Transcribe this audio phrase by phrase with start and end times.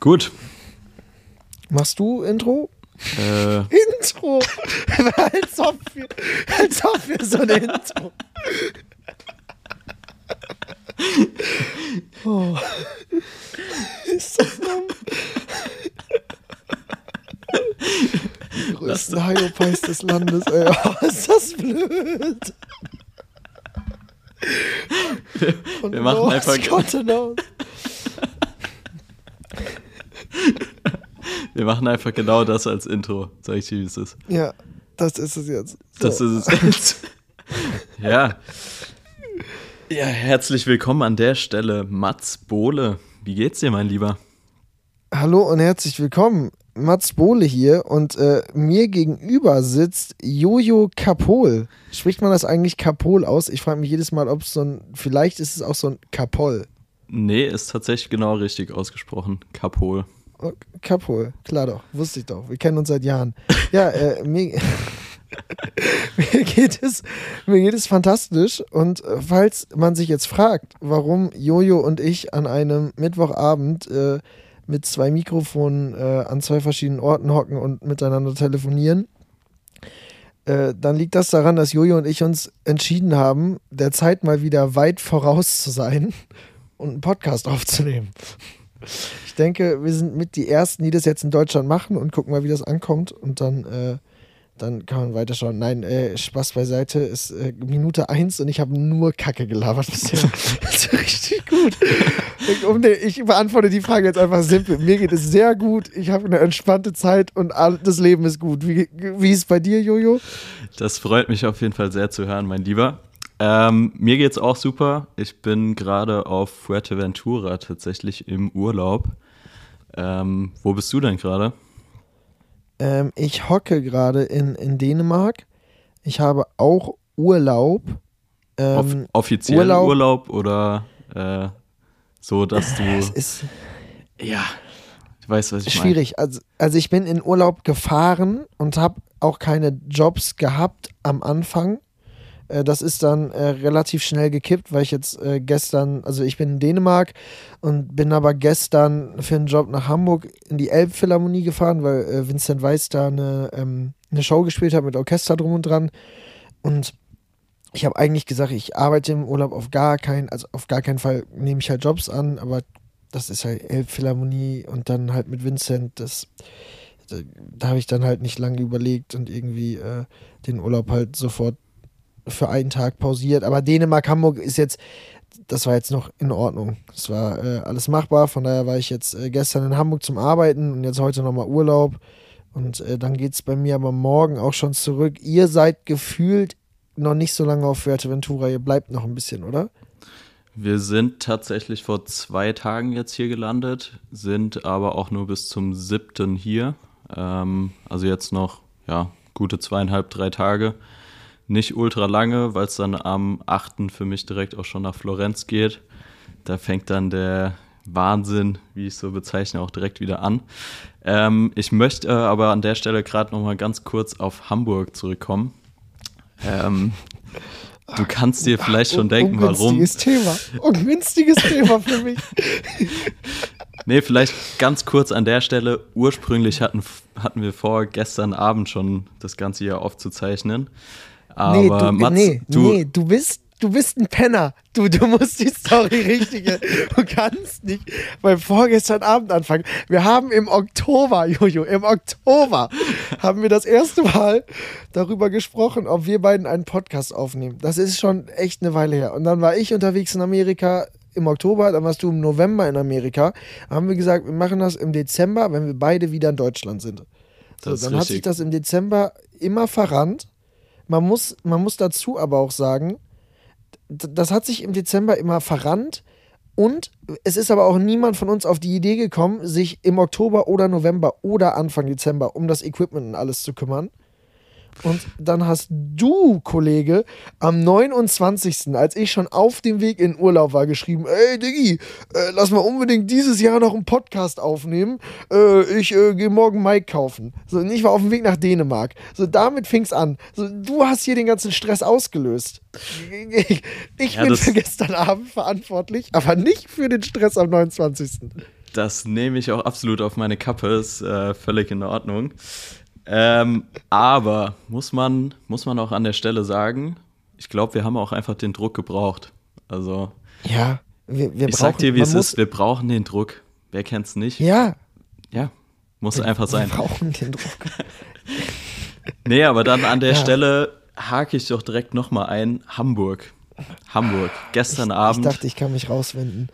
[0.00, 0.30] Gut.
[1.70, 2.70] Machst du Intro?
[3.18, 4.38] Äh, Intro!
[5.16, 6.06] als, ob wir,
[6.58, 8.12] als ob wir so ein Intro.
[12.24, 12.56] Oh.
[14.06, 14.82] Ist das dumm?
[18.68, 20.68] Die größten Hyopies des Landes, ey.
[20.84, 22.54] Oh, ist das blöd.
[25.82, 26.58] Und wir machen einfach-
[31.54, 33.30] wir machen einfach genau das als Intro.
[33.42, 34.16] Sag ich dir, wie es ist.
[34.28, 34.52] Ja,
[34.96, 35.78] das ist es jetzt.
[35.92, 36.08] So.
[36.08, 36.96] Das ist es jetzt.
[38.02, 38.36] ja.
[39.90, 42.98] Ja, herzlich willkommen an der Stelle, Mats Bohle.
[43.24, 44.18] Wie geht's dir, mein Lieber?
[45.14, 46.50] Hallo und herzlich willkommen.
[46.74, 51.66] Mats Bohle hier und äh, mir gegenüber sitzt Jojo Kapol.
[51.90, 53.48] Spricht man das eigentlich Kapol aus?
[53.48, 55.98] Ich frage mich jedes Mal, ob es so ein, vielleicht ist es auch so ein
[56.12, 56.66] Kapol.
[57.08, 59.40] Nee, ist tatsächlich genau richtig ausgesprochen.
[59.54, 60.04] Kapol.
[60.82, 62.48] Kapol, klar doch, wusste ich doch.
[62.48, 63.34] Wir kennen uns seit Jahren.
[63.72, 64.58] Ja, äh, mir,
[66.16, 67.02] mir, geht es,
[67.46, 68.62] mir geht es fantastisch.
[68.70, 74.18] Und äh, falls man sich jetzt fragt, warum Jojo und ich an einem Mittwochabend äh,
[74.66, 79.08] mit zwei Mikrofonen äh, an zwei verschiedenen Orten hocken und miteinander telefonieren,
[80.44, 84.42] äh, dann liegt das daran, dass Jojo und ich uns entschieden haben, der Zeit mal
[84.42, 86.14] wieder weit voraus zu sein
[86.76, 88.10] und einen Podcast aufzunehmen.
[89.26, 92.32] Ich denke, wir sind mit die Ersten, die das jetzt in Deutschland machen und gucken
[92.32, 93.12] mal, wie das ankommt.
[93.12, 93.98] Und dann, äh,
[94.56, 95.58] dann kann man weiterschauen.
[95.58, 100.20] Nein, äh, Spaß beiseite, ist äh, Minute eins und ich habe nur Kacke gelabert bisher.
[100.60, 101.76] das ist richtig gut.
[102.48, 104.78] Ich, um den, ich beantworte die Frage jetzt einfach simpel.
[104.78, 105.90] Mir geht es sehr gut.
[105.94, 108.66] Ich habe eine entspannte Zeit und all, das Leben ist gut.
[108.66, 110.20] Wie, wie ist es bei dir, Jojo?
[110.76, 113.00] Das freut mich auf jeden Fall sehr zu hören, mein Lieber.
[113.40, 115.06] Ähm, mir geht's auch super.
[115.16, 119.08] Ich bin gerade auf Fuerteventura tatsächlich im Urlaub.
[119.96, 121.52] Ähm, wo bist du denn gerade?
[122.80, 125.46] Ähm, ich hocke gerade in, in Dänemark.
[126.02, 127.82] Ich habe auch Urlaub.
[128.60, 130.84] Off Ähm, offiziell Urlaub- Urlaub, oder
[131.14, 131.48] äh,
[132.20, 132.82] so, dass du.
[132.82, 133.44] es ist
[134.20, 134.42] Ja,
[135.20, 135.90] ich weiß, was ich meine.
[135.92, 136.18] schwierig.
[136.18, 141.78] Also, also ich bin in Urlaub gefahren und habe auch keine Jobs gehabt am Anfang.
[142.48, 146.36] Äh, Das ist dann äh, relativ schnell gekippt, weil ich jetzt äh, gestern, also ich
[146.36, 147.14] bin in Dänemark
[147.60, 152.28] und bin aber gestern für einen Job nach Hamburg in die Elbphilharmonie gefahren, weil äh,
[152.28, 155.90] Vincent Weiss da eine, ähm, eine Show gespielt hat mit Orchester drum und dran.
[156.62, 156.94] Und
[157.72, 160.98] ich habe eigentlich gesagt, ich arbeite im Urlaub auf gar keinen, also auf gar keinen
[160.98, 162.62] Fall nehme ich halt Jobs an, aber
[163.10, 166.26] das ist halt Elbphilharmonie und dann halt mit Vincent, das
[167.08, 170.04] da, habe ich dann halt nicht lange überlegt und irgendwie äh,
[170.46, 171.56] den Urlaub halt sofort
[172.28, 173.44] für einen Tag pausiert.
[173.44, 174.78] Aber Dänemark, Hamburg ist jetzt,
[175.46, 176.76] das war jetzt noch in Ordnung.
[176.86, 178.28] Das war äh, alles machbar.
[178.28, 181.46] Von daher war ich jetzt äh, gestern in Hamburg zum Arbeiten und jetzt heute nochmal
[181.46, 181.96] Urlaub.
[182.52, 185.20] Und äh, dann geht es bei mir aber morgen auch schon zurück.
[185.20, 186.56] Ihr seid gefühlt
[186.96, 188.48] noch nicht so lange auf Fuerteventura.
[188.48, 189.70] Ihr bleibt noch ein bisschen, oder?
[190.54, 195.72] Wir sind tatsächlich vor zwei Tagen jetzt hier gelandet, sind aber auch nur bis zum
[195.72, 196.34] 7.
[196.34, 196.74] hier.
[197.14, 200.74] Ähm, also jetzt noch, ja, gute zweieinhalb, drei Tage.
[201.48, 203.90] Nicht ultra lange, weil es dann am 8.
[203.90, 205.80] für mich direkt auch schon nach Florenz geht.
[206.44, 207.54] Da fängt dann der
[207.86, 210.42] Wahnsinn, wie ich es so bezeichne, auch direkt wieder an.
[211.04, 214.94] Ähm, ich möchte äh, aber an der Stelle gerade noch mal ganz kurz auf Hamburg
[214.94, 215.54] zurückkommen.
[216.46, 216.92] Ähm,
[217.96, 219.74] du kannst dir vielleicht schon denken, warum.
[219.74, 220.38] Ungünstiges Thema.
[220.60, 222.18] Ungünstiges Thema für mich.
[223.86, 225.80] Nee, vielleicht ganz kurz an der Stelle.
[225.94, 226.82] Ursprünglich hatten,
[227.18, 230.68] hatten wir vor, gestern Abend schon das Ganze hier aufzuzeichnen.
[231.38, 234.54] Aber nee, du, Mats, nee, du, nee, du bist, du bist ein Penner.
[234.72, 236.60] Du, du musst die Story richtige.
[236.94, 237.82] Du kannst nicht
[238.22, 239.64] beim vorgestern Abend anfangen.
[239.88, 242.68] Wir haben im Oktober, Jojo, im Oktober
[243.20, 244.44] haben wir das erste Mal
[244.92, 247.58] darüber gesprochen, ob wir beiden einen Podcast aufnehmen.
[247.60, 249.14] Das ist schon echt eine Weile her.
[249.14, 252.76] Und dann war ich unterwegs in Amerika im Oktober, dann warst du im November in
[252.76, 253.32] Amerika.
[253.68, 256.80] Da haben wir gesagt, wir machen das im Dezember, wenn wir beide wieder in Deutschland
[256.82, 257.00] sind.
[257.00, 258.22] So, Das ist dann hat sich richtig.
[258.22, 260.28] das im Dezember immer verrannt.
[260.88, 262.98] Man muss, man muss dazu aber auch sagen,
[263.88, 266.02] das hat sich im Dezember immer verrannt
[266.54, 266.90] und
[267.24, 270.66] es ist aber auch niemand von uns auf die Idee gekommen, sich im Oktober oder
[270.66, 273.90] November oder Anfang Dezember um das Equipment und alles zu kümmern.
[274.82, 277.04] Und dann hast du, Kollege,
[277.38, 281.78] am 29., als ich schon auf dem Weg in Urlaub war, geschrieben, ey Diggi,
[282.14, 284.98] äh, lass mal unbedingt dieses Jahr noch einen Podcast aufnehmen.
[285.32, 287.32] Äh, ich äh, gehe morgen Mike kaufen.
[287.46, 288.94] So, und ich war auf dem Weg nach Dänemark.
[289.14, 290.18] So, damit fing's an.
[290.34, 292.60] So, du hast hier den ganzen Stress ausgelöst.
[293.10, 293.62] Ich,
[293.98, 298.10] ich Ja, bin für gestern Abend verantwortlich, aber nicht für den Stress am 29.
[298.72, 302.32] Das nehme ich auch absolut auf meine Kappe, ist äh, völlig in Ordnung.
[303.10, 306.96] Ähm, aber muss man, muss man auch an der Stelle sagen,
[307.38, 309.32] ich glaube, wir haben auch einfach den Druck gebraucht.
[309.68, 310.12] Also.
[310.44, 313.42] Ja, wir, wir ich brauchen, sag dir, wie es ist, wir brauchen den Druck.
[313.72, 314.40] Wer kennt's nicht?
[314.40, 314.74] Ja,
[315.30, 315.50] Ja,
[316.00, 316.68] muss einfach sein.
[316.70, 317.50] wir brauchen den Druck.
[319.26, 320.16] Nee, aber dann an der Ja.
[320.16, 322.62] Stelle hake ich doch direkt nochmal ein.
[322.68, 323.32] Hamburg.
[323.88, 324.30] Hamburg.
[324.52, 325.26] Gestern ich, Abend.
[325.26, 326.48] Ich dachte, ich kann mich rauswinden.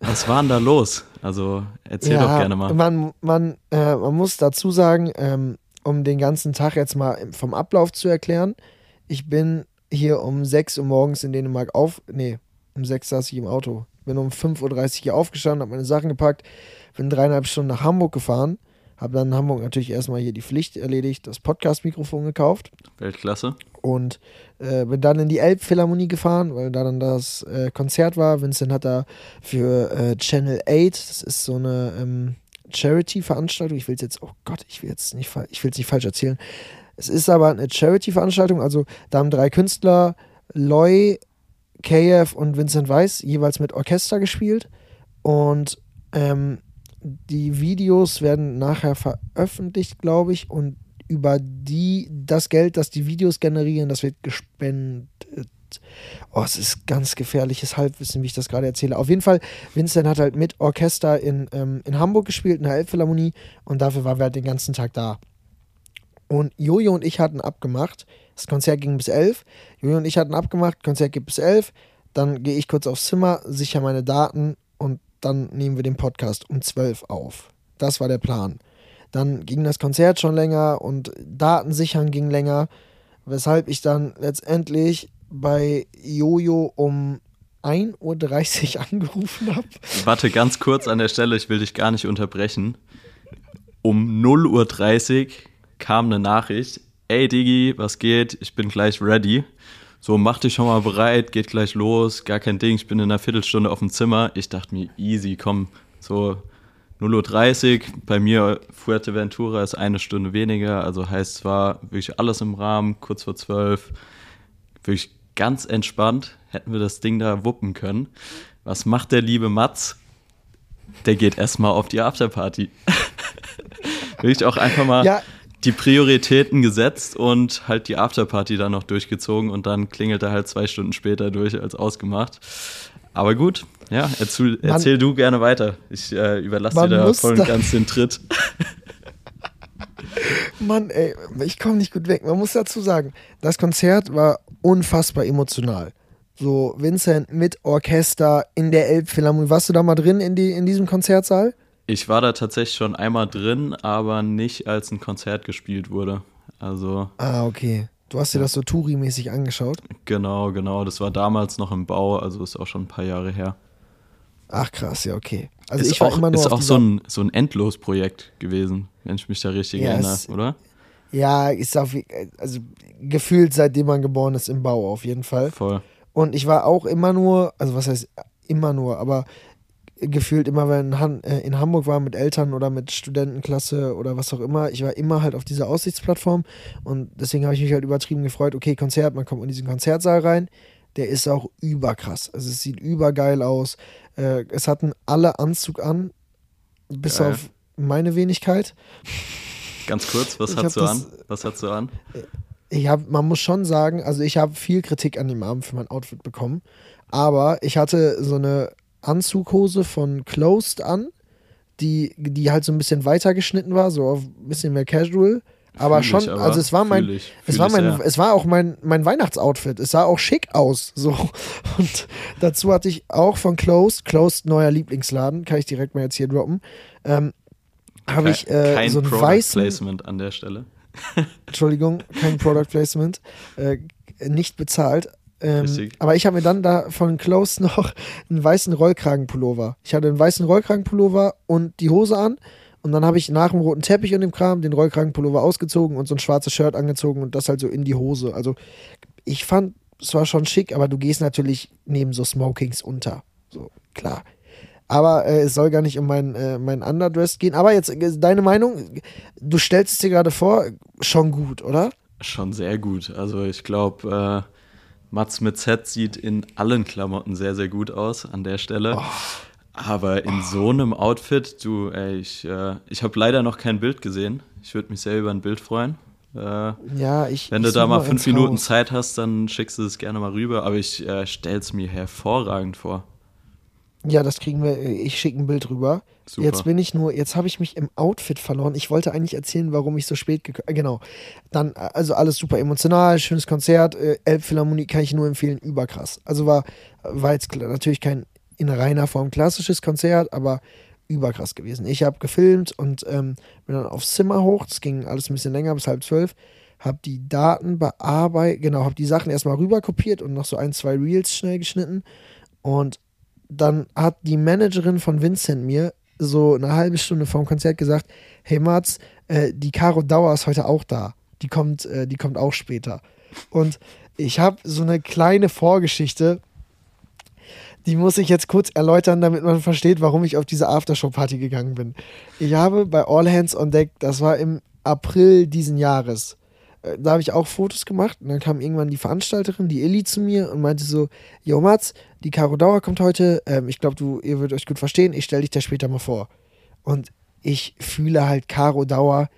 [0.00, 1.04] was war denn da los?
[1.22, 2.72] Also erzähl doch gerne mal.
[2.74, 7.54] Man, man, äh, man muss dazu sagen, ähm, um den ganzen Tag jetzt mal vom
[7.54, 8.54] Ablauf zu erklären,
[9.08, 12.02] ich bin hier um 6 Uhr morgens in Dänemark auf.
[12.10, 12.38] Nee,
[12.74, 13.86] um 6 saß ich im Auto.
[14.04, 16.42] Bin um 5.30 Uhr hier aufgestanden, habe meine Sachen gepackt,
[16.96, 18.58] bin dreieinhalb Stunden nach Hamburg gefahren,
[18.96, 23.56] habe dann in Hamburg natürlich erstmal hier die Pflicht erledigt, das Podcast-Mikrofon gekauft Weltklasse.
[23.82, 24.20] und
[24.58, 28.40] äh, bin dann in die Elbphilharmonie gefahren, weil da dann das äh, Konzert war.
[28.40, 29.04] Vincent hat da
[29.42, 32.36] für äh, Channel 8, das ist so eine ähm,
[32.72, 33.76] Charity-Veranstaltung.
[33.76, 36.38] Ich will es jetzt, oh Gott, ich will jetzt nicht, es nicht falsch erzählen.
[36.96, 40.16] Es ist aber eine Charity-Veranstaltung, also da haben drei Künstler,
[40.52, 41.18] Loy,
[41.82, 44.68] KF und Vincent Weiss, jeweils mit Orchester gespielt.
[45.22, 45.80] Und
[46.12, 46.58] ähm,
[47.02, 50.76] die Videos werden nachher veröffentlicht, glaube ich, und
[51.08, 55.08] über die, das Geld, das die Videos generieren, das wird gespendet.
[56.32, 58.96] Oh, es ist ganz gefährliches Halbwissen, wie ich das gerade erzähle.
[58.96, 59.40] Auf jeden Fall,
[59.74, 63.32] Vincent hat halt mit Orchester in, ähm, in Hamburg gespielt, in der Elbphilharmonie,
[63.64, 65.18] und dafür waren wir halt den ganzen Tag da.
[66.28, 68.06] Und Jojo und ich hatten abgemacht,
[68.36, 69.44] das Konzert ging bis 11.
[69.80, 71.72] Jojo und ich hatten abgemacht, Konzert geht bis 11.
[72.14, 76.48] Dann gehe ich kurz aufs Zimmer, sichere meine Daten und dann nehmen wir den Podcast
[76.48, 77.52] um 12 auf.
[77.78, 78.58] Das war der Plan.
[79.10, 82.68] Dann ging das Konzert schon länger und Daten sichern ging länger,
[83.26, 87.20] weshalb ich dann letztendlich bei Jojo um
[87.62, 89.68] 1.30 Uhr angerufen habe.
[90.04, 92.76] Warte ganz kurz an der Stelle, ich will dich gar nicht unterbrechen.
[93.82, 95.32] Um 0.30 Uhr
[95.78, 96.80] kam eine Nachricht.
[97.08, 98.36] Ey Digi, was geht?
[98.40, 99.44] Ich bin gleich ready.
[100.02, 103.04] So, mach dich schon mal bereit, geht gleich los, gar kein Ding, ich bin in
[103.04, 104.30] einer Viertelstunde auf dem Zimmer.
[104.34, 105.68] Ich dachte mir, easy, komm,
[105.98, 106.42] so
[107.00, 112.54] 0.30 Uhr, bei mir Fuerteventura ist eine Stunde weniger, also heißt zwar wirklich alles im
[112.54, 113.92] Rahmen, kurz vor zwölf,
[114.84, 118.08] wirklich ganz entspannt, hätten wir das Ding da wuppen können.
[118.62, 119.96] Was macht der liebe Mats?
[121.06, 122.68] Der geht erstmal auf die Afterparty.
[124.20, 125.22] wirklich auch einfach mal Ja,
[125.64, 130.46] die Prioritäten gesetzt und halt die Afterparty dann noch durchgezogen und dann klingelt er halt
[130.46, 132.38] zwei Stunden später durch als ausgemacht.
[133.14, 135.76] Aber gut, ja, erzähl, erzähl du gerne weiter.
[135.88, 138.20] Ich äh, überlasse Man dir da voll und ganz den Tritt.
[140.60, 141.14] Mann, ey,
[141.44, 142.24] ich komme nicht gut weg.
[142.24, 145.92] Man muss dazu sagen, das Konzert war unfassbar emotional.
[146.38, 149.50] So, Vincent mit Orchester in der Elbphilharmonie.
[149.50, 151.54] Warst du da mal drin in, die, in diesem Konzertsaal?
[151.86, 156.22] Ich war da tatsächlich schon einmal drin, aber nicht als ein Konzert gespielt wurde.
[156.58, 157.88] Also Ah, okay.
[158.08, 159.78] Du hast dir das so Touri-mäßig angeschaut.
[160.04, 160.84] genau, genau.
[160.84, 163.56] Das war damals noch im Bau, also ist auch schon ein paar Jahre her.
[164.48, 165.48] Ach krass, ja, okay.
[165.68, 168.88] Also ist ich war auch, immer nur ist auch so ein, so ein Endlosprojekt gewesen,
[169.04, 170.56] wenn ich mich da richtig Ja, erinnere, oder?
[171.12, 171.94] Ja, ist auf,
[172.38, 172.60] also
[173.00, 175.50] gefühlt seitdem man geboren ist im Bau auf jeden Fall.
[175.50, 175.82] Voll.
[176.12, 178.08] Und ich war auch immer nur, also was heißt
[178.46, 179.24] immer nur, aber
[180.00, 184.32] gefühlt immer, wenn Han äh, in Hamburg war mit Eltern oder mit Studentenklasse oder was
[184.32, 186.44] auch immer, ich war immer halt auf dieser Aussichtsplattform
[186.84, 190.20] und deswegen habe ich mich halt übertrieben gefreut, okay, Konzert, man kommt in diesen Konzertsaal
[190.20, 190.48] rein,
[190.96, 192.32] der ist auch überkrass.
[192.32, 193.76] Also es sieht übergeil aus.
[194.16, 196.12] Äh, es hatten alle Anzug an,
[196.88, 197.32] bis Geil.
[197.32, 198.74] auf meine Wenigkeit.
[199.86, 201.06] Ganz kurz, was Ich hast hab du an?
[201.28, 201.88] Was hast du an?
[202.70, 205.76] ich habe, man muss schon sagen, also ich habe viel Kritik an dem Abend für
[205.76, 206.62] mein Outfit bekommen,
[207.10, 208.70] aber ich hatte so eine
[209.02, 211.08] Anzughose von Closed an,
[211.80, 215.42] die, die halt so ein bisschen weiter geschnitten war, so ein bisschen mehr casual,
[215.76, 218.06] aber Fühl ich schon, aber, also es war mein, ich, es war ich mein, sehr.
[218.06, 219.80] es war auch mein, mein Weihnachtsoutfit.
[219.80, 221.16] Es sah auch schick aus, so
[221.78, 222.06] und
[222.38, 226.28] dazu hatte ich auch von Closed, Closed neuer Lieblingsladen, kann ich direkt mal jetzt hier
[226.28, 226.60] droppen,
[227.04, 227.32] ähm,
[228.14, 230.64] habe ich äh, Kein so einen Product weißen Placement an der Stelle.
[231.46, 233.20] Entschuldigung, kein Product Placement,
[233.56, 233.78] äh,
[234.26, 235.08] nicht bezahlt.
[235.42, 237.92] Ähm, aber ich habe mir dann da von Close noch
[238.28, 239.76] einen weißen Rollkragenpullover.
[239.84, 242.36] Ich hatte einen weißen Rollkragenpullover und die Hose an.
[242.82, 246.08] Und dann habe ich nach dem roten Teppich und dem Kram den Rollkragenpullover ausgezogen und
[246.08, 248.34] so ein schwarzes Shirt angezogen und das halt so in die Hose.
[248.34, 248.54] Also
[249.24, 253.22] ich fand, es war schon schick, aber du gehst natürlich neben so Smokings unter.
[253.50, 254.24] So, klar.
[254.90, 257.54] Aber äh, es soll gar nicht um mein, äh, mein Underdress gehen.
[257.54, 259.00] Aber jetzt äh, deine Meinung,
[259.40, 260.64] du stellst es dir gerade vor,
[261.00, 261.90] schon gut, oder?
[262.20, 263.10] Schon sehr gut.
[263.16, 264.52] Also ich glaube, äh,
[265.12, 268.96] Mats mit Z sieht in allen Klamotten sehr, sehr gut aus an der Stelle.
[268.98, 269.02] Oh.
[269.74, 274.02] Aber in so einem Outfit, du, ey, ich, äh, ich habe leider noch kein Bild
[274.02, 274.42] gesehen.
[274.60, 275.98] Ich würde mich sehr über ein Bild freuen.
[276.34, 276.40] Äh,
[276.96, 277.52] ja, ich.
[277.52, 278.58] Wenn du ich da such mal fünf Minuten.
[278.58, 280.64] Zeit hast, dann schickst du es gerne mal rüber.
[280.64, 283.04] Aber ich äh, stell's mir hervorragend vor.
[284.06, 284.78] Ja, das kriegen wir.
[284.78, 286.02] Ich schicke ein Bild rüber.
[286.26, 286.46] Super.
[286.46, 288.74] Jetzt bin ich nur, jetzt habe ich mich im Outfit verloren.
[288.74, 291.00] Ich wollte eigentlich erzählen, warum ich so spät gekommen äh, Genau.
[291.50, 293.94] Dann, äh, also alles super emotional, schönes Konzert.
[293.94, 296.20] Äh, Elbphilharmonie kann ich nur empfehlen, überkrass.
[296.24, 296.64] Also war,
[297.02, 298.24] war jetzt natürlich kein
[298.56, 300.60] in reiner Form klassisches Konzert, aber
[301.08, 301.86] überkrass gewesen.
[301.86, 303.34] Ich habe gefilmt und ähm,
[303.66, 304.66] bin dann aufs Zimmer hoch.
[304.66, 306.34] Das ging alles ein bisschen länger, bis halb zwölf.
[306.78, 310.72] Hab die Daten bearbeitet, genau, hab die Sachen erstmal rüber kopiert und noch so ein,
[310.72, 312.04] zwei Reels schnell geschnitten.
[312.62, 313.00] Und
[313.50, 318.06] dann hat die Managerin von Vincent mir so eine halbe Stunde vorm Konzert gesagt,
[318.42, 321.14] hey Mats, äh, die Caro Dauer ist heute auch da.
[321.42, 323.00] Die kommt, äh, die kommt auch später.
[323.50, 323.78] Und
[324.16, 326.40] ich habe so eine kleine Vorgeschichte,
[327.86, 331.74] die muss ich jetzt kurz erläutern, damit man versteht, warum ich auf diese Aftershow-Party gegangen
[331.74, 331.94] bin.
[332.38, 336.36] Ich habe bei All Hands on Deck, das war im April diesen Jahres,
[336.98, 340.20] da habe ich auch Fotos gemacht und dann kam irgendwann die Veranstalterin, die Illy, zu
[340.20, 341.08] mir und meinte so,
[341.42, 341.92] Jo Mats,
[342.24, 345.24] die Caro Dauer kommt heute, ähm, ich glaube, du, ihr würdet euch gut verstehen, ich
[345.24, 346.28] stelle dich da später mal vor.
[346.82, 347.10] Und
[347.42, 349.28] ich fühle halt Caro Dauer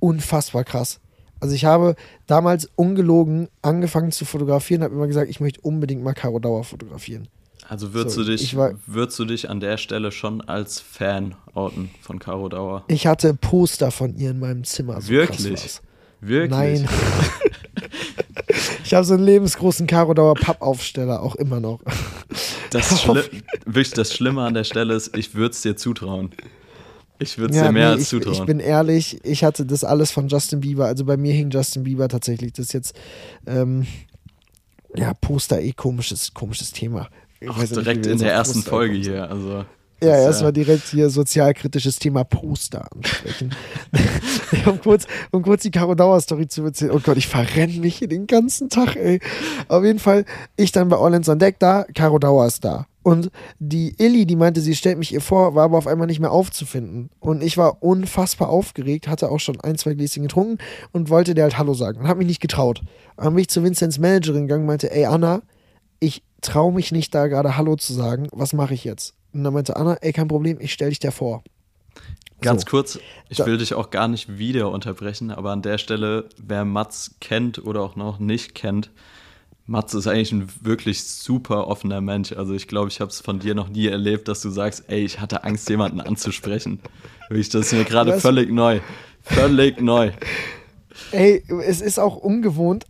[0.00, 1.00] unfassbar krass.
[1.40, 1.94] Also ich habe
[2.26, 7.28] damals ungelogen angefangen zu fotografieren, habe immer gesagt, ich möchte unbedingt mal Caro Dauer fotografieren.
[7.68, 10.80] Also würdest, So, du dich, ich war- würdest du dich an der Stelle schon als
[10.80, 12.84] Fan outen von Caro Dauer?
[12.88, 15.00] Ich hatte Poster von ihr in meinem Zimmer.
[15.00, 15.80] So Wirklich?
[16.26, 16.50] Wirklich?
[16.50, 16.88] Nein.
[18.84, 21.80] ich habe so einen lebensgroßen Caro Dauer Pappaufsteller, auch immer noch.
[22.70, 23.22] Das, Schli
[23.66, 26.30] wirklich das Schlimme an der Stelle ist, ich würde es dir zutrauen.
[27.18, 28.34] Ich würde es Ja, dir mehr nee, als ich, zutrauen.
[28.34, 30.86] ich bin ehrlich, ich hatte das alles von Justin Bieber.
[30.86, 32.52] Also bei mir hing Justin Bieber tatsächlich.
[32.52, 32.96] Das ist jetzt,
[33.46, 33.86] ähm,
[34.96, 37.08] ja, Poster eh komisches, komisches Thema.
[37.40, 39.30] Ich auch nicht, direkt wir in der ersten Poster Folge hier.
[39.30, 39.64] Also,
[40.04, 43.54] Ja, das, erstmal direkt hier sozialkritisches Thema Poster ansprechen.
[44.66, 46.92] um, kurz, um kurz die Caro Dauer Story zu erzählen.
[46.92, 49.20] Oh Gott, ich verrenne mich hier den ganzen Tag, ey.
[49.68, 50.24] Auf jeden Fall,
[50.56, 52.86] ich dann bei Orleans on Deck da, Caro Dauer ist da.
[53.02, 56.20] Und die Illy, die meinte, sie stellt mich ihr vor, war aber auf einmal nicht
[56.20, 57.10] mehr aufzufinden.
[57.20, 60.56] Und ich war unfassbar aufgeregt, hatte auch schon ein, zwei Gläschen getrunken
[60.92, 62.80] und wollte der halt Hallo sagen und habe mich nicht getraut.
[63.18, 65.42] Dann bin ich zu Vincents Managerin gegangen und meinte, ey Anna,
[66.00, 69.14] ich traue mich nicht da gerade Hallo zu sagen, was mache ich jetzt?
[69.34, 71.42] Und dann meinte Anna, ey, kein Problem, ich stelle dich dir vor.
[72.40, 72.68] Ganz So.
[72.68, 72.98] kurz,
[73.28, 77.16] ich Da- will dich auch gar nicht wieder unterbrechen, aber an der Stelle, wer Mats
[77.20, 78.90] kennt oder auch noch nicht kennt,
[79.66, 82.32] Mats ist eigentlich ein wirklich super offener Mensch.
[82.32, 85.04] Also ich glaube, ich habe es von dir noch nie erlebt, dass du sagst, ey,
[85.04, 86.80] ich hatte Angst, jemanden anzusprechen.
[87.28, 88.80] Wirklich, das ist mir gerade völlig neu.
[89.22, 90.10] Völlig neu.
[91.12, 92.84] Ey, es ist auch ungewohnt,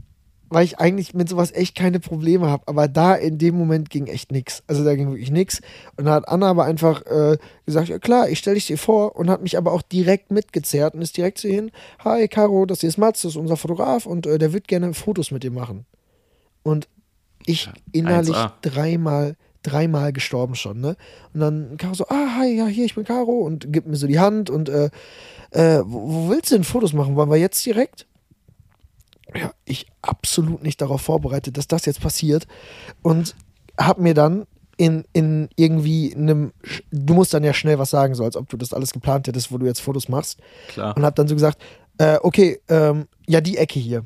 [0.55, 2.63] weil ich eigentlich mit sowas echt keine Probleme habe.
[2.67, 4.63] Aber da in dem Moment ging echt nix.
[4.69, 5.61] Also da ging wirklich nix.
[5.97, 9.17] Und da hat Anna aber einfach äh, gesagt, ja klar, ich stelle dich dir vor
[9.17, 11.71] und hat mich aber auch direkt mitgezerrt und ist direkt zu ihr hin,
[12.05, 14.95] hi Caro, das hier ist Mats, das ist unser Fotograf und äh, der wird gerne
[14.95, 15.87] Fotos mit dir machen.
[16.63, 16.89] Und
[17.47, 18.53] ich innerlich 1A.
[18.63, 19.35] dreimal,
[19.65, 20.97] dreimal gestorben schon, ne?
[21.35, 24.07] Und dann Caro so, ah, hi, ja, hier, ich bin Caro und gibt mir so
[24.07, 24.91] die Hand und äh,
[25.51, 27.17] äh, wo, wo willst du denn Fotos machen?
[27.17, 28.07] Wollen wir jetzt direkt?
[29.37, 32.47] Ja, ich absolut nicht darauf vorbereitet, dass das jetzt passiert.
[33.03, 33.35] Und
[33.79, 36.53] hab mir dann in, in irgendwie einem,
[36.91, 39.53] du musst dann ja schnell was sagen, so als ob du das alles geplant hättest,
[39.53, 40.39] wo du jetzt Fotos machst.
[40.69, 40.97] Klar.
[40.97, 41.63] Und hab dann so gesagt,
[41.99, 44.05] äh, okay, ähm, ja, die Ecke hier.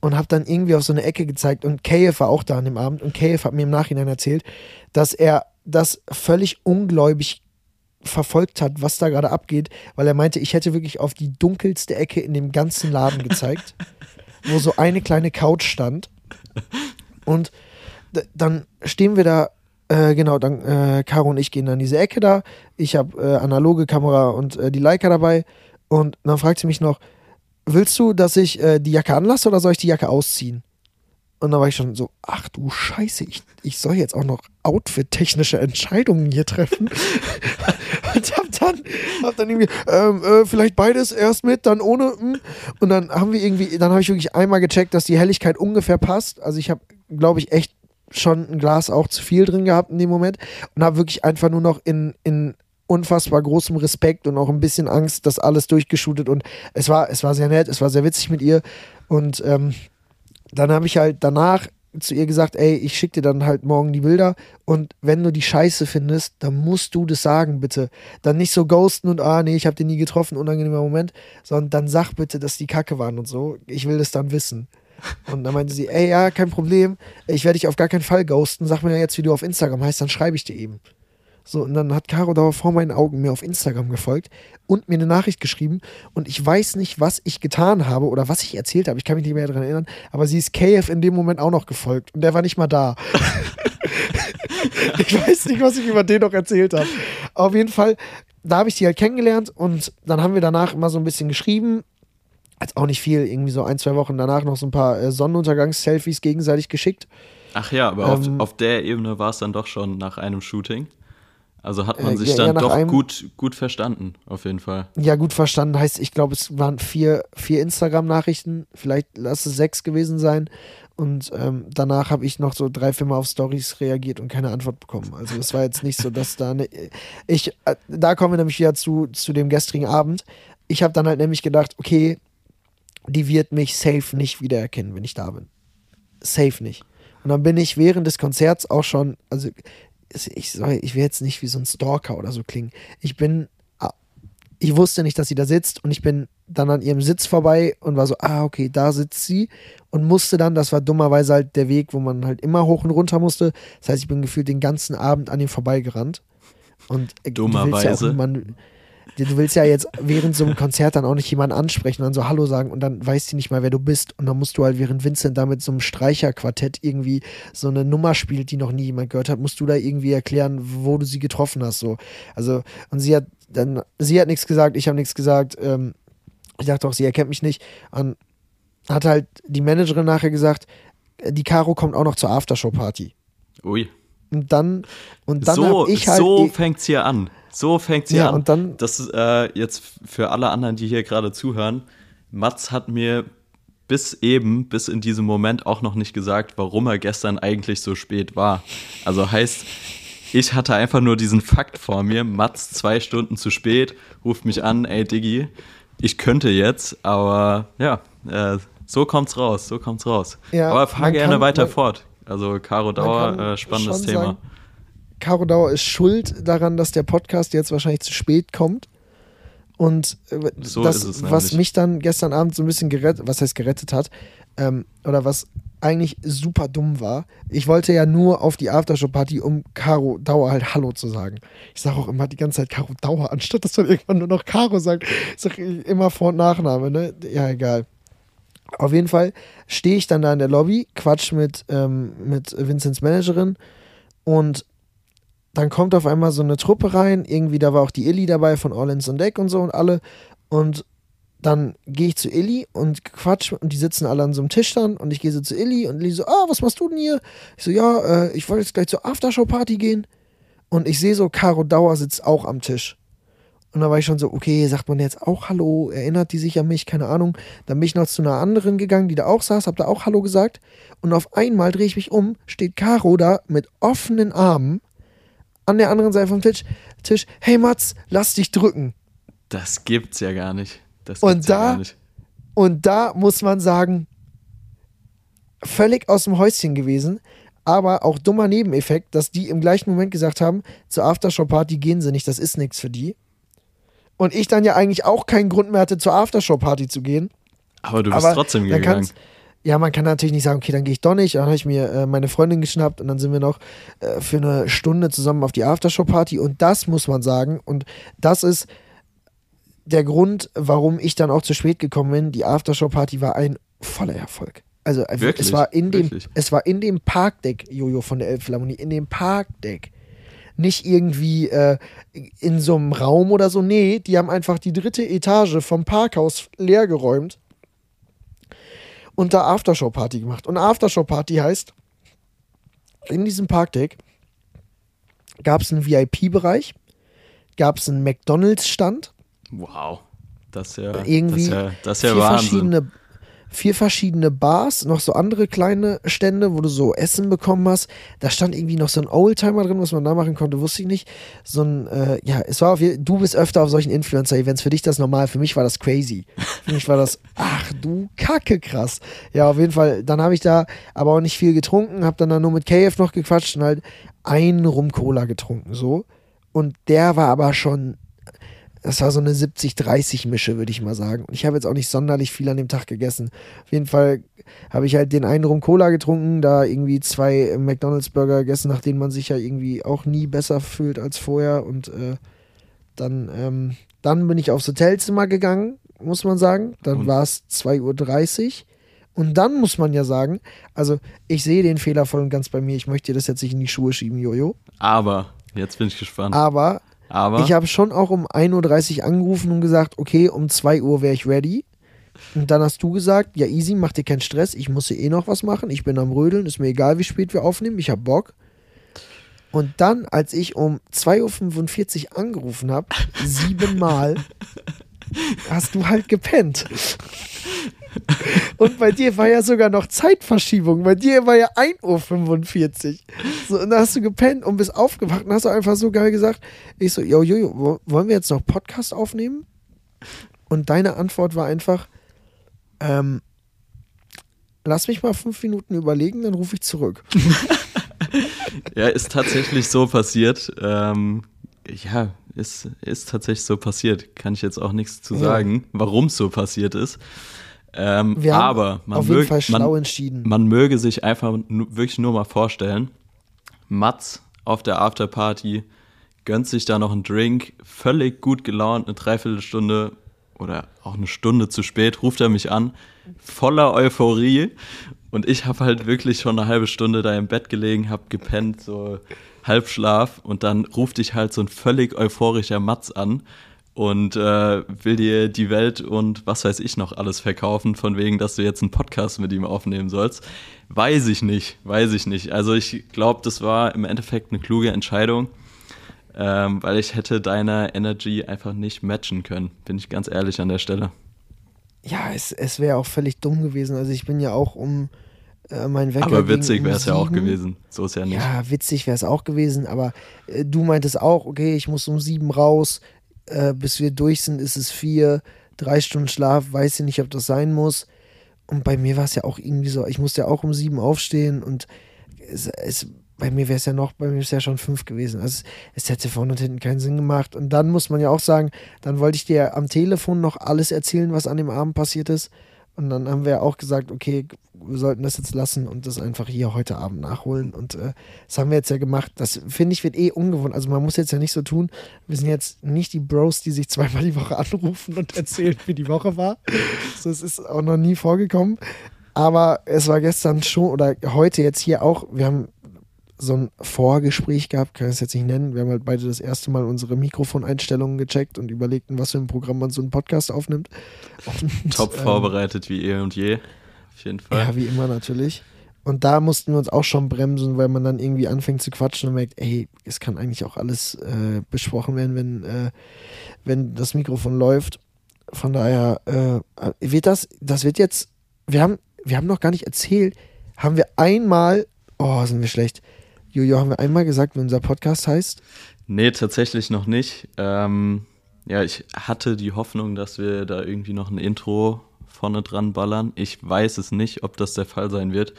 [0.00, 2.64] Und hab dann irgendwie auf so eine Ecke gezeigt und Kayef war auch da an
[2.64, 4.44] dem Abend und Kayef hat mir im Nachhinein erzählt,
[4.92, 7.42] dass er das völlig ungläubig
[8.02, 11.96] verfolgt hat, was da gerade abgeht, weil er meinte, ich hätte wirklich auf die dunkelste
[11.96, 13.74] Ecke in dem ganzen Laden gezeigt,
[14.48, 16.08] wo so eine kleine Couch stand.
[17.24, 17.52] Und
[18.34, 19.50] dann stehen wir da,
[19.88, 22.42] äh, genau, dann äh, Caro und ich gehen an diese Ecke da.
[22.76, 25.44] Ich habe äh, analoge Kamera und äh, die Leica dabei.
[25.88, 27.00] Und dann fragt sie mich noch,
[27.66, 30.62] willst du, dass ich äh, die Jacke anlasse oder soll ich die Jacke ausziehen?
[31.40, 34.40] Und dann war ich schon so, ach du Scheiße, ich, ich soll jetzt auch noch
[34.64, 36.88] outfit-technische Entscheidungen hier treffen.
[38.14, 38.82] und hab dann,
[39.22, 42.12] hab dann irgendwie, ähm, äh, vielleicht beides, erst mit, dann ohne.
[42.18, 42.40] hm.
[42.80, 45.98] Und dann haben wir irgendwie, dann habe ich wirklich einmal gecheckt, dass die Helligkeit ungefähr
[45.98, 46.42] passt.
[46.42, 47.72] Also ich habe, glaube ich, echt
[48.10, 50.38] schon ein Glas auch zu viel drin gehabt in dem Moment
[50.74, 52.54] und habe wirklich einfach nur noch in, in
[52.86, 56.42] unfassbar großem Respekt und auch ein bisschen Angst, das alles durchgeschootet und
[56.72, 58.62] es war, es war sehr nett, es war sehr witzig mit ihr
[59.08, 59.74] und ähm,
[60.52, 61.66] dann habe ich halt danach
[62.00, 65.32] zu ihr gesagt, ey, ich schicke dir dann halt morgen die Bilder und wenn du
[65.32, 67.88] die Scheiße findest, dann musst du das sagen, bitte.
[68.22, 71.12] Dann nicht so ghosten und, ah, nee, ich habe den nie getroffen, unangenehmer Moment,
[71.42, 73.56] sondern dann sag bitte, dass die Kacke waren und so.
[73.66, 74.68] Ich will das dann wissen.
[75.30, 78.24] Und dann meinte sie, ey, ja, kein Problem, ich werde dich auf gar keinen Fall
[78.24, 80.80] ghosten, sag mir ja jetzt, wie du auf Instagram heißt, dann schreibe ich dir eben.
[81.50, 84.28] So, und dann hat Caro Dauer vor meinen Augen mir auf Instagram gefolgt
[84.66, 85.80] und mir eine Nachricht geschrieben.
[86.12, 88.98] Und ich weiß nicht, was ich getan habe oder was ich erzählt habe.
[88.98, 89.86] Ich kann mich nicht mehr daran erinnern.
[90.12, 92.14] Aber sie ist KF in dem Moment auch noch gefolgt.
[92.14, 92.96] Und der war nicht mal da.
[94.98, 96.86] ich weiß nicht, was ich über den noch erzählt habe.
[97.32, 97.96] Auf jeden Fall,
[98.42, 101.28] da habe ich sie halt kennengelernt und dann haben wir danach immer so ein bisschen
[101.28, 101.82] geschrieben.
[102.58, 105.10] Als auch nicht viel, irgendwie so ein, zwei Wochen danach noch so ein paar äh,
[105.12, 107.08] Sonnenuntergangs-Selfies gegenseitig geschickt.
[107.54, 110.42] Ach ja, aber ähm, auf, auf der Ebene war es dann doch schon nach einem
[110.42, 110.88] Shooting.
[111.62, 114.88] Also hat man äh, sich ja, dann doch gut, gut verstanden, auf jeden Fall.
[114.96, 119.82] Ja, gut verstanden heißt, ich glaube, es waren vier, vier Instagram-Nachrichten, vielleicht lass es sechs
[119.82, 120.48] gewesen sein.
[120.96, 124.50] Und ähm, danach habe ich noch so drei, vier Mal auf Stories reagiert und keine
[124.50, 125.14] Antwort bekommen.
[125.14, 126.68] Also es war jetzt nicht so, dass da ne,
[127.28, 130.24] ich äh, da kommen wir nämlich wieder zu, zu dem gestrigen Abend.
[130.66, 132.18] Ich habe dann halt nämlich gedacht, okay,
[133.06, 135.46] die wird mich safe nicht wiedererkennen, wenn ich da bin.
[136.20, 136.84] Safe nicht.
[137.22, 139.50] Und dann bin ich während des Konzerts auch schon, also
[140.12, 142.70] ich, soll, ich will jetzt nicht wie so ein Stalker oder so klingen.
[143.00, 143.48] Ich bin,
[143.78, 143.92] ah,
[144.58, 147.76] ich wusste nicht, dass sie da sitzt und ich bin dann an ihrem Sitz vorbei
[147.80, 149.48] und war so, ah, okay, da sitzt sie
[149.90, 152.90] und musste dann, das war dummerweise halt der Weg, wo man halt immer hoch und
[152.90, 153.52] runter musste.
[153.80, 156.22] Das heißt, ich bin gefühlt den ganzen Abend an ihm vorbeigerannt.
[156.88, 158.16] Und dummerweise.
[158.16, 158.38] Ja
[159.16, 162.14] du willst ja jetzt während so einem Konzert dann auch nicht jemanden ansprechen und dann
[162.14, 164.18] so Hallo sagen und dann weiß sie nicht mal, wer du bist.
[164.18, 167.22] Und dann musst du halt, während Vincent da mit so einem Streicherquartett irgendwie
[167.52, 170.60] so eine Nummer spielt, die noch nie jemand gehört hat, musst du da irgendwie erklären,
[170.62, 171.78] wo du sie getroffen hast.
[171.80, 171.96] So.
[172.34, 175.56] Also, und sie hat dann, sie hat nichts gesagt, ich habe nichts gesagt.
[175.60, 175.94] Ähm,
[176.60, 177.64] ich dachte auch, sie erkennt mich nicht.
[177.90, 178.16] Und
[178.88, 180.66] hat halt die Managerin nachher gesagt,
[181.24, 183.14] die Caro kommt auch noch zur Aftershow-Party.
[183.64, 183.88] Ui.
[184.30, 184.84] Und dann,
[185.24, 186.18] und dann so, ich halt.
[186.18, 187.30] So fängt's hier an.
[187.50, 188.34] So fängt sie ja, an.
[188.34, 191.82] Und dann, das ist äh, jetzt für alle anderen, die hier gerade zuhören.
[192.30, 193.24] Mats hat mir
[193.88, 197.94] bis eben, bis in diesem Moment auch noch nicht gesagt, warum er gestern eigentlich so
[197.94, 198.62] spät war.
[199.04, 199.64] Also heißt,
[200.32, 202.22] ich hatte einfach nur diesen Fakt vor mir.
[202.22, 205.48] Mats zwei Stunden zu spät, ruft mich an, ey Diggi,
[206.00, 210.38] ich könnte jetzt, aber ja, äh, so kommt's raus, so kommt's raus.
[210.52, 212.04] Ja, aber fahr gerne kann, weiter man, fort.
[212.26, 214.24] Also Caro Dauer, äh, spannendes Thema.
[214.24, 214.36] Sagen,
[215.20, 218.88] Caro Dauer ist schuld daran, dass der Podcast jetzt wahrscheinlich zu spät kommt.
[219.76, 223.54] Und äh, so das, was mich dann gestern Abend so ein bisschen gerettet, was heißt
[223.54, 224.10] gerettet hat,
[224.56, 225.46] ähm, oder was
[225.80, 227.26] eigentlich super dumm war.
[227.48, 231.36] Ich wollte ja nur auf die Aftershow-Party, um Caro Dauer halt Hallo zu sagen.
[231.74, 234.44] Ich sage auch immer die ganze Zeit Caro Dauer, anstatt dass man irgendwann nur noch
[234.44, 235.04] Caro sagt.
[235.04, 237.14] Ich sage immer Vor- und Nachname, ne?
[237.32, 237.86] Ja, egal.
[238.76, 239.32] Auf jeden Fall
[239.66, 243.56] stehe ich dann da in der Lobby, quatsch mit, ähm, mit Vincents Managerin
[244.24, 244.66] und
[245.58, 248.56] dann kommt auf einmal so eine Truppe rein, irgendwie, da war auch die Illy dabei
[248.56, 249.98] von All Ins on Deck und so und alle.
[250.48, 250.84] Und
[251.42, 254.72] dann gehe ich zu Illy und quatsch und die sitzen alle an so einem Tisch
[254.74, 256.98] dann und ich gehe so zu Illy und Illy so, ah, was machst du denn
[256.98, 257.20] hier?
[257.56, 260.06] Ich so, ja, äh, ich wollte jetzt gleich zur Aftershow-Party gehen
[260.68, 262.96] und ich sehe so, Caro Dauer sitzt auch am Tisch.
[263.72, 266.56] Und da war ich schon so, okay, sagt man jetzt auch Hallo, erinnert die sich
[266.60, 267.36] an mich, keine Ahnung.
[267.66, 270.06] Dann bin ich noch zu einer anderen gegangen, die da auch saß, hab da auch
[270.06, 270.60] Hallo gesagt.
[271.00, 274.80] Und auf einmal drehe ich mich um, steht Caro da mit offenen Armen
[275.68, 276.64] an der anderen Seite vom Tisch,
[277.02, 278.94] Tisch hey Mats, lass dich drücken.
[279.48, 280.80] Das gibt's ja gar nicht.
[281.04, 281.96] Das und da, ja nicht.
[282.54, 284.06] Und da muss man sagen,
[285.62, 287.20] völlig aus dem Häuschen gewesen,
[287.64, 292.12] aber auch dummer Nebeneffekt, dass die im gleichen Moment gesagt haben, zur Aftershow-Party gehen sie
[292.12, 293.14] nicht, das ist nichts für die.
[294.16, 297.30] Und ich dann ja eigentlich auch keinen Grund mehr hatte, zur Aftershow-Party zu gehen.
[297.82, 299.08] Aber du bist aber trotzdem gegangen
[299.64, 301.34] ja, man kann natürlich nicht sagen, okay, dann gehe ich doch nicht.
[301.34, 303.58] Dann habe ich mir äh, meine Freundin geschnappt und dann sind wir noch
[304.00, 306.38] äh, für eine Stunde zusammen auf die Aftershow-Party.
[306.38, 307.60] Und das muss man sagen.
[307.64, 307.84] Und
[308.18, 308.66] das ist
[309.84, 312.32] der Grund, warum ich dann auch zu spät gekommen bin.
[312.32, 314.62] Die Aftershow-Party war ein voller Erfolg.
[314.84, 315.48] Also Wirklich?
[315.48, 316.28] es war in dem, Wirklich?
[316.34, 319.90] es war in dem Parkdeck, Jojo von der Elbphilharmonie, in dem Parkdeck.
[320.56, 321.78] Nicht irgendwie äh,
[322.40, 323.60] in so einem Raum oder so.
[323.60, 327.38] Nee, die haben einfach die dritte Etage vom Parkhaus leergeräumt
[329.18, 330.46] und da Aftershow-Party gemacht.
[330.46, 331.74] Und Aftershow-Party heißt,
[333.08, 333.98] in diesem Parkdeck
[335.42, 336.72] gab es einen VIP-Bereich,
[337.56, 339.12] gab es einen McDonalds-Stand.
[339.50, 340.02] Wow.
[340.52, 342.48] Das ist ja, irgendwie das ist ja, das ist ja vier Wahnsinn.
[342.48, 342.90] verschiedene
[343.50, 347.88] vier verschiedene Bars, noch so andere kleine Stände, wo du so Essen bekommen hast.
[348.20, 350.88] Da stand irgendwie noch so ein Oldtimer drin, was man da machen konnte, wusste ich
[350.88, 351.08] nicht.
[351.44, 354.62] So ein, äh, ja, es war auf jeden du bist öfter auf solchen Influencer-Events.
[354.62, 356.26] Für dich das normal, für mich war das crazy.
[356.64, 359.00] Für mich war das, ach du Kacke, krass.
[359.32, 360.04] Ja, auf jeden Fall.
[360.04, 362.98] Dann habe ich da aber auch nicht viel getrunken, habe dann da nur mit KF
[362.98, 363.82] noch gequatscht und halt
[364.22, 366.04] einen Rum-Cola getrunken, so.
[366.52, 367.96] Und der war aber schon
[368.82, 371.24] Das war so eine 70-30-Mische, würde ich mal sagen.
[371.24, 373.30] Und ich habe jetzt auch nicht sonderlich viel an dem Tag gegessen.
[373.64, 374.22] Auf jeden Fall
[374.70, 378.98] habe ich halt den einen Rum Cola getrunken, da irgendwie zwei McDonalds-Burger gegessen, nach denen
[378.98, 381.66] man sich ja irgendwie auch nie besser fühlt als vorher.
[381.66, 382.16] Und äh,
[382.96, 386.76] dann, ähm, dann bin ich aufs Hotelzimmer gegangen, muss man sagen.
[386.82, 388.52] Dann war es 2.30 Uhr.
[389.14, 390.40] Und dann muss man ja sagen,
[390.74, 392.76] also ich sehe den Fehler voll und ganz bei mir.
[392.76, 394.54] Ich möchte dir das jetzt nicht in die Schuhe schieben, Jojo.
[394.78, 396.36] Aber, jetzt bin ich gespannt.
[396.36, 400.82] Aber, Aber ich habe schon auch um 1.30 Uhr angerufen und gesagt, okay, um 2
[400.82, 401.64] Uhr wäre ich ready.
[402.34, 405.28] Und dann hast du gesagt, ja easy, mach dir keinen Stress, ich muss eh noch
[405.28, 408.04] was machen, ich bin am Rödeln, ist mir egal, wie spät wir aufnehmen, ich hab
[408.04, 408.34] Bock.
[409.50, 412.88] Und dann, als ich um 2.45 Uhr angerufen habe,
[413.24, 414.16] siebenmal,
[415.48, 416.66] hast du halt gepennt.
[418.56, 420.82] Und bei dir war ja sogar noch Zeitverschiebung.
[420.82, 422.98] Bei dir war ja 1.45 Uhr.
[423.48, 426.40] So, und dann hast du gepennt und bist aufgewacht und hast einfach so geil gesagt,
[426.78, 429.46] ich so, jo, jo, jo, wollen wir jetzt noch Podcast aufnehmen?
[430.48, 431.88] Und deine Antwort war einfach,
[432.80, 433.20] ähm,
[434.64, 437.04] lass mich mal fünf Minuten überlegen, dann rufe ich zurück.
[438.76, 440.52] ja, ist tatsächlich so passiert.
[440.60, 441.22] Ähm,
[441.84, 444.14] ja, ist, ist tatsächlich so passiert.
[444.16, 445.62] Kann ich jetzt auch nichts zu sagen, ja.
[445.72, 446.98] warum es so passiert ist.
[447.74, 450.22] Ähm, Wir haben aber man, auf jeden mög, Fall schlau man, entschieden.
[450.26, 452.90] man möge sich einfach wirklich nur mal vorstellen,
[453.68, 455.64] Mats auf der Afterparty
[456.24, 459.92] gönnt sich da noch einen Drink, völlig gut gelaunt, eine Dreiviertelstunde
[460.38, 462.72] oder auch eine Stunde zu spät, ruft er mich an,
[463.18, 464.52] voller Euphorie.
[465.10, 468.60] Und ich habe halt wirklich schon eine halbe Stunde da im Bett gelegen, habe gepennt,
[468.60, 468.98] so
[469.42, 470.20] Halbschlaf.
[470.22, 473.22] Und dann ruft dich halt so ein völlig euphorischer Mats an
[473.78, 478.18] und äh, will dir die Welt und was weiß ich noch alles verkaufen, von wegen,
[478.18, 480.26] dass du jetzt einen Podcast mit ihm aufnehmen sollst.
[480.68, 482.32] Weiß ich nicht, weiß ich nicht.
[482.32, 485.28] Also ich glaube, das war im Endeffekt eine kluge Entscheidung,
[486.16, 490.48] ähm, weil ich hätte deine Energy einfach nicht matchen können, bin ich ganz ehrlich an
[490.48, 490.90] der Stelle.
[491.84, 493.76] Ja, es, es wäre auch völlig dumm gewesen.
[493.76, 494.88] Also ich bin ja auch um
[495.50, 497.56] äh, mein Wecker Aber witzig wäre es ja auch gewesen.
[497.70, 498.14] So ist ja nicht.
[498.14, 499.92] Ja, witzig wäre es auch gewesen, aber
[500.26, 502.80] äh, du meintest auch, okay, ich muss um sieben raus,
[503.30, 505.22] äh, bis wir durch sind, ist es vier,
[505.56, 507.86] drei Stunden Schlaf, weiß ich nicht, ob das sein muss.
[508.46, 510.78] Und bei mir war es ja auch irgendwie so, ich musste ja auch um sieben
[510.78, 511.66] aufstehen und
[512.30, 512.86] es, es,
[513.18, 515.20] bei mir wäre es ja noch, bei mir ist ja schon fünf gewesen.
[515.20, 515.42] Also
[515.74, 517.34] es, es hätte vorne und hinten keinen Sinn gemacht.
[517.34, 520.70] Und dann muss man ja auch sagen, dann wollte ich dir am Telefon noch alles
[520.70, 522.30] erzählen, was an dem Abend passiert ist.
[522.78, 526.28] Und dann haben wir auch gesagt, okay, wir sollten das jetzt lassen und das einfach
[526.28, 527.52] hier heute Abend nachholen.
[527.52, 527.92] Und äh,
[528.28, 529.10] das haben wir jetzt ja gemacht.
[529.16, 530.54] Das finde ich wird eh ungewohnt.
[530.54, 531.70] Also man muss jetzt ja nicht so tun,
[532.06, 535.74] wir sind jetzt nicht die Bros, die sich zweimal die Woche anrufen und erzählen, wie
[535.74, 536.38] die Woche war.
[537.00, 538.58] So, es ist auch noch nie vorgekommen.
[539.12, 542.46] Aber es war gestern schon oder heute jetzt hier auch, wir haben
[543.18, 545.54] so ein Vorgespräch gehabt, kann ich es jetzt nicht nennen.
[545.54, 549.18] Wir haben halt beide das erste Mal unsere Mikrofoneinstellungen gecheckt und überlegt, in was für
[549.18, 550.68] ein Programm man so einen Podcast aufnimmt.
[551.26, 553.34] Und, Top ähm, vorbereitet wie eh und je.
[553.34, 554.38] Auf jeden Fall.
[554.38, 555.42] ja, wie immer natürlich.
[555.84, 559.08] Und da mussten wir uns auch schon bremsen, weil man dann irgendwie anfängt zu quatschen
[559.08, 562.70] und merkt, ey, es kann eigentlich auch alles äh, besprochen werden, wenn, äh,
[563.44, 564.80] wenn das Mikrofon läuft.
[565.32, 568.10] Von daher äh, wird das, das wird jetzt,
[568.46, 570.14] wir haben, wir haben noch gar nicht erzählt,
[570.58, 571.66] haben wir einmal,
[571.98, 572.82] oh, sind wir schlecht,
[573.30, 575.42] Jojo, haben wir einmal gesagt, wie unser Podcast heißt?
[575.86, 577.28] Nee, tatsächlich noch nicht.
[577.36, 578.06] Ähm,
[578.46, 583.12] ja, ich hatte die Hoffnung, dass wir da irgendwie noch ein Intro vorne dran ballern.
[583.14, 585.34] Ich weiß es nicht, ob das der Fall sein wird.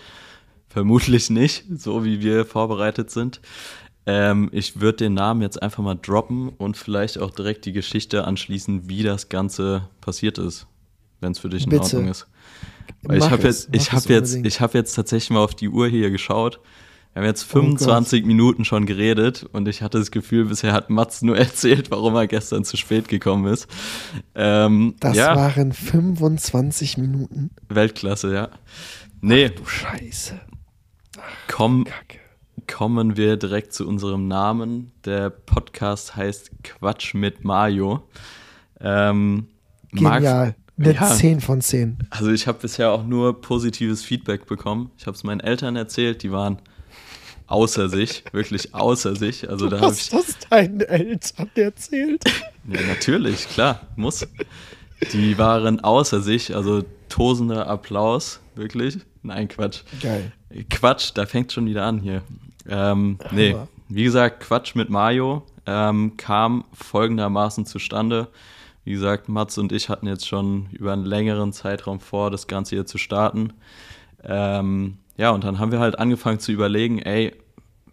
[0.68, 3.42] Vermutlich nicht, so wie wir vorbereitet sind.
[4.06, 8.26] Ähm, ich würde den Namen jetzt einfach mal droppen und vielleicht auch direkt die Geschichte
[8.26, 10.68] anschließen, wie das Ganze passiert ist,
[11.22, 11.84] wenn es für dich in Bitte.
[11.84, 12.28] Ordnung ist.
[13.02, 14.48] Weil ich Mach habe jetzt, ich habe jetzt, unbedingt.
[14.48, 16.60] ich habe jetzt tatsächlich mal auf die Uhr hier geschaut.
[17.20, 17.64] Wir haben jetzt Oh Gott.
[17.80, 22.16] 25 Minuten schon geredet und ich hatte das Gefühl, bisher hat Mats nur erzählt, warum
[22.16, 23.68] er gestern zu spät gekommen ist.
[24.36, 27.50] Ähm, Das ja, waren 25 Minuten.
[27.68, 28.50] Weltklasse, ja.
[29.20, 30.40] Nee, Du Scheiße.
[31.50, 32.20] komm, Kacke.
[32.68, 34.94] kommen wir direkt zu unserem Namen.
[35.04, 38.08] Der Podcast heißt Quatsch mit Mario.
[38.80, 39.48] Ähm,
[39.92, 40.56] Genial.
[40.78, 41.08] Eine Ja.
[41.14, 41.98] 10 von 10.
[42.12, 44.92] Also ich habe bisher auch nur positives Feedback bekommen.
[44.98, 46.60] Ich habe es meinen Eltern erzählt, die waren
[47.50, 49.50] außer sich, wirklich außer sich.
[49.50, 52.24] Also da habe ich das deinen Eltern erzählt?
[52.72, 54.26] ja natürlich, klar, muss.
[55.14, 59.00] Die waren außer sich, also tosender Applaus, wirklich.
[59.24, 59.82] Nein, Quatsch.
[60.02, 60.32] Geil.
[60.70, 62.22] Quatsch, da fängt schon wieder an hier.
[62.68, 63.56] Ähm, nee,
[63.88, 68.28] wie gesagt, Quatsch mit Mario ähm, kam folgendermaßen zustande.
[68.84, 72.76] Wie gesagt, Mats und ich hatten jetzt schon über einen längeren Zeitraum vor, das Ganze
[72.76, 73.54] hier zu starten.
[74.24, 77.36] Ähm, ja, und dann haben wir halt angefangen zu überlegen, ey,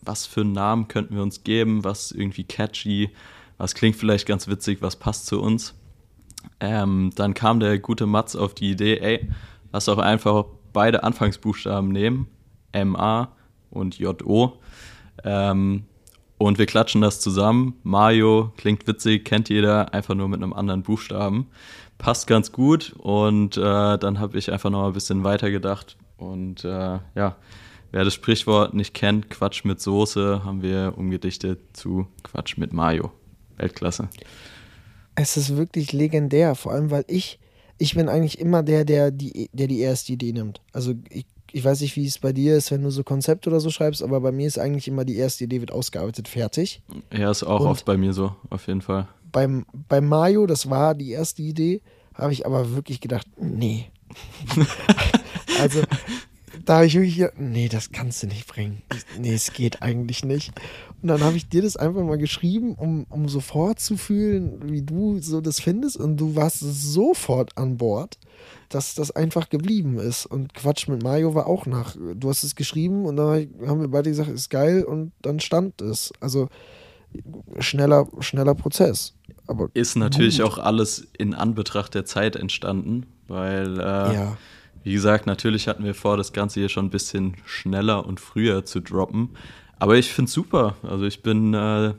[0.01, 3.11] was für einen Namen könnten wir uns geben, was irgendwie catchy,
[3.59, 5.75] Was klingt vielleicht ganz witzig, was passt zu uns.
[6.61, 9.29] Ähm, dann kam der gute Mats auf die Idee, ey,
[9.73, 12.29] lass doch einfach beide Anfangsbuchstaben nehmen,
[12.73, 13.33] MA
[13.71, 14.61] und JO.
[15.25, 15.83] Ähm,
[16.39, 17.75] und wir klatschen das zusammen.
[17.83, 21.49] Mario klingt witzig, kennt jeder, einfach nur mit einem anderen Buchstaben.
[21.99, 25.97] Passt ganz gut und äh, dann habe ich einfach noch ein bisschen weitergedacht.
[26.17, 27.37] Und äh, ja,
[27.93, 33.13] wer das Sprichwort nicht kennt, Quatsch mit Soße, haben wir umgedichtet zu Quatsch mit Mayo.
[33.57, 34.09] Weltklasse.
[35.15, 37.39] Es ist wirklich legendär, vor allem weil ich,
[37.79, 40.61] ich bin eigentlich immer der, der die, der die erste Idee nimmt.
[40.73, 43.61] Also ich ich weiß nicht, wie es bei dir ist, wenn du so Konzept oder
[43.61, 46.83] so schreibst, aber bei mir ist eigentlich immer die erste Idee wird ausgearbeitet, fertig.
[47.11, 49.09] Ja, ist auch Und oft bei mir so, auf jeden Fall.
[49.33, 51.81] Beim, beim Mario, das war die erste Idee,
[52.15, 53.87] habe ich aber wirklich gedacht, nee.
[55.61, 55.83] also,
[56.65, 58.83] da habe ich wirklich gedacht, nee, das kannst du nicht bringen.
[59.19, 60.53] Nee, es geht eigentlich nicht.
[61.03, 64.83] Und dann habe ich dir das einfach mal geschrieben, um, um sofort zu fühlen, wie
[64.83, 65.97] du so das findest.
[65.97, 68.19] Und du warst sofort an Bord
[68.69, 70.27] dass das einfach geblieben ist.
[70.27, 71.95] Und Quatsch mit Mario war auch nach.
[72.15, 75.81] Du hast es geschrieben und dann haben wir beide gesagt, ist geil und dann stand
[75.81, 76.13] es.
[76.21, 76.49] Also
[77.59, 79.15] schneller, schneller Prozess.
[79.47, 80.47] Aber ist natürlich gut.
[80.47, 84.37] auch alles in Anbetracht der Zeit entstanden, weil, äh, ja.
[84.87, 88.65] Wie gesagt, natürlich hatten wir vor, das Ganze hier schon ein bisschen schneller und früher
[88.65, 89.31] zu droppen.
[89.81, 90.77] Aber ich finde es super.
[90.85, 91.95] Also ich bin äh,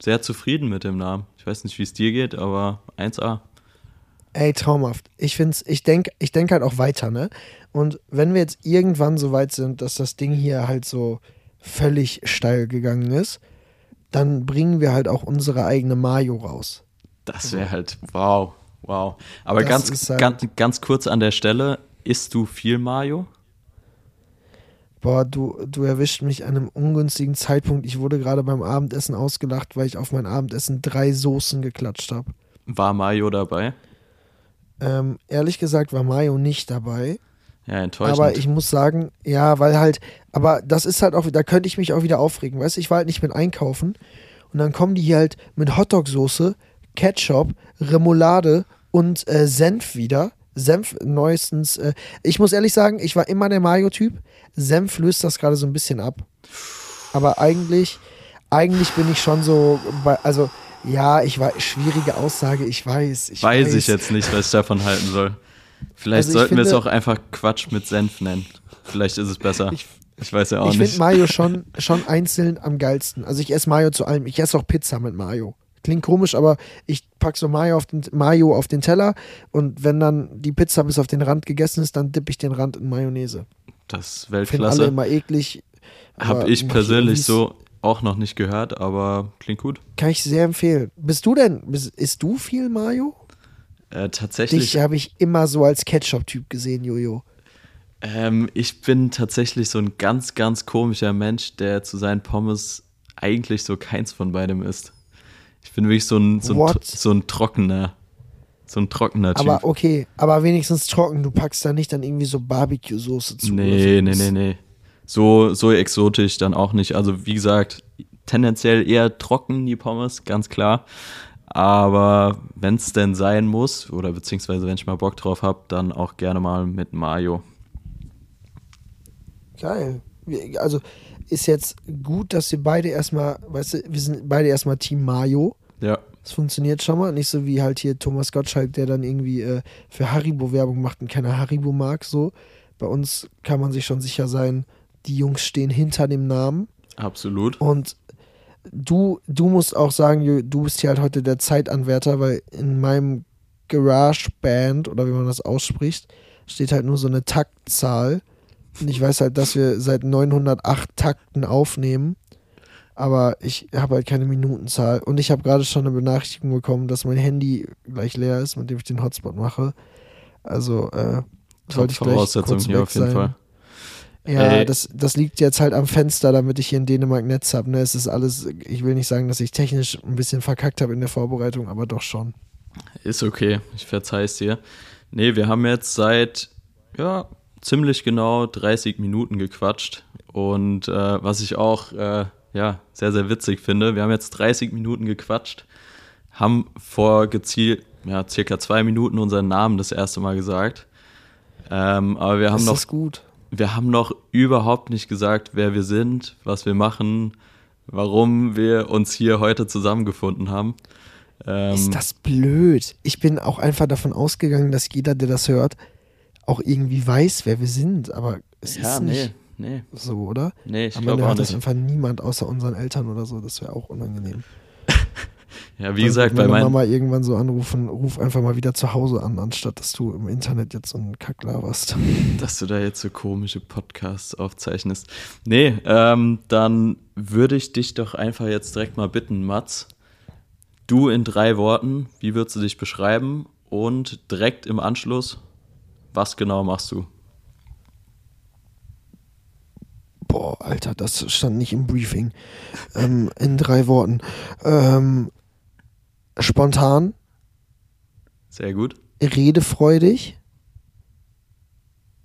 [0.00, 1.26] sehr zufrieden mit dem Namen.
[1.36, 3.40] Ich weiß nicht, wie es dir geht, aber 1A.
[4.34, 5.10] Ey, traumhaft.
[5.16, 7.28] Ich find's, ich denke ich denk halt auch weiter, ne?
[7.72, 11.18] Und wenn wir jetzt irgendwann so weit sind, dass das Ding hier halt so
[11.58, 13.40] völlig steil gegangen ist,
[14.12, 16.84] dann bringen wir halt auch unsere eigene Mayo raus.
[17.24, 19.16] Das wäre halt, wow, wow.
[19.44, 23.26] Aber ganz, halt ganz, ganz kurz an der Stelle, isst du viel Mayo?
[25.00, 27.86] Boah, du, du erwischt mich an einem ungünstigen Zeitpunkt.
[27.86, 32.32] Ich wurde gerade beim Abendessen ausgelacht, weil ich auf mein Abendessen drei Soßen geklatscht habe.
[32.66, 33.74] War Mayo dabei?
[34.80, 37.18] Ähm, ehrlich gesagt war Mayo nicht dabei.
[37.66, 38.18] Ja, enttäuschend.
[38.18, 40.00] Aber ich muss sagen, ja, weil halt,
[40.32, 42.58] aber das ist halt auch, da könnte ich mich auch wieder aufregen.
[42.58, 43.94] Weißt du, ich war halt nicht mit einkaufen
[44.52, 46.54] und dann kommen die hier halt mit Hotdog-Soße,
[46.96, 50.32] Ketchup, Remoulade und äh, Senf wieder.
[50.58, 51.76] Senf neuestens.
[51.76, 54.14] Äh, ich muss ehrlich sagen, ich war immer der Mayo-Typ.
[54.56, 56.22] Senf löst das gerade so ein bisschen ab.
[57.12, 57.98] Aber eigentlich,
[58.50, 60.50] eigentlich bin ich schon so, bei, also
[60.84, 63.30] ja, ich war schwierige Aussage, ich weiß.
[63.30, 65.36] Ich weiß, weiß ich jetzt nicht, was ich davon halten soll.
[65.94, 68.46] Vielleicht also sollten finde, wir es auch einfach Quatsch mit Senf nennen.
[68.84, 69.70] Vielleicht ist es besser.
[69.72, 70.88] Ich, ich weiß ja auch ich nicht.
[70.88, 73.24] Ich finde Mayo schon, schon einzeln am geilsten.
[73.24, 74.26] Also ich esse Mayo zu allem.
[74.26, 75.54] Ich esse auch Pizza mit Mayo.
[75.82, 79.14] Klingt komisch, aber ich packe so Mayo auf, den, Mayo auf den Teller
[79.50, 82.52] und wenn dann die Pizza bis auf den Rand gegessen ist, dann dippe ich den
[82.52, 83.46] Rand in Mayonnaise.
[83.88, 84.50] Das ist Weltklasse.
[84.50, 85.62] Finden alle immer eklig.
[86.18, 89.80] Habe ich persönlich so auch noch nicht gehört, aber klingt gut.
[89.96, 90.90] Kann ich sehr empfehlen.
[90.96, 93.14] Bist du denn, bist, isst du viel Mayo?
[93.90, 94.72] Äh, tatsächlich.
[94.72, 97.22] Dich habe ich immer so als Ketchup-Typ gesehen, Jojo.
[98.00, 102.84] Ähm, ich bin tatsächlich so ein ganz, ganz komischer Mensch, der zu seinen Pommes
[103.16, 104.92] eigentlich so keins von beidem isst.
[105.68, 107.94] Ich bin wirklich so ein, so ein, so ein trockener,
[108.66, 109.48] so ein trockener Typ.
[109.48, 111.22] Aber okay, aber wenigstens trocken.
[111.22, 113.52] Du packst da nicht dann irgendwie so Barbecue-Soße zu.
[113.52, 114.58] Nee, nee, nee, nee
[115.08, 116.94] so, so exotisch dann auch nicht.
[116.94, 117.82] Also wie gesagt,
[118.26, 120.84] tendenziell eher trocken die Pommes, ganz klar.
[121.46, 125.92] Aber wenn es denn sein muss, oder beziehungsweise wenn ich mal Bock drauf habe, dann
[125.92, 127.42] auch gerne mal mit Mayo.
[129.58, 130.02] Geil.
[130.58, 130.80] Also
[131.30, 135.56] ist jetzt gut, dass wir beide erstmal, weißt du, wir sind beide erstmal Team Mayo.
[135.80, 135.98] Ja.
[136.22, 137.12] Das funktioniert schon mal.
[137.12, 141.00] Nicht so wie halt hier Thomas Gottschalk, der dann irgendwie äh, für Haribo Werbung macht
[141.00, 142.04] und keine Haribo mag.
[142.04, 142.32] So.
[142.78, 144.64] Bei uns kann man sich schon sicher sein,
[145.06, 146.68] die Jungs stehen hinter dem Namen.
[146.96, 147.60] Absolut.
[147.60, 147.96] Und
[148.72, 153.24] du, du musst auch sagen, du bist hier halt heute der Zeitanwärter, weil in meinem
[153.68, 156.12] Garage Band oder wie man das ausspricht,
[156.46, 158.22] steht halt nur so eine Taktzahl.
[158.80, 162.16] Und ich weiß halt, dass wir seit 908 Takten aufnehmen.
[162.98, 164.98] Aber ich habe halt keine Minutenzahl.
[164.98, 168.68] Und ich habe gerade schon eine Benachrichtigung bekommen, dass mein Handy gleich leer ist, mit
[168.70, 169.72] dem ich den Hotspot mache.
[170.42, 171.22] Also äh,
[171.68, 173.12] sollte ich gleich kurz hier auf jeden sein.
[173.14, 173.36] Fall.
[174.26, 177.70] Ja, das, das liegt jetzt halt am Fenster, damit ich hier in Dänemark Netz habe.
[177.70, 177.78] Ne?
[177.78, 180.98] Es ist alles, ich will nicht sagen, dass ich technisch ein bisschen verkackt habe in
[180.98, 182.34] der Vorbereitung, aber doch schon.
[183.04, 184.58] Ist okay, ich verzeih es dir.
[185.12, 186.50] Nee, wir haben jetzt seit,
[186.96, 187.28] ja,
[187.60, 190.04] ziemlich genau 30 Minuten gequatscht.
[190.32, 194.72] Und äh, was ich auch, äh, ja, sehr, sehr witzig finde, wir haben jetzt 30
[194.72, 195.64] Minuten gequatscht,
[196.32, 200.86] haben vor gezielt, ja, circa zwei Minuten unseren Namen das erste Mal gesagt.
[201.70, 202.86] Ähm, aber wir haben das noch.
[202.86, 207.32] gut wir haben noch überhaupt nicht gesagt, wer wir sind, was wir machen,
[207.86, 210.74] warum wir uns hier heute zusammengefunden haben.
[211.46, 212.96] Ähm, ist das blöd?
[213.02, 215.76] Ich bin auch einfach davon ausgegangen, dass jeder, der das hört,
[216.46, 218.12] auch irgendwie weiß, wer wir sind.
[218.12, 219.84] Aber es ja, ist nicht nee, nee.
[219.92, 220.52] so, oder?
[220.64, 221.40] Nee, ich glaube auch nicht.
[221.40, 223.40] das einfach niemand außer unseren Eltern oder so.
[223.40, 224.44] Das wäre auch unangenehm.
[225.78, 229.22] Ja, wie gesagt, bei meiner Mama irgendwann so anrufen, ruf einfach mal wieder zu Hause
[229.22, 231.96] an, anstatt dass du im Internet jetzt so einen Kack laberst.
[232.40, 235.06] Dass du da jetzt so komische Podcasts aufzeichnest.
[235.46, 239.86] Nee, ähm, dann würde ich dich doch einfach jetzt direkt mal bitten, Mats.
[240.88, 243.46] Du in drei Worten, wie würdest du dich beschreiben?
[243.68, 245.38] Und direkt im Anschluss,
[246.12, 247.06] was genau machst du?
[250.28, 252.32] Boah, Alter, das stand nicht im Briefing.
[252.94, 254.20] Ähm, in drei Worten.
[254.62, 255.32] Ähm,
[256.38, 257.14] spontan.
[258.50, 258.94] Sehr gut.
[259.22, 260.38] Redefreudig.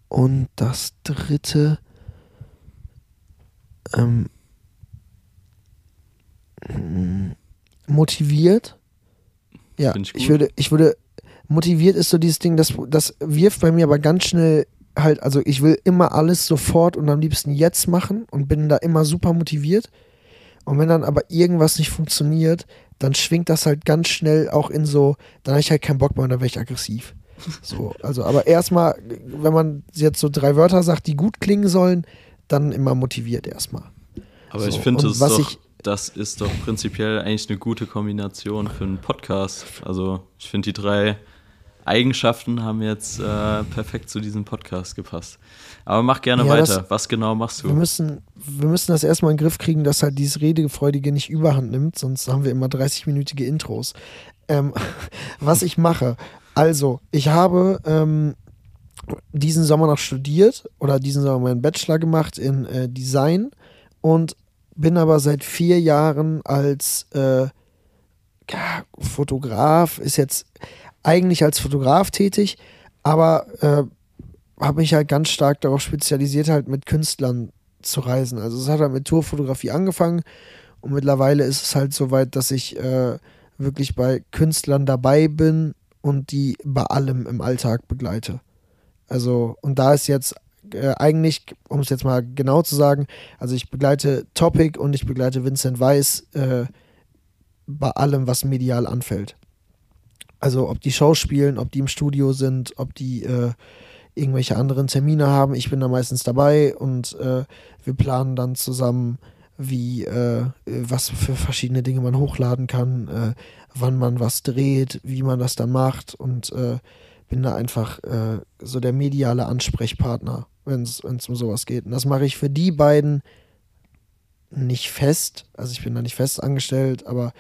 [0.10, 1.80] Und das dritte.
[3.96, 4.30] Ähm,
[7.88, 8.78] motiviert.
[9.78, 10.98] Ja, ich, ich, würde, ich würde,
[11.48, 15.42] motiviert ist so dieses Ding, das, das wirft bei mir aber ganz schnell halt, also
[15.46, 19.34] ich will immer alles sofort und am liebsten jetzt machen und bin da immer super
[19.34, 19.90] motiviert.
[20.66, 22.66] Und wenn dann aber irgendwas nicht funktioniert,
[23.00, 26.16] dann schwingt das halt ganz schnell auch in so, dann habe ich halt keinen Bock
[26.16, 27.16] mehr und dann wäre ich aggressiv.
[27.62, 32.06] So, also, aber erstmal, wenn man jetzt so drei Wörter sagt, die gut klingen sollen,
[32.48, 33.84] dann immer motiviert erstmal.
[34.50, 38.70] Aber so, ich finde es doch, ich, das ist doch prinzipiell eigentlich eine gute Kombination
[38.70, 39.66] für einen Podcast.
[39.84, 41.18] Also ich finde die drei
[41.86, 45.40] Eigenschaften haben jetzt äh, perfekt zu diesem Podcast gepasst.
[45.86, 46.82] Aber mach gerne ja, weiter.
[46.82, 47.68] Das, Was genau machst du?
[47.68, 51.30] Wir müssen, wir müssen das erstmal in den Griff kriegen, dass halt dieses Redefreudige nicht
[51.30, 53.94] überhand nimmt, sonst haben wir immer 30-minütige Intros.
[54.48, 54.74] Ähm,
[55.40, 56.16] was ich mache,
[56.56, 58.36] also, ich habe ähm,
[59.32, 63.52] diesen Sommer noch studiert oder diesen Sommer meinen Bachelor gemacht in äh, Design
[64.02, 64.36] und
[64.76, 67.48] bin aber seit vier Jahren als äh,
[69.00, 70.46] Fotograf, ist jetzt
[71.04, 72.58] eigentlich als Fotograf tätig,
[73.04, 73.84] aber äh,
[74.64, 78.40] habe mich halt ganz stark darauf spezialisiert, halt mit Künstlern zu reisen.
[78.40, 80.24] Also es hat halt mit Tourfotografie angefangen
[80.82, 83.18] und mittlerweile ist es halt so weit, dass ich äh,
[83.58, 88.40] wirklich bei Künstlern dabei bin und die bei allem im Alltag begleite.
[89.08, 90.36] Also, und da ist jetzt
[90.74, 95.06] äh, eigentlich, um es jetzt mal genau zu sagen, also ich begleite Topic und ich
[95.06, 96.66] begleite Vincent Weiss äh,
[97.68, 99.36] bei allem, was medial anfällt.
[100.44, 103.54] Also ob die Show spielen, ob die im Studio sind, ob die äh,
[104.14, 105.56] irgendwelche anderen Termine haben.
[105.56, 107.46] Ich bin da meistens dabei und äh,
[107.86, 109.20] wir planen dann zusammen,
[109.58, 113.34] wie äh, was für verschiedene Dinge man hochladen kann, äh,
[113.74, 116.80] wann man was dreht, wie man das dann macht und äh,
[117.30, 121.86] bin da einfach äh, so der mediale Ansprechpartner, wenn es um sowas geht.
[121.86, 123.22] Und das mache ich für die beiden
[124.50, 125.46] nicht fest.
[125.54, 127.32] Also ich bin da nicht fest angestellt, aber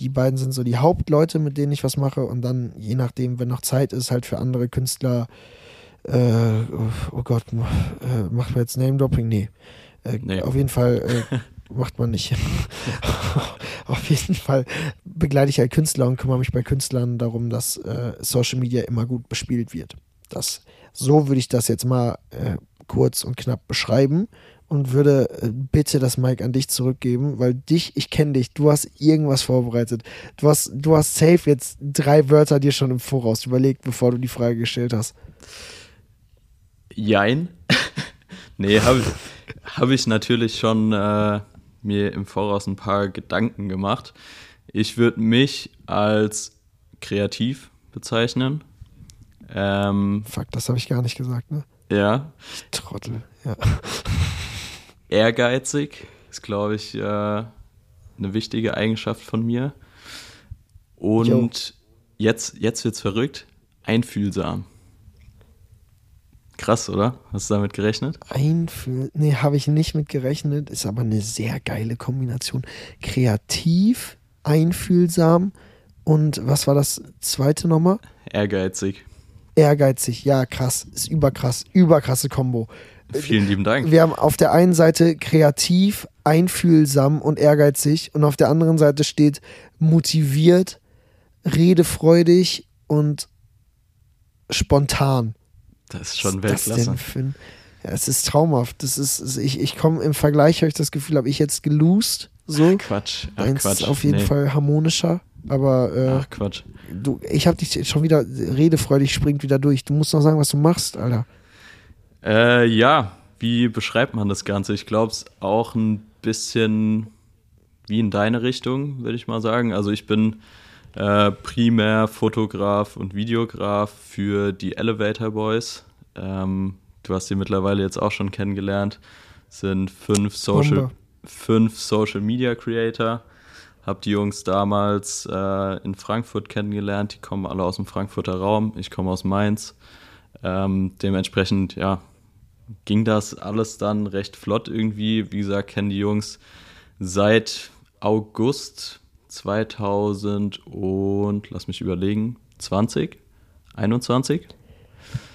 [0.00, 2.24] die beiden sind so die Hauptleute, mit denen ich was mache.
[2.24, 5.28] Und dann, je nachdem, wenn noch Zeit ist, halt für andere Künstler,
[6.04, 6.62] äh,
[7.12, 9.28] oh Gott, äh, macht man jetzt Name-Dropping?
[9.28, 9.50] Nee.
[10.04, 10.40] Äh, nee.
[10.40, 11.36] Auf jeden Fall äh,
[11.72, 12.34] macht man nicht.
[13.86, 14.64] auf jeden Fall
[15.04, 19.04] begleite ich halt Künstler und kümmere mich bei Künstlern darum, dass äh, Social Media immer
[19.04, 19.96] gut bespielt wird.
[20.30, 20.62] Das,
[20.94, 22.18] so würde ich das jetzt mal
[22.86, 24.28] kurz und knapp beschreiben
[24.70, 28.70] und würde äh, bitte das Mic an dich zurückgeben, weil dich, ich kenne dich, du
[28.70, 30.04] hast irgendwas vorbereitet.
[30.36, 34.18] Du hast, du hast safe jetzt drei Wörter dir schon im Voraus überlegt, bevor du
[34.18, 35.14] die Frage gestellt hast.
[36.94, 37.48] Jein.
[38.58, 39.02] nee, habe
[39.64, 41.40] hab ich natürlich schon äh,
[41.82, 44.14] mir im Voraus ein paar Gedanken gemacht.
[44.72, 46.52] Ich würde mich als
[47.00, 48.62] kreativ bezeichnen.
[49.52, 51.64] Ähm, Fuck, das habe ich gar nicht gesagt, ne?
[51.90, 52.32] Ja.
[52.70, 53.56] Trottel, ja
[55.10, 57.48] ehrgeizig ist, glaube ich, äh, eine
[58.18, 59.74] wichtige Eigenschaft von mir.
[60.96, 61.50] Und jo.
[62.18, 63.46] jetzt, jetzt es verrückt,
[63.84, 64.64] einfühlsam.
[66.56, 67.18] Krass, oder?
[67.32, 68.18] Hast du damit gerechnet?
[68.28, 69.10] Einfühl.
[69.14, 70.68] Nee, habe ich nicht mit gerechnet.
[70.68, 72.66] Ist aber eine sehr geile Kombination.
[73.00, 75.52] Kreativ, einfühlsam
[76.04, 77.98] und was war das zweite nochmal?
[78.30, 79.04] Ehrgeizig.
[79.54, 80.86] Ehrgeizig, ja, krass.
[80.92, 81.64] Ist überkrass.
[81.72, 82.68] Überkrasse Kombo.
[83.12, 83.90] Vielen lieben Dank.
[83.90, 89.04] Wir haben auf der einen Seite kreativ, einfühlsam und ehrgeizig und auf der anderen Seite
[89.04, 89.40] steht
[89.78, 90.80] motiviert,
[91.44, 93.28] redefreudig und
[94.50, 95.34] spontan.
[95.88, 96.92] Das ist schon Was Weltklasse.
[96.92, 97.34] Ist ein,
[97.82, 98.82] ja, es ist traumhaft.
[98.82, 102.30] Das ist, ich, ich komme im Vergleich, habe ich das Gefühl, habe ich jetzt gelost.
[102.46, 102.74] So.
[102.74, 103.28] Ach, Quatsch.
[103.36, 103.80] Ach, Eins Quatsch.
[103.80, 104.24] Ist auf jeden nee.
[104.24, 105.20] Fall harmonischer.
[105.48, 106.62] Aber äh, Ach, Quatsch.
[106.92, 109.84] Du, ich habe dich schon wieder redefreudig, springt wieder durch.
[109.84, 111.26] Du musst noch sagen, was du machst, Alter.
[112.24, 114.74] Äh, ja, wie beschreibt man das Ganze?
[114.74, 117.08] Ich glaube, es auch ein bisschen
[117.86, 119.72] wie in deine Richtung, würde ich mal sagen.
[119.72, 120.36] Also ich bin
[120.94, 125.84] äh, primär Fotograf und Videograf für die Elevator Boys.
[126.14, 129.00] Ähm, du hast sie mittlerweile jetzt auch schon kennengelernt.
[129.48, 130.90] Sind fünf Social,
[131.24, 133.22] fünf Social Media Creator.
[133.86, 137.14] Hab die Jungs damals äh, in Frankfurt kennengelernt.
[137.14, 138.74] Die kommen alle aus dem Frankfurter Raum.
[138.76, 139.74] Ich komme aus Mainz.
[140.42, 142.00] Ähm, dementsprechend, ja,
[142.84, 145.30] ging das alles dann recht flott irgendwie.
[145.32, 146.38] Wie gesagt, kennen die Jungs
[146.98, 153.18] seit August 2000 und, lass mich überlegen, 20,
[153.74, 154.48] 21.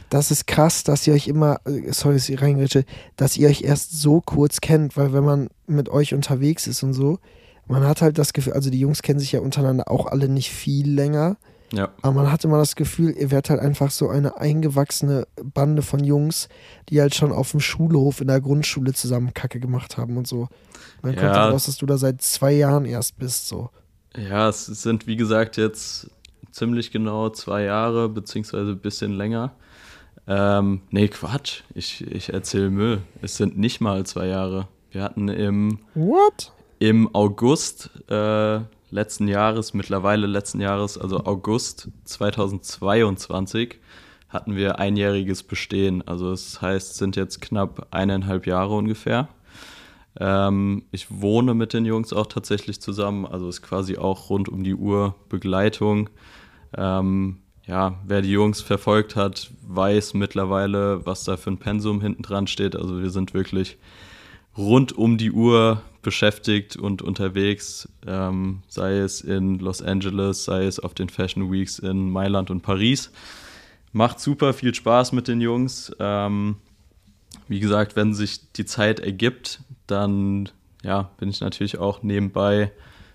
[0.09, 1.59] Das ist krass, dass ihr euch immer,
[1.89, 5.89] sorry, dass ich reingrätsche, dass ihr euch erst so kurz kennt, weil wenn man mit
[5.89, 7.19] euch unterwegs ist und so,
[7.67, 10.51] man hat halt das Gefühl, also die Jungs kennen sich ja untereinander auch alle nicht
[10.51, 11.37] viel länger.
[11.75, 11.91] Ja.
[12.01, 16.03] Aber man hat immer das Gefühl, ihr werdet halt einfach so eine eingewachsene Bande von
[16.03, 16.47] Jungs,
[16.89, 20.47] die halt schon auf dem Schulhof in der Grundschule zusammen Kacke gemacht haben und so.
[21.01, 21.21] Man ja.
[21.21, 23.69] kommt raus, dass du da seit zwei Jahren erst bist, so.
[24.15, 26.09] Ja, es sind wie gesagt jetzt
[26.51, 29.51] ziemlich genau zwei Jahre, beziehungsweise ein bisschen länger.
[30.27, 31.61] Ähm, nee, Quatsch.
[31.73, 33.01] Ich, ich erzähle Müll.
[33.21, 34.67] Es sind nicht mal zwei Jahre.
[34.89, 36.53] Wir hatten im, What?
[36.79, 38.59] im August äh,
[38.95, 43.75] letzten Jahres, mittlerweile letzten Jahres, also August 2022,
[44.29, 46.01] hatten wir einjähriges Bestehen.
[46.07, 49.27] Also das heißt, es sind jetzt knapp eineinhalb Jahre ungefähr.
[50.17, 54.63] Ähm, ich wohne mit den Jungs auch tatsächlich zusammen, also ist quasi auch rund um
[54.63, 56.09] die Uhr Begleitung.
[56.75, 62.23] Ähm, ja, wer die Jungs verfolgt hat, weiß mittlerweile, was da für ein Pensum hinten
[62.23, 62.75] dran steht.
[62.75, 63.77] Also wir sind wirklich
[64.57, 70.79] rund um die Uhr beschäftigt und unterwegs, ähm, sei es in Los Angeles, sei es
[70.79, 73.11] auf den Fashion Weeks in Mailand und Paris.
[73.91, 75.91] Macht super viel Spaß mit den Jungs.
[75.99, 76.57] Ähm,
[77.47, 80.49] wie gesagt, wenn sich die Zeit ergibt, dann
[80.83, 82.71] ja, bin ich natürlich auch nebenbei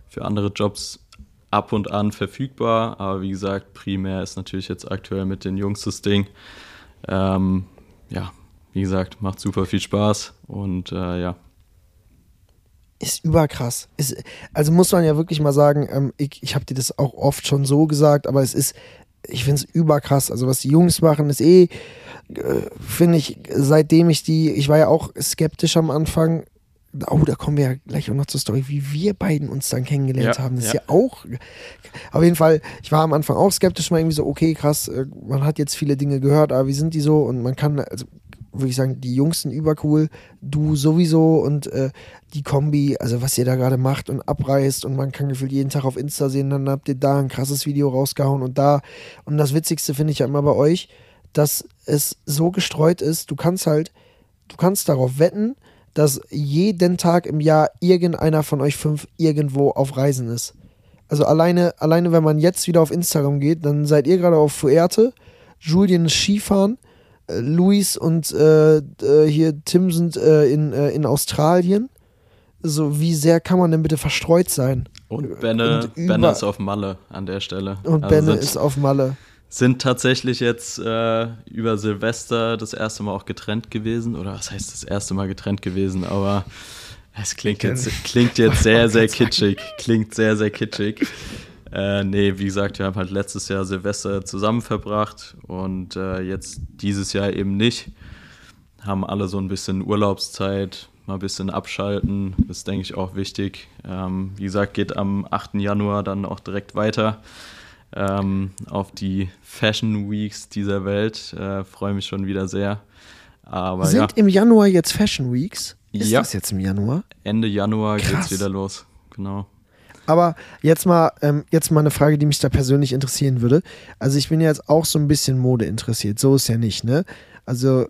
[0.09, 1.07] für andere Jobs
[1.53, 2.99] ab und an verfügbar.
[2.99, 6.27] Aber wie gesagt, primär ist natürlich jetzt aktuell mit den Jungs das Ding.
[7.07, 7.67] Ähm,
[8.09, 8.33] ja,
[8.73, 11.37] wie gesagt, macht super viel Spaß und äh, ja.
[13.03, 13.89] Ist überkrass.
[13.97, 14.15] Ist,
[14.53, 17.47] also muss man ja wirklich mal sagen, ähm, ich, ich habe dir das auch oft
[17.47, 18.75] schon so gesagt, aber es ist,
[19.27, 20.31] ich finde es überkrass.
[20.31, 21.69] Also was die Jungs machen, ist eh,
[22.35, 26.45] äh, finde ich, seitdem ich die, ich war ja auch skeptisch am Anfang,
[27.07, 29.85] Oh, da kommen wir ja gleich auch noch zur Story, wie wir beiden uns dann
[29.85, 30.57] kennengelernt ja, haben.
[30.57, 30.71] Das ja.
[30.71, 31.25] ist ja auch.
[32.11, 35.07] Auf jeden Fall, ich war am Anfang auch skeptisch, mal irgendwie so, okay, krass, äh,
[35.25, 37.23] man hat jetzt viele Dinge gehört, aber wie sind die so?
[37.23, 38.07] Und man kann, also
[38.53, 40.09] würde ich sagen, die Jungs sind übercool,
[40.41, 41.91] du sowieso und äh,
[42.35, 45.71] die Kombi, also was ihr da gerade macht und abreißt und man kann gefühlt jeden
[45.71, 48.81] Tag auf Insta sehen, dann habt ihr da ein krasses Video rausgehauen und da.
[49.25, 50.89] Und das Witzigste finde ich ja immer bei euch,
[51.33, 53.93] dass es so gestreut ist, du kannst halt,
[54.49, 55.57] du kannst darauf wetten,
[55.95, 60.55] dass jeden Tag im Jahr irgendeiner von euch fünf irgendwo auf Reisen ist.
[61.09, 64.53] Also alleine, alleine wenn man jetzt wieder auf Instagram geht, dann seid ihr gerade auf
[64.53, 65.13] Fuerte,
[65.59, 66.79] Julien ist Skifahren,
[67.41, 71.89] Luis und äh, äh, hier Tim sind äh, in, äh, in Australien.
[72.63, 74.89] So, wie sehr kann man denn bitte verstreut sein?
[75.09, 77.79] Und Benne, und Benne ist auf Malle an der Stelle.
[77.85, 79.17] Und also Benne ist auf Malle
[79.51, 84.15] sind tatsächlich jetzt äh, über Silvester das erste Mal auch getrennt gewesen.
[84.15, 86.05] Oder was heißt das erste Mal getrennt gewesen?
[86.05, 86.45] Aber
[87.21, 89.59] es klingt jetzt, klingt jetzt sehr, sehr kitschig.
[89.77, 91.05] Klingt sehr, sehr kitschig.
[91.73, 96.61] Äh, nee, wie gesagt, wir haben halt letztes Jahr Silvester zusammen verbracht und äh, jetzt
[96.69, 97.91] dieses Jahr eben nicht.
[98.81, 102.35] Haben alle so ein bisschen Urlaubszeit, mal ein bisschen abschalten.
[102.49, 103.69] ist, denke ich, auch wichtig.
[103.85, 105.55] Ähm, wie gesagt, geht am 8.
[105.55, 107.23] Januar dann auch direkt weiter
[107.95, 111.33] ähm, auf die Fashion Weeks dieser Welt.
[111.35, 112.81] Äh, Freue mich schon wieder sehr.
[113.43, 114.17] Aber, Sind ja.
[114.17, 115.77] im Januar jetzt Fashion Weeks?
[115.93, 116.21] Ist ja.
[116.21, 117.03] das jetzt im Januar?
[117.25, 118.11] Ende Januar Krass.
[118.29, 118.87] geht's wieder los.
[119.15, 119.47] Genau.
[120.11, 123.63] Aber jetzt mal, ähm, jetzt mal eine Frage, die mich da persönlich interessieren würde.
[124.01, 126.19] Also ich bin ja jetzt auch so ein bisschen Mode interessiert.
[126.19, 127.05] So ist ja nicht, ne?
[127.47, 127.87] Also,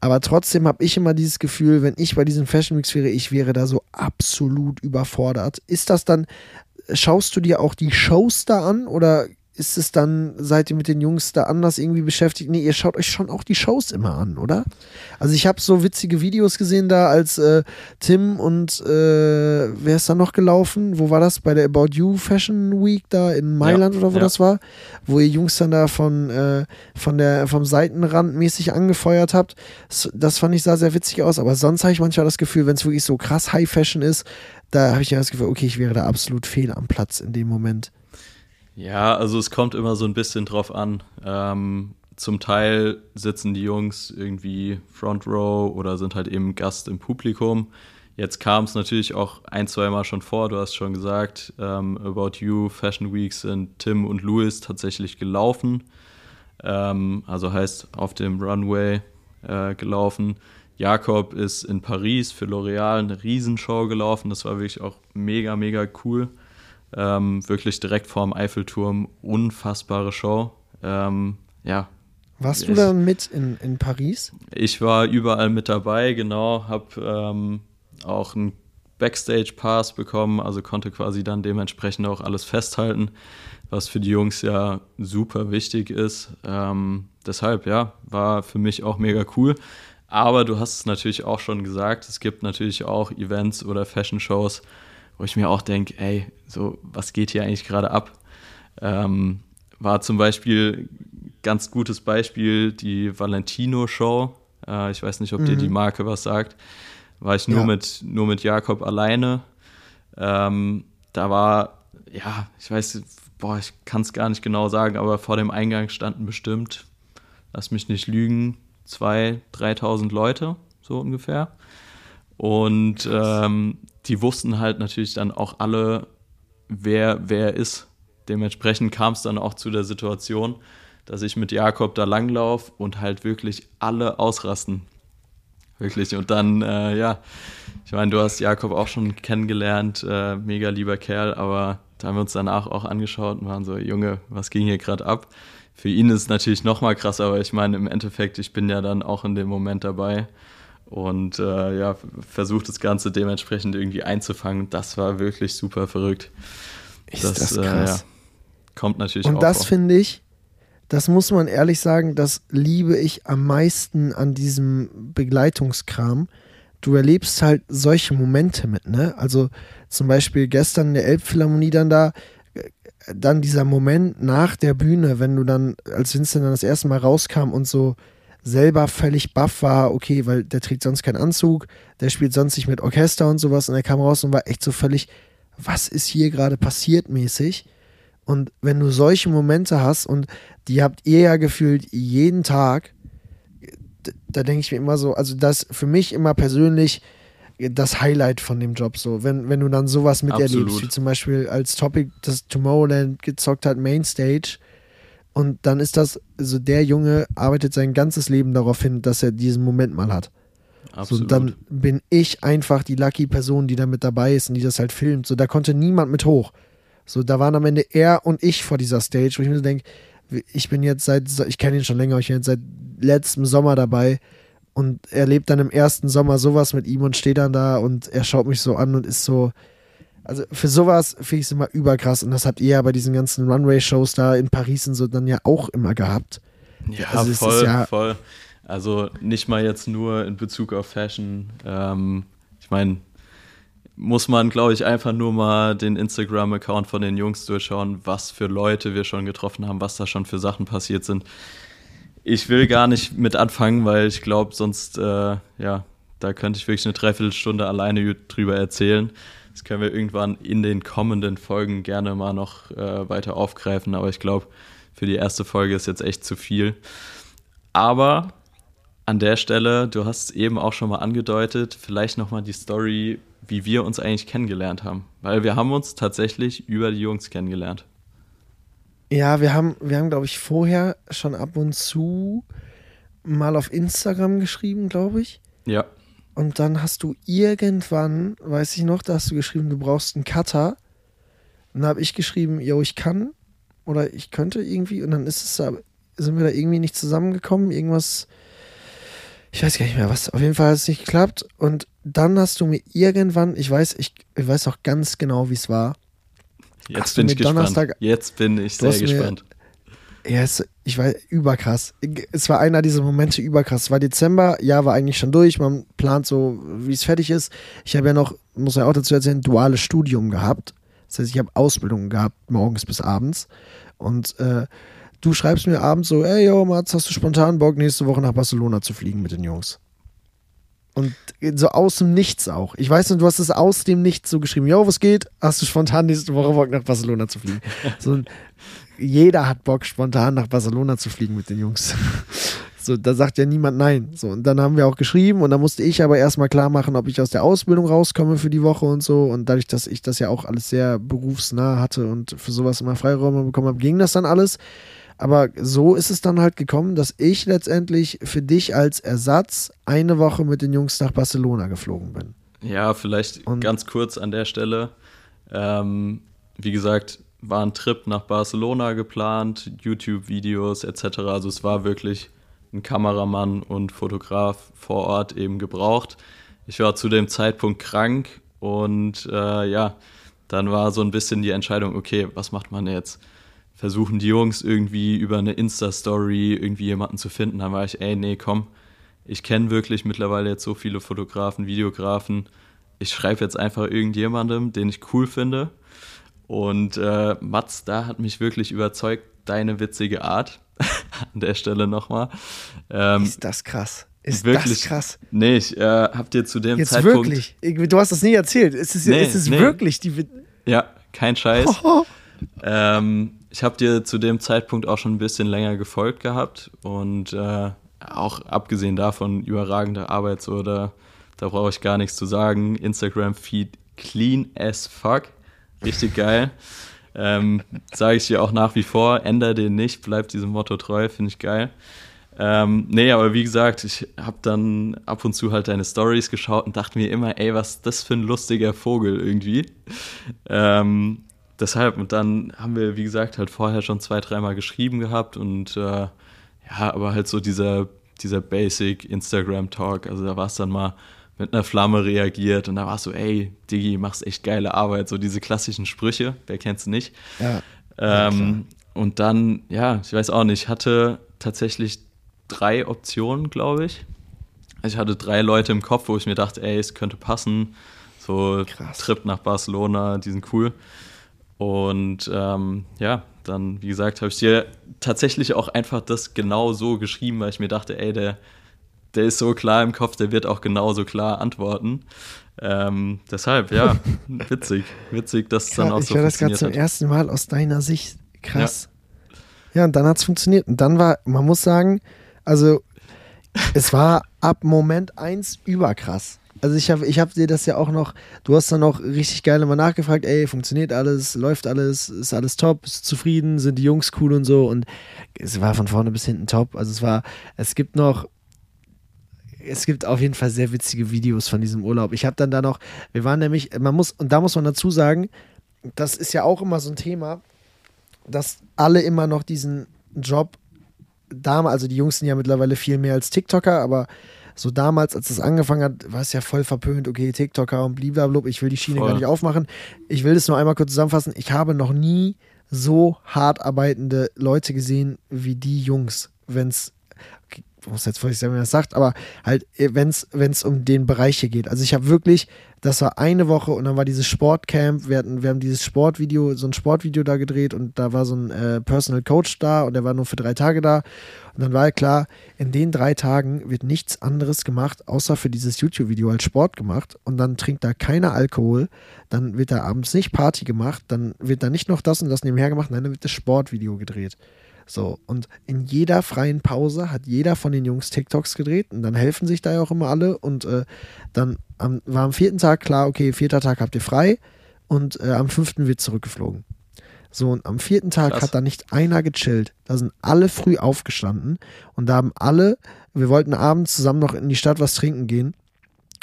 [0.00, 3.30] aber trotzdem habe ich immer dieses Gefühl, wenn ich bei diesen Fashion Weeks wäre, ich
[3.30, 5.62] wäre da so absolut überfordert.
[5.68, 6.26] Ist das dann,
[6.92, 9.28] schaust du dir auch die Shows da an oder
[9.60, 12.50] ist es dann, seid ihr mit den Jungs da anders irgendwie beschäftigt?
[12.50, 14.64] Nee, ihr schaut euch schon auch die Shows immer an, oder?
[15.18, 17.62] Also ich habe so witzige Videos gesehen da, als äh,
[18.00, 20.98] Tim und äh, wer ist da noch gelaufen?
[20.98, 21.40] Wo war das?
[21.40, 24.22] Bei der About You Fashion Week da in Mailand ja, oder wo ja.
[24.22, 24.58] das war?
[25.06, 26.64] Wo ihr Jungs dann da von, äh,
[26.96, 29.54] von der, vom Seitenrand mäßig angefeuert habt.
[30.14, 32.76] Das fand ich sah sehr witzig aus, aber sonst habe ich manchmal das Gefühl, wenn
[32.76, 34.24] es wirklich so krass High Fashion ist,
[34.70, 37.32] da habe ich ja das Gefühl, okay, ich wäre da absolut fehl am Platz in
[37.32, 37.92] dem Moment.
[38.74, 41.02] Ja, also es kommt immer so ein bisschen drauf an.
[41.24, 46.98] Ähm, zum Teil sitzen die Jungs irgendwie Front Row oder sind halt eben Gast im
[46.98, 47.68] Publikum.
[48.16, 51.96] Jetzt kam es natürlich auch ein, zwei Mal schon vor, du hast schon gesagt, ähm,
[51.96, 55.84] About You, Fashion Week sind Tim und Louis tatsächlich gelaufen.
[56.62, 59.00] Ähm, also heißt auf dem Runway
[59.42, 60.36] äh, gelaufen.
[60.76, 64.28] Jakob ist in Paris für L'Oreal eine Riesenshow gelaufen.
[64.28, 66.28] Das war wirklich auch mega, mega cool.
[66.96, 69.08] Ähm, wirklich direkt vorm Eiffelturm.
[69.22, 70.52] Unfassbare Show.
[70.82, 71.88] Ähm, ja.
[72.38, 74.32] Warst du dann mit in, in Paris?
[74.54, 76.64] Ich war überall mit dabei, genau.
[76.68, 77.60] Hab ähm,
[78.04, 78.52] auch einen
[78.98, 83.10] Backstage-Pass bekommen, also konnte quasi dann dementsprechend auch alles festhalten,
[83.68, 86.30] was für die Jungs ja super wichtig ist.
[86.44, 89.54] Ähm, deshalb, ja, war für mich auch mega cool.
[90.06, 94.62] Aber du hast es natürlich auch schon gesagt, es gibt natürlich auch Events oder Fashion-Shows,
[95.20, 98.10] wo ich mir auch denke, ey, so, was geht hier eigentlich gerade ab?
[98.80, 99.40] Ähm,
[99.78, 100.88] war zum Beispiel
[101.42, 104.34] ganz gutes Beispiel die Valentino-Show.
[104.66, 105.46] Äh, ich weiß nicht, ob mhm.
[105.46, 106.56] dir die Marke was sagt
[107.20, 107.66] war ich nur, ja.
[107.66, 109.42] mit, nur mit Jakob alleine.
[110.16, 113.02] Ähm, da war, ja, ich weiß,
[113.38, 116.86] boah, ich kann es gar nicht genau sagen, aber vor dem Eingang standen bestimmt,
[117.52, 118.56] lass mich nicht lügen,
[118.88, 121.52] 2.000, 3.000 Leute, so ungefähr.
[122.40, 123.76] Und ähm,
[124.06, 126.06] die wussten halt natürlich dann auch alle,
[126.70, 127.86] wer wer ist.
[128.30, 130.54] Dementsprechend kam es dann auch zu der Situation,
[131.04, 134.86] dass ich mit Jakob da langlaufe und halt wirklich alle ausrasten.
[135.78, 136.16] Wirklich.
[136.16, 137.18] Und dann, äh, ja,
[137.84, 142.14] ich meine, du hast Jakob auch schon kennengelernt, äh, mega lieber Kerl, aber da haben
[142.14, 145.26] wir uns danach auch angeschaut und waren so, Junge, was ging hier gerade ab?
[145.74, 148.80] Für ihn ist es natürlich nochmal krass, aber ich meine, im Endeffekt, ich bin ja
[148.80, 150.26] dann auch in dem Moment dabei
[150.90, 151.96] und äh, ja,
[152.28, 154.68] versucht das Ganze dementsprechend irgendwie einzufangen.
[154.70, 156.30] Das war wirklich super verrückt.
[157.10, 157.64] Ist das, das krass.
[157.64, 158.00] Äh, ja,
[158.74, 160.22] kommt natürlich Und das finde ich,
[160.88, 166.28] das muss man ehrlich sagen, das liebe ich am meisten an diesem Begleitungskram.
[166.80, 169.14] Du erlebst halt solche Momente mit, ne?
[169.16, 169.48] Also
[169.88, 172.12] zum Beispiel gestern in der Elbphilharmonie dann da,
[173.14, 176.98] dann dieser Moment nach der Bühne, wenn du dann, als Vincent dann das erste Mal
[176.98, 177.94] rauskam und so
[178.42, 181.66] selber völlig baff war, okay, weil der trägt sonst keinen Anzug,
[182.00, 184.62] der spielt sonst nicht mit Orchester und sowas und er kam raus und war echt
[184.62, 185.08] so völlig,
[185.56, 187.66] was ist hier gerade passiert mäßig.
[188.24, 190.26] Und wenn du solche Momente hast und
[190.68, 192.94] die habt ihr ja gefühlt jeden Tag,
[194.28, 197.02] da denke ich mir immer so, also das für mich immer persönlich
[197.58, 200.82] das Highlight von dem Job so, wenn, wenn du dann sowas miterlebst, Absolut.
[200.82, 204.58] wie zum Beispiel als Topic das Tomorrowland gezockt hat, Mainstage
[205.32, 209.32] und dann ist das, also der Junge arbeitet sein ganzes Leben darauf hin, dass er
[209.32, 210.30] diesen Moment mal hat.
[210.92, 211.22] Absolut.
[211.22, 214.62] So, dann bin ich einfach die lucky Person, die da mit dabei ist und die
[214.62, 215.26] das halt filmt.
[215.26, 216.52] So, da konnte niemand mit hoch.
[217.06, 219.84] So, da waren am Ende er und ich vor dieser Stage, wo ich mir denke,
[220.52, 222.60] ich bin jetzt seit, ich kenne ihn schon länger, ich bin jetzt seit
[223.00, 224.20] letztem Sommer dabei
[224.74, 228.08] und er lebt dann im ersten Sommer sowas mit ihm und steht dann da und
[228.08, 229.52] er schaut mich so an und ist so,
[230.30, 233.12] also für sowas finde ich es immer überkrass und das habt ihr ja bei diesen
[233.12, 236.40] ganzen Runway-Shows da in Paris und so dann ja auch immer gehabt.
[236.88, 238.14] Ja, also voll, ja voll.
[238.62, 241.50] Also nicht mal jetzt nur in Bezug auf Fashion.
[241.64, 242.26] Ähm,
[242.60, 242.98] ich meine,
[243.96, 248.46] muss man, glaube ich, einfach nur mal den Instagram-Account von den Jungs durchschauen, was für
[248.46, 251.24] Leute wir schon getroffen haben, was da schon für Sachen passiert sind.
[252.22, 255.84] Ich will gar nicht mit anfangen, weil ich glaube, sonst, äh, ja,
[256.20, 259.10] da könnte ich wirklich eine Dreiviertelstunde alleine drüber erzählen.
[259.50, 264.08] Das können wir irgendwann in den kommenden Folgen gerne mal noch äh, weiter aufgreifen, aber
[264.08, 264.46] ich glaube,
[264.94, 266.76] für die erste Folge ist jetzt echt zu viel.
[267.72, 268.28] Aber
[269.06, 273.18] an der Stelle, du hast es eben auch schon mal angedeutet, vielleicht nochmal die Story
[273.50, 275.04] wie wir uns eigentlich kennengelernt haben.
[275.22, 277.84] Weil wir haben uns tatsächlich über die Jungs kennengelernt.
[279.10, 282.44] Ja, wir haben, wir haben, glaube ich, vorher schon ab und zu
[283.24, 285.40] mal auf Instagram geschrieben, glaube ich.
[285.66, 285.84] Ja.
[286.40, 290.24] Und dann hast du irgendwann, weiß ich noch, da hast du geschrieben, du brauchst einen
[290.24, 290.78] Cutter.
[291.74, 293.32] Und dann habe ich geschrieben, yo, ich kann
[293.84, 295.02] oder ich könnte irgendwie.
[295.02, 297.70] Und dann ist es, sind wir da irgendwie nicht zusammengekommen.
[297.70, 298.26] Irgendwas
[299.52, 300.30] ich weiß gar nicht mehr was.
[300.30, 301.44] Auf jeden Fall hat es nicht geklappt.
[301.58, 305.54] Und dann hast du mir irgendwann, ich weiß, ich, ich weiß auch ganz genau, wie
[305.54, 305.96] es war.
[306.88, 307.76] Jetzt bin ich gespannt.
[307.98, 309.44] Jetzt bin ich sehr gespannt.
[310.26, 311.94] Ja, es, ich weiß, überkrass.
[312.32, 313.84] Es war einer dieser Momente überkrass.
[313.84, 315.58] Es war Dezember, ja, war eigentlich schon durch.
[315.58, 317.52] Man plant so, wie es fertig ist.
[317.84, 320.74] Ich habe ja noch, muss ja auch dazu erzählen, duales Studium gehabt.
[321.08, 323.48] Das heißt, ich habe Ausbildung gehabt, morgens bis abends.
[323.98, 324.66] Und äh,
[325.20, 328.32] du schreibst mir abends so, ey, yo, Mats, hast du spontan Bock, nächste Woche nach
[328.32, 329.80] Barcelona zu fliegen mit den Jungs?
[330.94, 331.14] Und
[331.54, 332.74] so aus dem Nichts auch.
[332.76, 334.66] Ich weiß nicht, du hast es aus dem Nichts so geschrieben.
[334.66, 335.26] Yo, was geht?
[335.40, 337.60] Hast du spontan nächste Woche Bock, nach Barcelona zu fliegen?
[337.98, 338.20] So,
[339.00, 341.94] jeder hat Bock, spontan nach Barcelona zu fliegen mit den Jungs.
[342.82, 344.08] So, da sagt ja niemand nein.
[344.14, 346.96] So, und dann haben wir auch geschrieben und dann musste ich aber erstmal klar machen,
[346.96, 349.24] ob ich aus der Ausbildung rauskomme für die Woche und so.
[349.24, 352.96] Und dadurch, dass ich das ja auch alles sehr berufsnah hatte und für sowas immer
[352.96, 354.56] Freiräume bekommen habe, ging das dann alles.
[355.18, 360.16] Aber so ist es dann halt gekommen, dass ich letztendlich für dich als Ersatz eine
[360.16, 362.34] Woche mit den Jungs nach Barcelona geflogen bin.
[362.62, 364.88] Ja, vielleicht und ganz kurz an der Stelle.
[365.52, 366.22] Ähm,
[366.56, 371.20] wie gesagt, war ein Trip nach Barcelona geplant, YouTube-Videos etc.
[371.20, 372.30] Also es war wirklich
[372.72, 376.16] ein Kameramann und Fotograf vor Ort eben gebraucht.
[376.66, 379.96] Ich war zu dem Zeitpunkt krank und äh, ja,
[380.48, 383.20] dann war so ein bisschen die Entscheidung, okay, was macht man jetzt?
[383.80, 387.60] versuchen die Jungs irgendwie über eine Insta-Story irgendwie jemanden zu finden.
[387.60, 388.66] Dann war ich, ey, nee, komm,
[389.24, 392.46] ich kenne wirklich mittlerweile jetzt so viele Fotografen, Videografen.
[392.98, 395.70] Ich schreibe jetzt einfach irgendjemandem, den ich cool finde.
[396.50, 400.58] Und äh, Mats, da hat mich wirklich überzeugt, deine witzige Art.
[401.32, 402.28] An der Stelle nochmal.
[402.90, 404.08] Ähm, ist das krass.
[404.24, 405.18] Ist wirklich, das krass.
[405.30, 407.30] Nee, ich äh, hab dir zu dem Jetzt Zeitpunkt.
[407.30, 407.88] Wirklich?
[407.88, 408.74] Du hast das nie erzählt.
[408.74, 409.60] Ist es, nee, ist es nee.
[409.60, 410.26] wirklich die.
[410.66, 411.70] Ja, kein Scheiß.
[412.64, 417.32] ähm, ich habe dir zu dem Zeitpunkt auch schon ein bisschen länger gefolgt gehabt und
[417.32, 417.70] äh,
[418.00, 420.90] auch abgesehen davon überragende Arbeit, so da,
[421.36, 422.74] da brauche ich gar nichts zu sagen.
[422.74, 425.28] Instagram-Feed clean as fuck.
[425.84, 426.50] Richtig geil.
[427.14, 427.62] Ähm,
[427.92, 431.30] Sage ich dir auch nach wie vor, ändere den nicht, bleib diesem Motto treu, finde
[431.30, 431.70] ich geil.
[432.38, 436.64] Ähm, nee, aber wie gesagt, ich habe dann ab und zu halt deine Stories geschaut
[436.66, 439.66] und dachte mir immer, ey, was ist das für ein lustiger Vogel irgendwie.
[440.48, 441.24] Ähm,
[441.58, 445.76] deshalb, und dann haben wir, wie gesagt, halt vorher schon zwei, dreimal geschrieben gehabt und
[445.76, 446.10] äh, ja,
[446.78, 447.88] aber halt so dieser,
[448.22, 450.94] dieser Basic Instagram-Talk, also da war es dann mal
[451.40, 455.08] mit einer Flamme reagiert und da war es so, ey, Digi, machst echt geile Arbeit,
[455.08, 457.14] so diese klassischen Sprüche, wer kennt's nicht.
[457.38, 457.62] Ja.
[457.98, 462.00] Ähm, ja, und dann, ja, ich weiß auch nicht, ich hatte tatsächlich
[462.48, 464.04] drei Optionen, glaube ich.
[464.82, 467.74] Also ich hatte drei Leute im Kopf, wo ich mir dachte, ey, es könnte passen.
[468.18, 468.98] So Krass.
[468.98, 470.72] Trip nach Barcelona, die sind cool.
[471.58, 474.66] Und ähm, ja, dann, wie gesagt, habe ich dir
[475.00, 478.38] tatsächlich auch einfach das genau so geschrieben, weil ich mir dachte, ey, der,
[479.14, 482.02] der ist so klar im Kopf, der wird auch genauso klar antworten.
[482.60, 483.96] Ähm, deshalb, ja,
[484.28, 484.84] witzig.
[485.10, 487.46] Witzig, dass es dann auch so funktioniert Ich höre das gerade zum ersten Mal aus
[487.46, 488.18] deiner Sicht.
[488.42, 488.88] Krass.
[489.74, 490.68] Ja, ja und dann hat es funktioniert.
[490.68, 492.00] Und dann war, man muss sagen,
[492.44, 492.82] also
[493.74, 496.38] es war ab Moment 1 überkrass.
[496.62, 499.42] Also ich habe ich hab dir das ja auch noch, du hast dann auch richtig
[499.42, 503.82] geil immer nachgefragt, ey, funktioniert alles, läuft alles, ist alles top, bist zufrieden, sind die
[503.82, 504.84] Jungs cool und so und
[505.38, 506.76] es war von vorne bis hinten top.
[506.76, 507.22] Also es war,
[507.56, 508.28] es gibt noch,
[509.66, 512.12] es gibt auf jeden Fall sehr witzige Videos von diesem Urlaub.
[512.12, 512.78] Ich habe dann da noch,
[513.12, 515.28] wir waren nämlich, man muss, und da muss man dazu sagen,
[515.94, 517.40] das ist ja auch immer so ein Thema,
[518.26, 520.56] dass alle immer noch diesen Job,
[521.28, 524.06] damals, also die Jungs sind ja mittlerweile viel mehr als TikToker, aber
[524.54, 528.46] so damals, als es angefangen hat, war es ja voll verpönt, okay, TikToker und blablabla,
[528.46, 529.08] ich will die Schiene voll.
[529.08, 529.66] gar nicht aufmachen.
[530.08, 531.32] Ich will das nur einmal kurz zusammenfassen.
[531.36, 532.36] Ich habe noch nie
[532.70, 536.92] so hart arbeitende Leute gesehen wie die Jungs, wenn es
[537.90, 539.14] muss jetzt vorsichtig sagen, wie man das sagt, aber
[539.44, 541.68] halt, wenn es um den Bereich hier geht.
[541.68, 542.48] Also ich habe wirklich,
[542.80, 546.54] das war eine Woche und dann war dieses Sportcamp, wir, hatten, wir haben dieses Sportvideo,
[546.54, 549.92] so ein Sportvideo da gedreht und da war so ein äh, Personal Coach da und
[549.92, 551.02] der war nur für drei Tage da.
[551.54, 552.26] Und dann war halt klar,
[552.56, 557.18] in den drei Tagen wird nichts anderes gemacht, außer für dieses YouTube-Video als Sport gemacht.
[557.24, 558.88] Und dann trinkt da keiner Alkohol,
[559.28, 562.44] dann wird da abends nicht Party gemacht, dann wird da nicht noch das und das
[562.44, 564.38] nebenher gemacht, nein, dann wird das Sportvideo gedreht.
[564.90, 569.14] So, und in jeder freien Pause hat jeder von den Jungs TikToks gedreht und dann
[569.14, 570.84] helfen sich da ja auch immer alle und äh,
[571.32, 574.40] dann am, war am vierten Tag klar, okay, vierter Tag habt ihr frei
[574.88, 576.64] und äh, am fünften wird zurückgeflogen.
[577.30, 578.42] So, und am vierten Tag Krass.
[578.42, 579.74] hat da nicht einer gechillt.
[579.84, 581.60] Da sind alle früh aufgestanden
[581.94, 582.76] und da haben alle,
[583.14, 585.54] wir wollten abends zusammen noch in die Stadt was trinken gehen.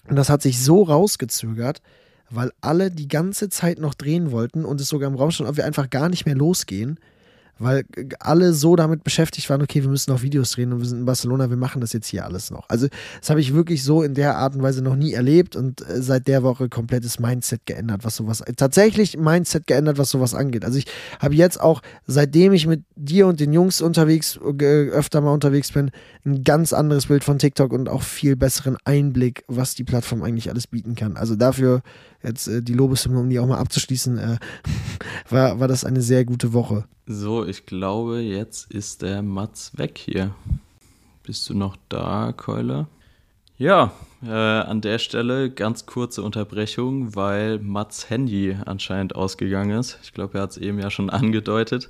[0.09, 1.81] Und das hat sich so rausgezögert,
[2.29, 5.55] weil alle die ganze Zeit noch drehen wollten und es sogar im Raum stand, ob
[5.55, 6.99] wir einfach gar nicht mehr losgehen
[7.59, 7.85] weil
[8.19, 11.05] alle so damit beschäftigt waren, okay, wir müssen noch Videos drehen und wir sind in
[11.05, 12.69] Barcelona, wir machen das jetzt hier alles noch.
[12.69, 12.87] Also
[13.19, 16.01] das habe ich wirklich so in der Art und Weise noch nie erlebt und äh,
[16.01, 20.65] seit der Woche komplettes Mindset geändert, was sowas, tatsächlich Mindset geändert, was sowas angeht.
[20.65, 20.85] Also ich
[21.19, 25.71] habe jetzt auch, seitdem ich mit dir und den Jungs unterwegs, äh, öfter mal unterwegs
[25.71, 25.91] bin,
[26.27, 30.49] ein ganz anderes Bild von TikTok und auch viel besseren Einblick, was die Plattform eigentlich
[30.49, 31.15] alles bieten kann.
[31.15, 31.81] Also dafür
[32.21, 34.37] jetzt äh, die Lobeshymne, um die auch mal abzuschließen, äh,
[35.29, 36.83] war, war das eine sehr gute Woche.
[37.05, 40.35] So, ich glaube, jetzt ist der Mats weg hier.
[41.23, 42.87] Bist du noch da, Keule?
[43.57, 49.97] Ja, äh, an der Stelle ganz kurze Unterbrechung, weil Mats Handy anscheinend ausgegangen ist.
[50.03, 51.89] Ich glaube, er hat es eben ja schon angedeutet.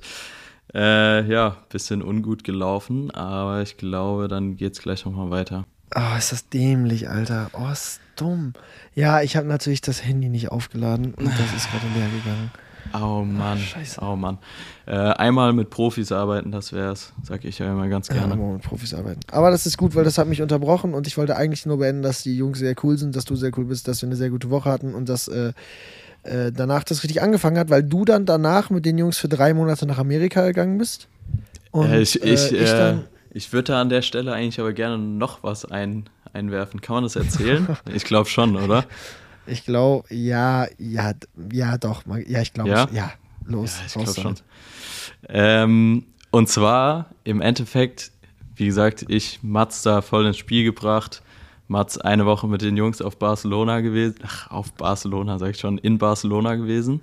[0.74, 5.64] Äh, ja, bisschen ungut gelaufen, aber ich glaube, dann geht's gleich nochmal weiter.
[5.94, 7.50] Oh, ist das dämlich, Alter.
[7.54, 8.52] Oh, ist dumm.
[8.94, 12.50] Ja, ich habe natürlich das Handy nicht aufgeladen und das ist gerade leer gegangen.
[12.94, 14.00] Oh Mann, Scheiße.
[14.00, 14.38] oh Mann.
[14.86, 18.26] Äh, einmal mit Profis arbeiten, das wär's, sag ich ja immer ganz gerne.
[18.26, 19.20] Ja, einmal mit Profis arbeiten.
[19.30, 22.02] Aber das ist gut, weil das hat mich unterbrochen und ich wollte eigentlich nur beenden,
[22.02, 24.30] dass die Jungs sehr cool sind, dass du sehr cool bist, dass wir eine sehr
[24.30, 25.52] gute Woche hatten und dass äh,
[26.22, 29.54] äh, danach das richtig angefangen hat, weil du dann danach mit den Jungs für drei
[29.54, 31.08] Monate nach Amerika gegangen bist.
[31.70, 32.96] Und, äh, ich, ich, ich, äh,
[33.30, 36.80] ich würde da an der Stelle eigentlich aber gerne noch was ein, einwerfen.
[36.80, 37.66] Kann man das erzählen?
[37.92, 38.84] ich glaube schon, oder?
[39.46, 41.12] Ich glaube, ja, ja,
[41.52, 42.04] ja, doch.
[42.26, 42.88] Ja, ich glaube, ja?
[42.92, 43.12] ja,
[43.46, 43.78] los.
[43.78, 44.34] Ja, ich glaube schon.
[45.28, 48.10] Ähm, und zwar im Endeffekt,
[48.56, 51.22] wie gesagt, ich Mats da voll ins Spiel gebracht.
[51.68, 54.16] Mats eine Woche mit den Jungs auf Barcelona gewesen.
[54.24, 57.00] Ach, auf Barcelona, sag ich schon, in Barcelona gewesen.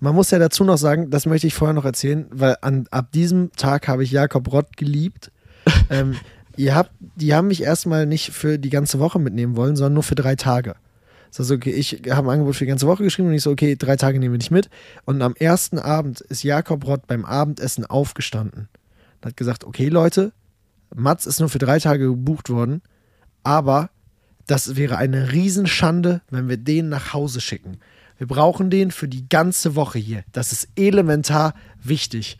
[0.00, 3.12] Man muss ja dazu noch sagen, das möchte ich vorher noch erzählen, weil an, ab
[3.12, 5.30] diesem Tag habe ich Jakob Rott geliebt.
[5.90, 6.16] ähm,
[6.56, 10.02] ihr habt, die haben mich erstmal nicht für die ganze Woche mitnehmen wollen, sondern nur
[10.02, 10.76] für drei Tage.
[11.36, 13.74] Das okay, ich habe ein Angebot für die ganze Woche geschrieben und ich so, okay,
[13.76, 14.70] drei Tage nehmen wir nicht mit.
[15.04, 18.68] Und am ersten Abend ist Jakob Rott beim Abendessen aufgestanden
[19.16, 20.32] und hat gesagt, okay Leute,
[20.94, 22.82] Mats ist nur für drei Tage gebucht worden,
[23.44, 23.90] aber
[24.46, 27.78] das wäre eine Riesenschande, wenn wir den nach Hause schicken.
[28.16, 30.22] Wir brauchen den für die ganze Woche hier.
[30.30, 32.38] Das ist elementar wichtig.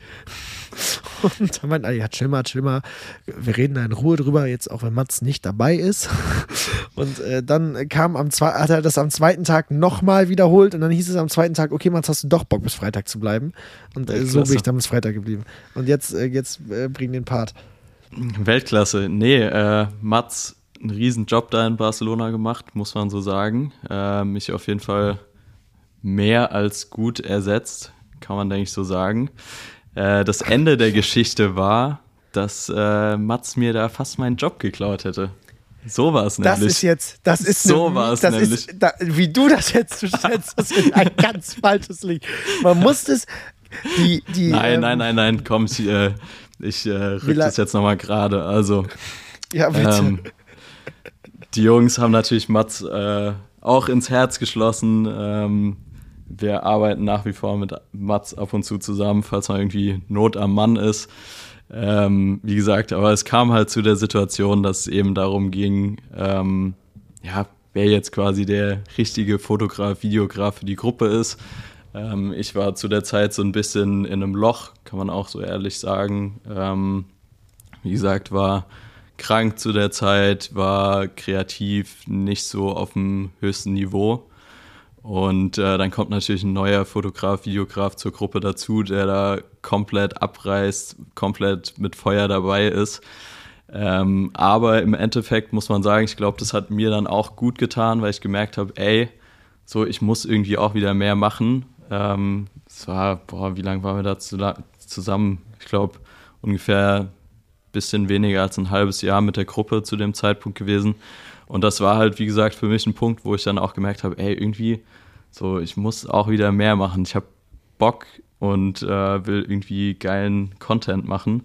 [1.40, 2.82] Und da meint er, ja, chill mal, chill mal.
[3.26, 6.08] Wir reden da in Ruhe drüber, jetzt auch wenn Mats nicht dabei ist.
[6.94, 10.80] Und äh, dann kam am zwei, hat er das am zweiten Tag nochmal wiederholt und
[10.80, 13.18] dann hieß es am zweiten Tag, okay, Mats, hast du doch Bock bis Freitag zu
[13.18, 13.52] bleiben.
[13.96, 15.44] Und äh, so bin ich dann bis Freitag geblieben.
[15.74, 17.52] Und jetzt, äh, jetzt äh, bring den Part.
[18.12, 19.08] Weltklasse.
[19.08, 23.72] Nee, äh, Mats einen riesen Job da in Barcelona gemacht, muss man so sagen.
[23.88, 25.18] Äh, mich auf jeden Fall
[26.02, 29.30] mehr als gut ersetzt, kann man, denke ich, so sagen.
[29.94, 32.00] Äh, das Ende der Geschichte war,
[32.32, 35.30] dass äh, Mats mir da fast meinen Job geklaut hätte.
[35.86, 36.60] So war es nämlich.
[36.60, 38.50] Das ist jetzt, das ist so ne, war es nämlich.
[38.50, 42.24] Ist, da, wie du das jetzt stellst, das ist ein ganz falsches Licht.
[42.62, 43.26] Man muss es,
[43.98, 44.48] die, die.
[44.48, 46.14] Nein, ähm, nein, nein, nein, komm, ich, äh,
[46.58, 48.44] ich äh, rück das jetzt nochmal gerade.
[48.44, 48.86] Also.
[49.52, 49.90] Ja, bitte.
[49.90, 50.20] Ähm,
[51.54, 55.08] die Jungs haben natürlich Mats äh, auch ins Herz geschlossen.
[55.10, 55.76] Ähm,
[56.26, 60.36] wir arbeiten nach wie vor mit Mats ab und zu zusammen, falls mal irgendwie Not
[60.36, 61.08] am Mann ist.
[61.70, 66.00] Ähm, wie gesagt, aber es kam halt zu der Situation, dass es eben darum ging,
[66.14, 66.74] ähm,
[67.22, 71.40] ja, wer jetzt quasi der richtige Fotograf, Videograf für die Gruppe ist.
[71.94, 75.28] Ähm, ich war zu der Zeit so ein bisschen in einem Loch, kann man auch
[75.28, 76.40] so ehrlich sagen.
[76.48, 77.06] Ähm,
[77.82, 78.66] wie gesagt, war
[79.16, 84.28] krank zu der Zeit, war kreativ nicht so auf dem höchsten Niveau.
[85.02, 90.22] Und äh, dann kommt natürlich ein neuer Fotograf, Videograf zur Gruppe dazu, der da komplett
[90.22, 93.02] abreißt, komplett mit Feuer dabei ist.
[93.70, 97.58] Ähm, aber im Endeffekt muss man sagen, ich glaube, das hat mir dann auch gut
[97.58, 99.10] getan, weil ich gemerkt habe, ey,
[99.66, 101.66] so, ich muss irgendwie auch wieder mehr machen.
[101.90, 105.38] Ähm, es war, boah, wie lange waren wir da zusammen?
[105.60, 105.98] Ich glaube,
[106.40, 107.08] ungefähr
[107.74, 110.94] bisschen weniger als ein halbes Jahr mit der Gruppe zu dem Zeitpunkt gewesen.
[111.46, 114.02] Und das war halt, wie gesagt, für mich ein Punkt, wo ich dann auch gemerkt
[114.02, 114.82] habe, ey, irgendwie,
[115.30, 117.02] so, ich muss auch wieder mehr machen.
[117.02, 117.26] Ich habe
[117.76, 118.06] Bock
[118.38, 121.42] und äh, will irgendwie geilen Content machen.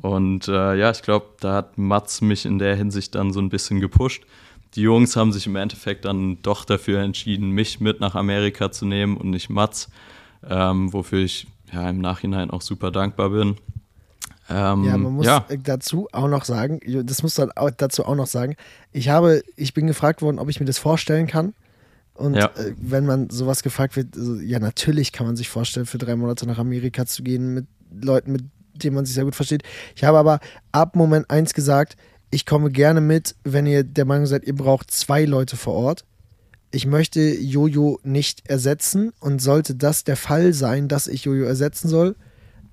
[0.00, 3.48] Und äh, ja, ich glaube, da hat Mats mich in der Hinsicht dann so ein
[3.48, 4.24] bisschen gepusht.
[4.74, 8.86] Die Jungs haben sich im Endeffekt dann doch dafür entschieden, mich mit nach Amerika zu
[8.86, 9.88] nehmen und nicht Mats,
[10.48, 13.56] ähm, wofür ich ja im Nachhinein auch super dankbar bin.
[14.50, 15.46] Ähm, ja, man muss ja.
[15.62, 18.56] dazu auch noch sagen, das muss dann auch dazu auch noch sagen,
[18.92, 21.54] ich habe, ich bin gefragt worden, ob ich mir das vorstellen kann.
[22.14, 22.46] Und ja.
[22.46, 26.14] äh, wenn man sowas gefragt wird, also, ja, natürlich kann man sich vorstellen, für drei
[26.14, 29.62] Monate nach Amerika zu gehen mit Leuten, mit denen man sich sehr gut versteht.
[29.96, 30.40] Ich habe aber
[30.72, 31.96] ab Moment eins gesagt,
[32.30, 36.04] ich komme gerne mit, wenn ihr der Meinung seid, ihr braucht zwei Leute vor Ort.
[36.70, 41.88] Ich möchte Jojo nicht ersetzen und sollte das der Fall sein, dass ich Jojo ersetzen
[41.88, 42.16] soll,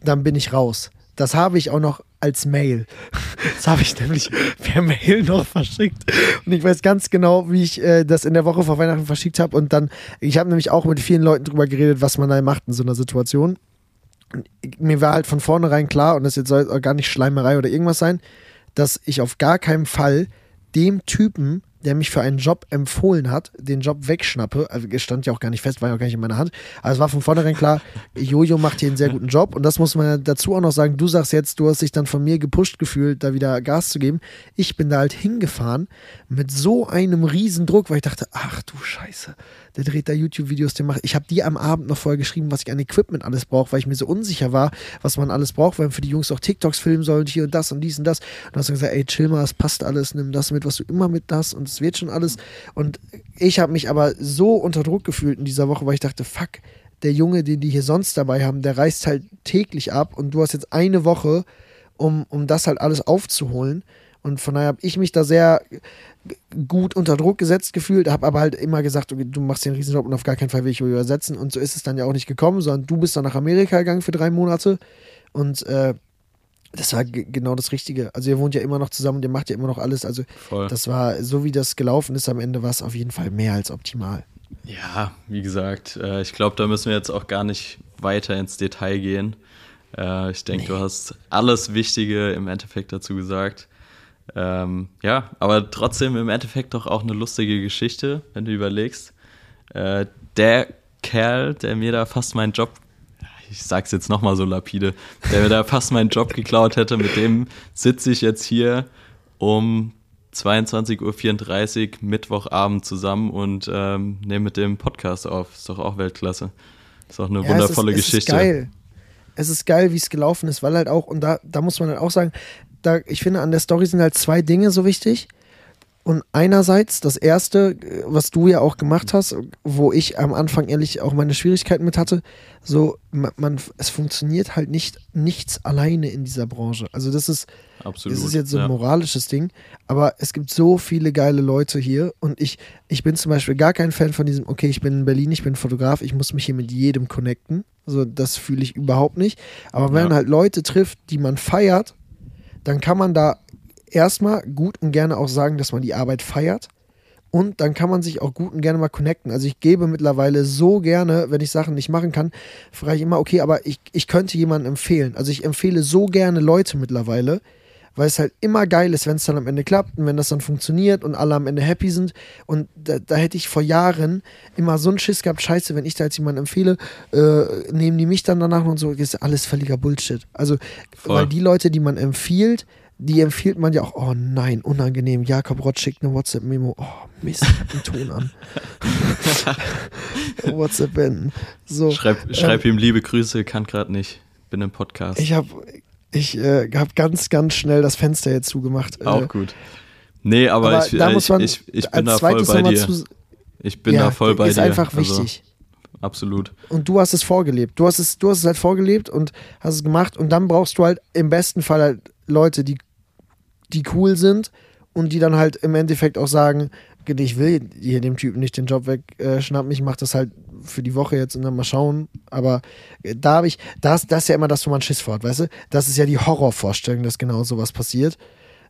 [0.04, 0.90] dann bin ich raus.
[1.22, 2.86] Das habe ich auch noch als Mail.
[3.56, 6.12] Das habe ich nämlich per Mail noch verschickt.
[6.46, 9.40] Und ich weiß ganz genau, wie ich äh, das in der Woche vor Weihnachten verschickt
[9.40, 9.58] habe.
[9.58, 12.64] Und dann, ich habe nämlich auch mit vielen Leuten drüber geredet, was man da macht
[12.68, 13.58] in so einer Situation.
[14.34, 14.50] Und
[14.80, 18.00] mir war halt von vornherein klar, und das jetzt soll gar nicht Schleimerei oder irgendwas
[18.00, 18.20] sein,
[18.76, 20.28] dass ich auf gar keinen Fall
[20.76, 24.68] dem Typen der mich für einen Job empfohlen hat, den Job wegschnappe.
[24.70, 26.38] Also es stand ja auch gar nicht fest, war ja auch gar nicht in meiner
[26.38, 26.52] Hand.
[26.82, 27.82] Aber es war von vornherein klar,
[28.18, 29.56] Jojo macht hier einen sehr guten Job.
[29.56, 30.98] Und das muss man ja dazu auch noch sagen.
[30.98, 34.00] Du sagst jetzt, du hast dich dann von mir gepusht gefühlt, da wieder Gas zu
[34.00, 34.20] geben.
[34.56, 35.88] Ich bin da halt hingefahren
[36.30, 39.36] mit so einem riesen Druck, weil ich dachte, ach du Scheiße,
[39.76, 41.00] der dreht da YouTube-Videos, der macht.
[41.04, 43.80] Ich habe die am Abend noch vorher geschrieben, was ich an Equipment alles brauche, weil
[43.80, 46.80] ich mir so unsicher war, was man alles braucht, weil für die Jungs auch TikToks
[46.80, 48.20] filmen sollen, hier und das und dies und das.
[48.20, 50.78] Und dann hast du gesagt, ey, chill mal, es passt alles, nimm das mit, was
[50.78, 52.38] du immer mit das und es wird schon alles.
[52.74, 53.00] Und
[53.38, 56.50] ich habe mich aber so unter Druck gefühlt in dieser Woche, weil ich dachte, fuck,
[57.04, 60.42] der Junge, den die hier sonst dabei haben, der reist halt täglich ab und du
[60.42, 61.46] hast jetzt eine Woche,
[61.98, 63.84] um, um das halt alles aufzuholen.
[64.24, 65.62] Und von daher habe ich mich da sehr
[66.68, 70.06] gut unter Druck gesetzt gefühlt, habe aber halt immer gesagt, okay, du machst den Riesenjob
[70.06, 71.38] und auf gar keinen Fall will ich übersetzen.
[71.38, 73.80] Und so ist es dann ja auch nicht gekommen, sondern du bist dann nach Amerika
[73.80, 74.78] gegangen für drei Monate.
[75.32, 75.96] Und äh,
[76.74, 78.14] das war genau das Richtige.
[78.14, 80.06] Also ihr wohnt ja immer noch zusammen und ihr macht ja immer noch alles.
[80.06, 80.68] Also Voll.
[80.68, 83.54] das war, so wie das gelaufen ist am Ende, war es auf jeden Fall mehr
[83.54, 84.24] als optimal.
[84.64, 88.58] Ja, wie gesagt, äh, ich glaube, da müssen wir jetzt auch gar nicht weiter ins
[88.58, 89.36] Detail gehen.
[89.98, 90.68] Äh, ich denke, nee.
[90.70, 93.68] du hast alles Wichtige im Endeffekt dazu gesagt.
[94.36, 99.14] Ähm, ja, aber trotzdem im Endeffekt doch auch eine lustige Geschichte, wenn du überlegst.
[99.74, 100.06] Äh,
[100.38, 100.68] der
[101.04, 102.72] Kerl, der mir da fast meinen Job,
[103.50, 104.94] ich sag's jetzt nochmal so lapide,
[105.32, 108.86] der mir da fast meinen Job geklaut hätte, mit dem sitze ich jetzt hier
[109.38, 109.94] um
[110.34, 115.54] 22.34 Uhr Mittwochabend zusammen und ähm, nehme mit dem Podcast auf.
[115.54, 116.52] Ist doch auch Weltklasse.
[117.10, 118.32] Ist auch eine ja, wundervolle es ist, Geschichte.
[118.32, 118.70] Es ist geil.
[119.36, 121.90] Es ist geil, wie es gelaufen ist, weil halt auch, und da, da muss man
[121.90, 122.32] halt auch sagen,
[122.82, 125.28] da, ich finde, an der Story sind halt zwei Dinge so wichtig.
[126.04, 131.00] Und einerseits das erste, was du ja auch gemacht hast, wo ich am Anfang ehrlich
[131.00, 132.24] auch meine Schwierigkeiten mit hatte,
[132.64, 136.88] so man, man es funktioniert halt nicht nichts alleine in dieser Branche.
[136.92, 137.46] Also das ist
[137.84, 138.68] Absolut, das ist jetzt so ein ja.
[138.68, 139.52] moralisches Ding,
[139.86, 142.58] aber es gibt so viele geile Leute hier und ich
[142.88, 145.44] ich bin zum Beispiel gar kein Fan von diesem okay, ich bin in Berlin, ich
[145.44, 147.64] bin Fotograf, ich muss mich hier mit jedem connecten.
[147.86, 149.40] Also das fühle ich überhaupt nicht,
[149.72, 150.04] aber wenn ja.
[150.06, 151.94] man halt Leute trifft, die man feiert
[152.64, 153.40] dann kann man da
[153.88, 156.68] erstmal gut und gerne auch sagen, dass man die Arbeit feiert.
[157.34, 159.32] Und dann kann man sich auch gut und gerne mal connecten.
[159.32, 162.32] Also ich gebe mittlerweile so gerne, wenn ich Sachen nicht machen kann,
[162.74, 165.16] frage ich immer, okay, aber ich, ich könnte jemanden empfehlen.
[165.16, 167.42] Also ich empfehle so gerne Leute mittlerweile,
[167.96, 170.30] weil es halt immer geil ist, wenn es dann am Ende klappt und wenn das
[170.30, 172.14] dann funktioniert und alle am Ende happy sind.
[172.46, 174.24] Und da, da hätte ich vor Jahren
[174.56, 176.78] immer so einen Schiss gehabt, scheiße, wenn ich da jetzt jemanden empfehle,
[177.12, 180.26] äh, nehmen die mich dann danach und so, das ist alles völliger Bullshit.
[180.34, 180.58] Also,
[180.96, 181.16] Voll.
[181.16, 182.66] weil die Leute, die man empfiehlt,
[183.04, 185.24] die empfiehlt man ja auch, oh nein, unangenehm.
[185.24, 186.76] Jakob Rott schickt eine WhatsApp-Memo.
[186.78, 186.86] Oh,
[187.24, 188.32] Mist, den Ton an.
[190.44, 191.32] WhatsApp beenden.
[191.66, 194.22] So, schreib, schreib ähm, ihm liebe Grüße, kann gerade nicht.
[194.52, 195.20] Bin im Podcast.
[195.20, 195.48] Ich habe
[196.12, 199.06] ich äh, habe ganz, ganz schnell das Fenster jetzt zugemacht.
[199.06, 199.56] Auch äh, gut.
[200.24, 202.78] Nee, aber, aber ich, da muss man ich, ich, bin da voll bei dir.
[202.78, 203.04] Zu,
[203.60, 204.64] ich bin ja, da voll bei ist dir.
[204.64, 205.44] Ist einfach also, wichtig.
[206.02, 206.52] Absolut.
[206.70, 207.80] Und du hast es vorgelebt.
[207.80, 210.18] Du hast es, du hast es halt vorgelebt und hast es gemacht.
[210.18, 212.78] Und dann brauchst du halt im besten Fall halt Leute, die,
[213.70, 214.52] die cool sind
[214.94, 216.72] und die dann halt im Endeffekt auch sagen,
[217.08, 220.32] ich will hier dem Typen nicht den Job wegschnappen, ich mache das halt
[220.64, 222.08] für die Woche jetzt und dann mal schauen.
[222.30, 222.62] Aber
[223.04, 225.24] äh, da habe ich, das, das ist ja immer das, wo man Schiss vor hat,
[225.24, 225.48] weißt du?
[225.70, 228.18] Das ist ja die Horrorvorstellung, dass genau sowas passiert.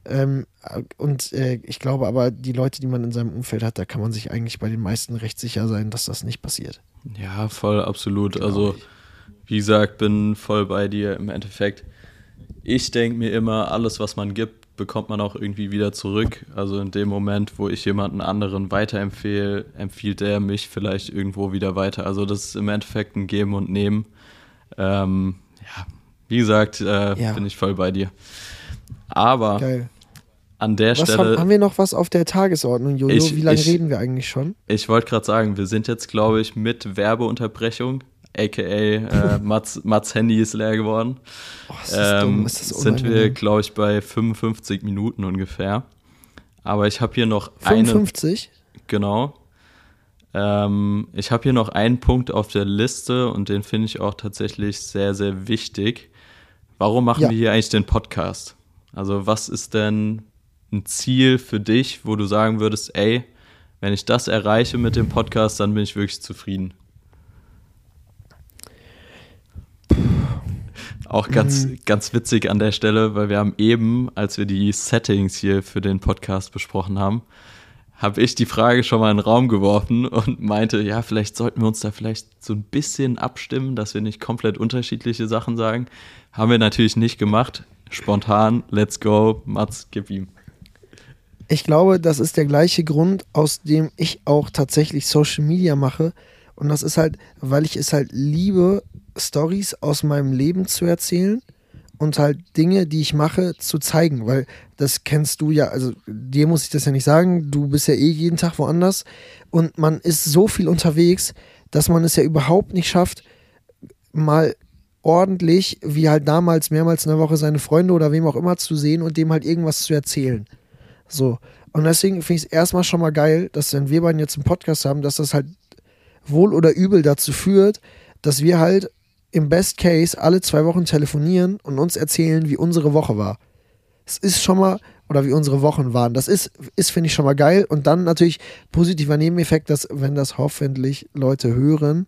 [0.06, 0.48] Ähm,
[0.98, 4.02] und äh, ich glaube aber, die Leute, die man in seinem Umfeld hat, da kann
[4.02, 6.82] man sich eigentlich bei den meisten recht sicher sein, dass das nicht passiert.
[7.20, 8.34] Ja, voll, absolut.
[8.34, 8.76] Genau also,
[9.46, 11.84] wie gesagt, bin voll bei dir im Endeffekt.
[12.64, 16.44] Ich denke mir immer, alles, was man gibt, bekommt man auch irgendwie wieder zurück.
[16.56, 21.76] Also in dem Moment, wo ich jemanden anderen weiterempfehle, empfiehlt er mich vielleicht irgendwo wieder
[21.76, 22.08] weiter.
[22.08, 24.08] Also das ist im Endeffekt ein Geben und Nehmen.
[24.80, 25.86] Ähm, ja,
[26.30, 27.34] wie gesagt, äh, ja.
[27.34, 28.10] bin ich voll bei dir.
[29.08, 29.90] Aber Geil.
[30.58, 31.34] an der was Stelle.
[31.34, 33.16] Haben, haben wir noch was auf der Tagesordnung, Jojo?
[33.16, 34.56] Ich, wie lange ich, reden wir eigentlich schon?
[34.66, 38.04] Ich wollte gerade sagen, wir sind jetzt, glaube ich, mit Werbeunterbrechung
[38.38, 41.20] aka äh, Mats, Mats Handy ist leer geworden.
[41.70, 45.84] Oh, ist das ähm, dumm, ist das sind wir, glaube ich, bei 55 Minuten ungefähr.
[46.64, 48.50] Aber ich habe hier noch 55?
[48.50, 49.34] Eine, genau.
[50.34, 54.14] Ähm, ich habe hier noch einen Punkt auf der Liste und den finde ich auch
[54.14, 56.10] tatsächlich sehr, sehr wichtig.
[56.78, 57.30] Warum machen ja.
[57.30, 58.56] wir hier eigentlich den Podcast?
[58.94, 60.24] Also was ist denn
[60.72, 63.24] ein Ziel für dich, wo du sagen würdest, ey,
[63.82, 66.74] wenn ich das erreiche mit dem Podcast, dann bin ich wirklich zufrieden?
[71.12, 71.80] Auch ganz, mhm.
[71.86, 75.82] ganz witzig an der Stelle, weil wir haben eben, als wir die Settings hier für
[75.82, 77.22] den Podcast besprochen haben,
[78.02, 81.62] habe ich die Frage schon mal in den Raum geworfen und meinte, ja, vielleicht sollten
[81.62, 85.86] wir uns da vielleicht so ein bisschen abstimmen, dass wir nicht komplett unterschiedliche Sachen sagen.
[86.32, 87.66] Haben wir natürlich nicht gemacht.
[87.90, 90.30] Spontan, let's go, Mats, gib ihm.
[91.50, 96.14] ich glaube, das ist der gleiche Grund, aus dem ich auch tatsächlich Social Media mache.
[96.56, 98.82] Und das ist halt, weil ich es halt liebe,
[99.18, 101.42] Stories aus meinem Leben zu erzählen
[101.98, 104.48] und halt Dinge, die ich mache, zu zeigen, weil
[104.78, 107.94] das kennst du ja, also dir muss ich das ja nicht sagen, du bist ja
[107.94, 109.06] eh jeden Tag woanders
[109.52, 111.34] und man ist so viel unterwegs,
[111.70, 113.24] dass man es ja überhaupt nicht schafft,
[114.14, 114.56] mal
[115.04, 118.76] ordentlich, wie halt damals mehrmals in der Woche seine Freunde oder wem auch immer zu
[118.76, 120.46] sehen und dem halt irgendwas zu erzählen.
[121.08, 121.40] So.
[121.74, 124.44] Und deswegen finde ich es erstmal schon mal geil, dass wenn wir beiden jetzt einen
[124.44, 125.46] Podcast haben, dass das halt
[126.26, 127.80] wohl oder übel dazu führt,
[128.22, 128.92] dass wir halt
[129.32, 133.38] im Best Case alle zwei Wochen telefonieren und uns erzählen, wie unsere Woche war.
[134.06, 134.80] Es ist schon mal,
[135.12, 136.14] oder wie unsere Wochen waren.
[136.14, 137.66] Das ist, ist finde ich, schon mal geil.
[137.68, 138.40] Und dann natürlich
[138.72, 142.08] positiver Nebeneffekt, dass, wenn das hoffentlich Leute hören,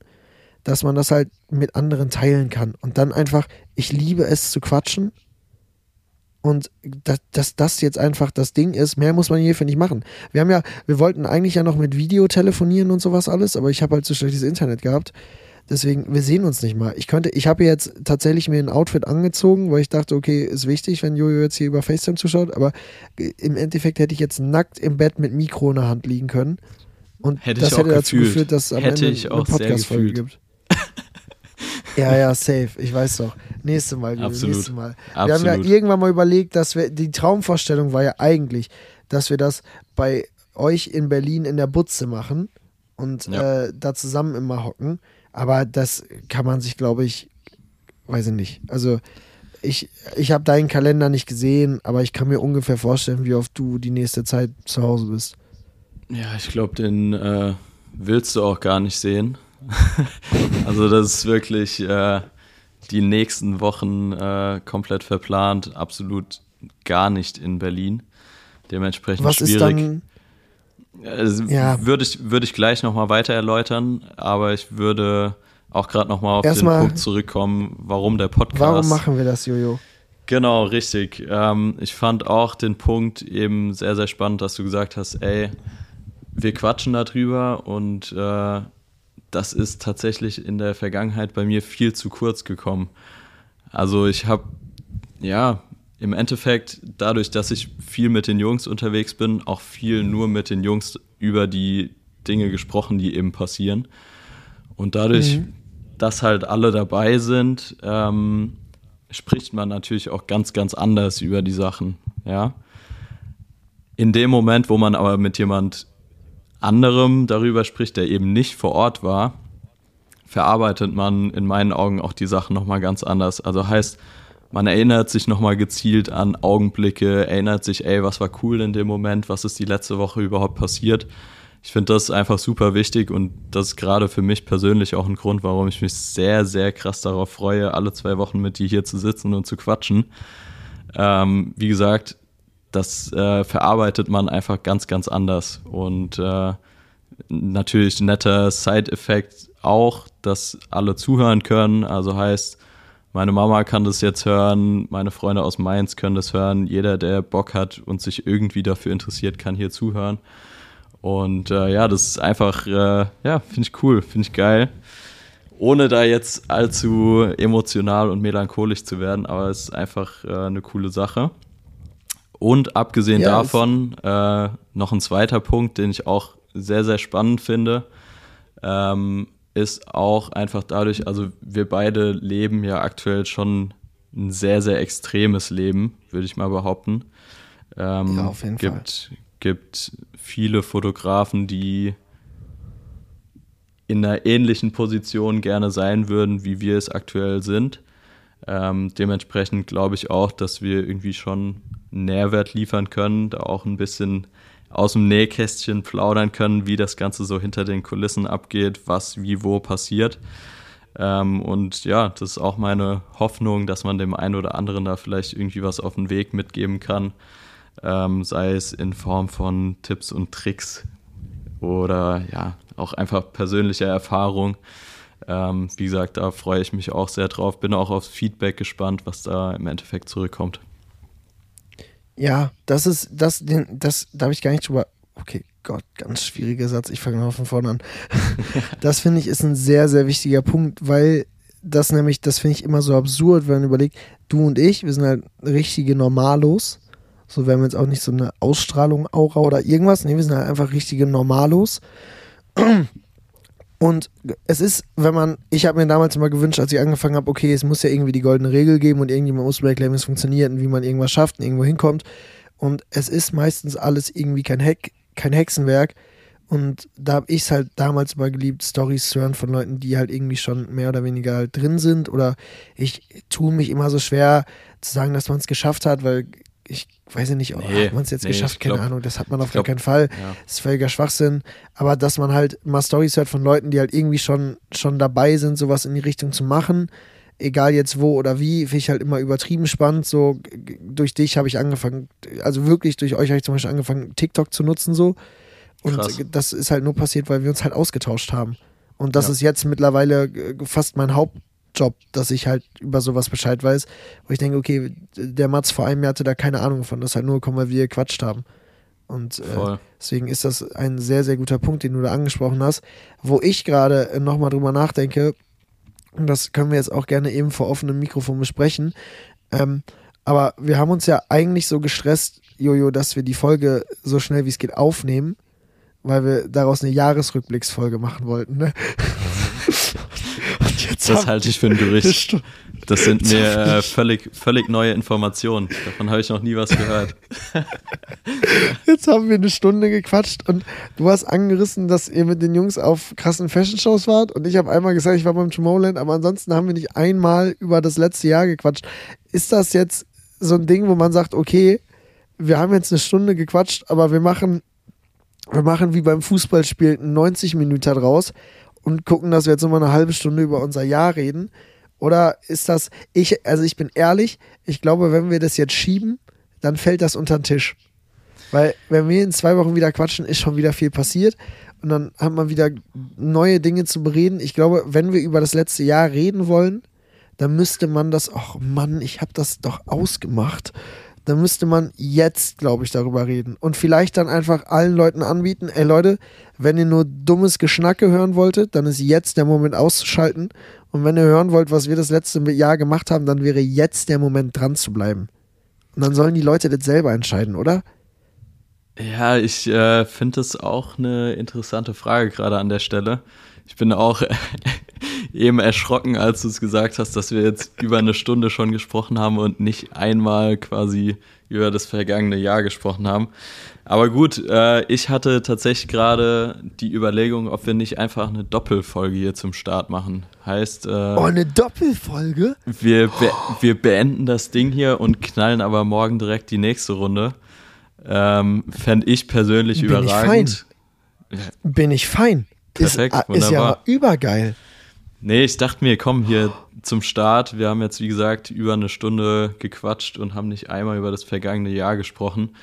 [0.64, 2.76] dass man das halt mit anderen teilen kann.
[2.80, 5.12] Und dann einfach, ich liebe es zu quatschen.
[6.42, 10.06] Und dass, dass das jetzt einfach das Ding ist, mehr muss man hierfür nicht machen.
[10.32, 13.70] Wir haben ja, wir wollten eigentlich ja noch mit Video telefonieren und sowas alles, aber
[13.70, 15.14] ich habe halt so schlechtes Internet gehabt.
[15.70, 16.94] Deswegen, wir sehen uns nicht mal.
[16.98, 20.68] Ich könnte, ich habe jetzt tatsächlich mir ein Outfit angezogen, weil ich dachte, okay, ist
[20.68, 22.74] wichtig, wenn Jojo jetzt hier über FaceTime zuschaut, aber
[23.38, 26.58] im Endeffekt hätte ich jetzt nackt im Bett mit Mikro in der Hand liegen können.
[27.20, 28.24] Und hätte das hätte dazu gefühlt.
[28.26, 30.40] geführt, dass es am hätte Ende ich eine Podcast-Folge gibt.
[31.96, 32.70] ja, ja, safe.
[32.80, 33.36] Ich weiß doch.
[33.64, 34.56] Nächste Mal, Absolut.
[34.56, 34.96] nächste Mal.
[35.14, 35.66] Wir haben ja Absolut.
[35.66, 38.70] irgendwann mal überlegt, dass wir, die Traumvorstellung war ja eigentlich,
[39.08, 39.62] dass wir das
[39.96, 42.50] bei euch in Berlin in der Butze machen
[42.98, 43.64] und Ja.
[43.66, 45.00] äh, da zusammen immer hocken.
[45.34, 47.30] Aber das kann man sich, glaube ich,
[48.08, 48.62] weiß ich nicht.
[48.70, 49.00] Also
[49.62, 53.52] ich, ich habe deinen Kalender nicht gesehen, aber ich kann mir ungefähr vorstellen, wie oft
[53.58, 55.36] du die nächste Zeit zu Hause bist.
[56.10, 57.54] Ja, ich glaube, den äh,
[57.94, 59.38] willst du auch gar nicht sehen.
[60.66, 62.22] also das ist wirklich äh,
[62.92, 66.42] die nächsten Wochen äh, komplett verplant, absolut
[66.84, 68.04] gar nicht in Berlin.
[68.72, 69.76] Dementsprechend Was ist schwierig.
[69.78, 70.02] dann,
[71.06, 71.84] Also, Ja.
[71.86, 75.36] Würde ich, würde ich gleich nochmal weiter erläutern, aber ich würde
[75.72, 78.60] auch gerade nochmal auf Erstmal- den Punkt zurückkommen, warum der Podcast.
[78.62, 79.80] warum machen wir das, Jojo?
[80.26, 81.26] Genau, richtig.
[81.30, 85.50] Ähm, ich fand auch den Punkt eben sehr, sehr spannend, dass du gesagt hast, ey,
[86.32, 88.62] wir quatschen darüber und äh,
[89.32, 92.90] das ist tatsächlich in der Vergangenheit bei mir viel zu kurz gekommen.
[93.72, 94.44] Also ich habe,
[95.20, 95.62] ja,
[96.04, 100.50] im Endeffekt dadurch, dass ich viel mit den Jungs unterwegs bin, auch viel nur mit
[100.50, 101.92] den Jungs über die
[102.28, 103.88] Dinge gesprochen, die eben passieren.
[104.76, 105.54] Und dadurch, Mhm.
[105.98, 108.58] dass halt alle dabei sind, ähm,
[109.12, 111.96] spricht man natürlich auch ganz, ganz anders über die Sachen,
[112.26, 112.54] ja.
[113.96, 115.88] In dem Moment, wo man aber mit jemand
[116.60, 119.36] anderem darüber spricht, der eben nicht vor Ort war,
[120.26, 123.40] verarbeitet man in meinen Augen auch die Sachen nochmal ganz anders.
[123.40, 123.98] Also heißt,
[124.54, 128.86] man erinnert sich nochmal gezielt an Augenblicke, erinnert sich, ey, was war cool in dem
[128.86, 131.08] Moment, was ist die letzte Woche überhaupt passiert.
[131.64, 135.16] Ich finde das einfach super wichtig und das ist gerade für mich persönlich auch ein
[135.16, 138.84] Grund, warum ich mich sehr, sehr krass darauf freue, alle zwei Wochen mit dir hier
[138.84, 140.06] zu sitzen und zu quatschen.
[140.94, 142.18] Ähm, wie gesagt,
[142.72, 145.62] das äh, verarbeitet man einfach ganz, ganz anders.
[145.66, 146.54] Und äh,
[147.28, 151.84] natürlich netter Side-Effekt auch, dass alle zuhören können.
[151.84, 152.60] Also heißt,
[153.14, 156.66] meine Mama kann das jetzt hören, meine Freunde aus Mainz können das hören.
[156.66, 160.18] Jeder, der Bock hat und sich irgendwie dafür interessiert, kann hier zuhören.
[161.02, 164.70] Und äh, ja, das ist einfach, äh, ja, finde ich cool, finde ich geil.
[165.60, 170.62] Ohne da jetzt allzu emotional und melancholisch zu werden, aber es ist einfach äh, eine
[170.62, 171.30] coole Sache.
[172.40, 177.42] Und abgesehen Ja, davon, äh, noch ein zweiter Punkt, den ich auch sehr, sehr spannend
[177.42, 177.86] finde,
[178.64, 183.74] ähm, ist auch einfach dadurch, also wir beide leben ja aktuell schon
[184.16, 187.06] ein sehr, sehr extremes Leben, würde ich mal behaupten.
[187.78, 188.72] Ähm, Ja, auf jeden Fall.
[188.72, 191.96] gibt, gibt viele Fotografen, die
[193.88, 197.82] in einer ähnlichen Position gerne sein würden, wie wir es aktuell sind.
[198.48, 203.66] Ähm, dementsprechend glaube ich auch, dass wir irgendwie schon einen Nährwert liefern können, da auch
[203.66, 204.28] ein bisschen
[204.74, 209.44] aus dem Nähkästchen plaudern können, wie das Ganze so hinter den Kulissen abgeht, was wie
[209.44, 210.20] wo passiert.
[210.98, 214.96] Ähm, und ja, das ist auch meine Hoffnung, dass man dem einen oder anderen da
[214.96, 217.14] vielleicht irgendwie was auf den Weg mitgeben kann,
[217.84, 220.88] ähm, sei es in Form von Tipps und Tricks
[221.62, 224.58] oder ja, auch einfach persönliche Erfahrung.
[225.28, 229.06] Ähm, wie gesagt, da freue ich mich auch sehr drauf, bin auch aufs Feedback gespannt,
[229.06, 230.60] was da im Endeffekt zurückkommt.
[232.16, 234.88] Ja, das ist, das, den, das, da habe ich gar nicht drüber.
[235.16, 236.90] Okay, Gott, ganz schwieriger Satz.
[236.90, 237.80] Ich fange nochmal von vorne an.
[238.82, 241.26] das finde ich ist ein sehr, sehr wichtiger Punkt, weil
[241.62, 243.96] das nämlich, das finde ich immer so absurd, wenn man überlegt,
[244.28, 246.80] du und ich, wir sind halt richtige Normalos.
[247.28, 250.04] So, wir haben jetzt auch nicht so eine Ausstrahlung, Aura oder irgendwas.
[250.04, 251.82] Nee, wir sind halt einfach richtige Normalos.
[253.84, 254.10] Und
[254.48, 257.52] es ist, wenn man, ich habe mir damals immer gewünscht, als ich angefangen habe, okay,
[257.52, 260.50] es muss ja irgendwie die goldene Regel geben und irgendjemand muss erklären, wie es funktioniert
[260.54, 262.04] und wie man irgendwas schafft und irgendwo hinkommt.
[262.56, 265.96] Und es ist meistens alles irgendwie kein, Heck, kein Hexenwerk.
[266.48, 269.98] Und da habe ich es halt damals mal geliebt, Stories zu hören von Leuten, die
[269.98, 272.08] halt irgendwie schon mehr oder weniger halt drin sind.
[272.08, 272.36] Oder
[272.78, 274.46] ich tue mich immer so schwer
[274.80, 276.28] zu sagen, dass man es geschafft hat, weil
[276.66, 279.20] ich weiß ja nicht, nee, hat man es jetzt nee, geschafft, keine glaub, Ahnung, das
[279.20, 280.10] hat man auf gar keinen Fall.
[280.10, 280.36] Ja.
[280.46, 281.42] Das ist völliger Schwachsinn.
[281.74, 285.38] Aber dass man halt mal Stories hört von Leuten, die halt irgendwie schon, schon dabei
[285.38, 286.90] sind, sowas in die Richtung zu machen,
[287.40, 290.06] egal jetzt wo oder wie, finde ich halt immer übertrieben spannend.
[290.06, 290.40] So,
[290.80, 292.08] durch dich habe ich angefangen,
[292.42, 295.16] also wirklich durch euch habe ich zum Beispiel angefangen, TikTok zu nutzen, so.
[295.82, 296.18] Und Krass.
[296.32, 298.56] das ist halt nur passiert, weil wir uns halt ausgetauscht haben.
[298.98, 299.34] Und das ja.
[299.34, 301.16] ist jetzt mittlerweile äh, fast mein
[301.74, 303.86] Hauptjob, dass ich halt über sowas Bescheid weiß,
[304.28, 307.12] wo ich denke, okay, der Mats vor einem Jahr hatte da keine Ahnung von, das
[307.12, 308.44] ist halt nur gekommen, weil wir gequatscht haben.
[309.08, 312.82] Und äh, deswegen ist das ein sehr, sehr guter Punkt, den du da angesprochen hast.
[313.22, 315.36] Wo ich gerade äh, nochmal drüber nachdenke,
[316.14, 318.94] und das können wir jetzt auch gerne eben vor offenem Mikrofon besprechen,
[319.52, 319.84] ähm,
[320.26, 324.46] aber wir haben uns ja eigentlich so gestresst, Jojo, dass wir die Folge so schnell
[324.46, 325.36] wie es geht aufnehmen
[326.04, 328.58] weil wir daraus eine Jahresrückblicksfolge machen wollten.
[328.58, 328.74] Ne?
[331.08, 332.38] das halte ich für ein Gerücht.
[332.88, 335.70] Das sind mir äh, völlig, völlig neue Informationen.
[335.86, 337.16] Davon habe ich noch nie was gehört.
[338.86, 340.66] Jetzt haben wir eine Stunde gequatscht und
[340.98, 344.72] du hast angerissen, dass ihr mit den Jungs auf krassen Fashion-Shows wart und ich habe
[344.72, 348.28] einmal gesagt, ich war beim Tomorrowland, aber ansonsten haben wir nicht einmal über das letzte
[348.28, 348.86] Jahr gequatscht.
[349.32, 350.06] Ist das jetzt
[350.40, 351.80] so ein Ding, wo man sagt, okay,
[352.38, 354.62] wir haben jetzt eine Stunde gequatscht, aber wir machen
[355.52, 358.34] wir machen wie beim Fußballspiel 90 Minuten draus
[358.84, 361.50] und gucken, dass wir jetzt nochmal eine halbe Stunde über unser Jahr reden?
[362.00, 366.20] Oder ist das, ich, also ich bin ehrlich, ich glaube, wenn wir das jetzt schieben,
[366.62, 367.76] dann fällt das unter den Tisch.
[368.52, 371.36] Weil, wenn wir in zwei Wochen wieder quatschen, ist schon wieder viel passiert
[371.82, 372.70] und dann hat man wieder
[373.18, 374.40] neue Dinge zu bereden.
[374.40, 376.84] Ich glaube, wenn wir über das letzte Jahr reden wollen,
[377.38, 380.72] dann müsste man das, ach Mann, ich habe das doch ausgemacht
[381.26, 383.56] dann müsste man jetzt, glaube ich, darüber reden.
[383.60, 386.18] Und vielleicht dann einfach allen Leuten anbieten, ey Leute,
[386.58, 390.50] wenn ihr nur dummes Geschnacke hören wolltet, dann ist jetzt der Moment auszuschalten.
[390.92, 394.10] Und wenn ihr hören wollt, was wir das letzte Jahr gemacht haben, dann wäre jetzt
[394.10, 395.28] der Moment dran zu bleiben.
[395.96, 397.84] Und dann sollen die Leute das selber entscheiden, oder?
[399.00, 403.22] Ja, ich äh, finde das auch eine interessante Frage gerade an der Stelle.
[403.66, 404.22] Ich bin auch
[405.34, 409.20] eben erschrocken, als du es gesagt hast, dass wir jetzt über eine Stunde schon gesprochen
[409.20, 411.18] haben und nicht einmal quasi
[411.50, 413.28] über das vergangene Jahr gesprochen haben.
[413.86, 419.16] Aber gut, äh, ich hatte tatsächlich gerade die Überlegung, ob wir nicht einfach eine Doppelfolge
[419.16, 420.26] hier zum Start machen.
[420.46, 420.86] Heißt.
[420.86, 422.56] Äh, oh, eine Doppelfolge?
[422.66, 423.32] Wir, be
[423.62, 427.34] wir beenden das Ding hier und knallen aber morgen direkt die nächste Runde.
[428.06, 430.66] Ähm, Fände ich persönlich Bin überragend.
[431.30, 431.52] Ich fein.
[431.64, 432.48] Bin ich fein.
[432.74, 433.82] Perfekt, ist, wunderbar.
[433.84, 434.56] Ist ja übergeil.
[435.26, 436.52] Nee, ich dachte mir, komm hier
[436.82, 437.58] zum Start.
[437.58, 441.24] Wir haben jetzt, wie gesagt, über eine Stunde gequatscht und haben nicht einmal über das
[441.24, 442.58] vergangene Jahr gesprochen.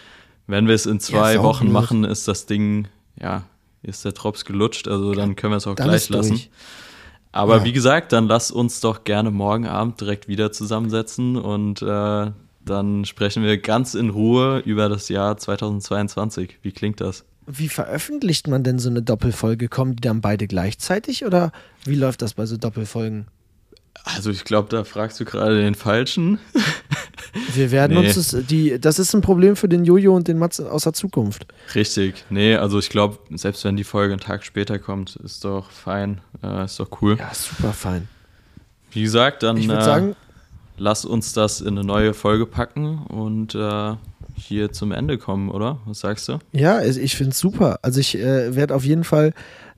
[0.46, 2.88] Wenn wir es in zwei ja, Wochen machen, ist das Ding,
[3.18, 3.44] ja,
[3.82, 4.88] ist der Drops gelutscht.
[4.88, 6.38] Also dann können wir es auch dann gleich lassen.
[7.32, 7.64] Aber ja.
[7.64, 12.30] wie gesagt, dann lass uns doch gerne morgen Abend direkt wieder zusammensetzen und äh,
[12.62, 16.58] dann sprechen wir ganz in Ruhe über das Jahr 2022.
[16.60, 17.24] Wie klingt das?
[17.58, 19.68] Wie veröffentlicht man denn so eine Doppelfolge?
[19.68, 21.52] Kommen die dann beide gleichzeitig oder
[21.84, 23.26] wie läuft das bei so Doppelfolgen?
[24.04, 26.38] Also ich glaube, da fragst du gerade den Falschen.
[27.54, 28.06] Wir werden nee.
[28.06, 30.94] uns das, die, das ist ein Problem für den Jojo und den Mats aus der
[30.94, 31.46] Zukunft.
[31.74, 35.70] Richtig, nee, also ich glaube, selbst wenn die Folge einen Tag später kommt, ist doch
[35.70, 37.18] fein, äh, ist doch cool.
[37.18, 38.08] Ja, super fein.
[38.90, 40.16] Wie gesagt, dann äh, sagen,
[40.76, 43.94] lass uns das in eine neue Folge packen und äh,
[44.44, 45.78] hier zum Ende kommen, oder?
[45.86, 46.38] Was sagst du?
[46.52, 47.78] Ja, ich finde es super.
[47.82, 49.32] Also ich äh, werde auf jeden Fall.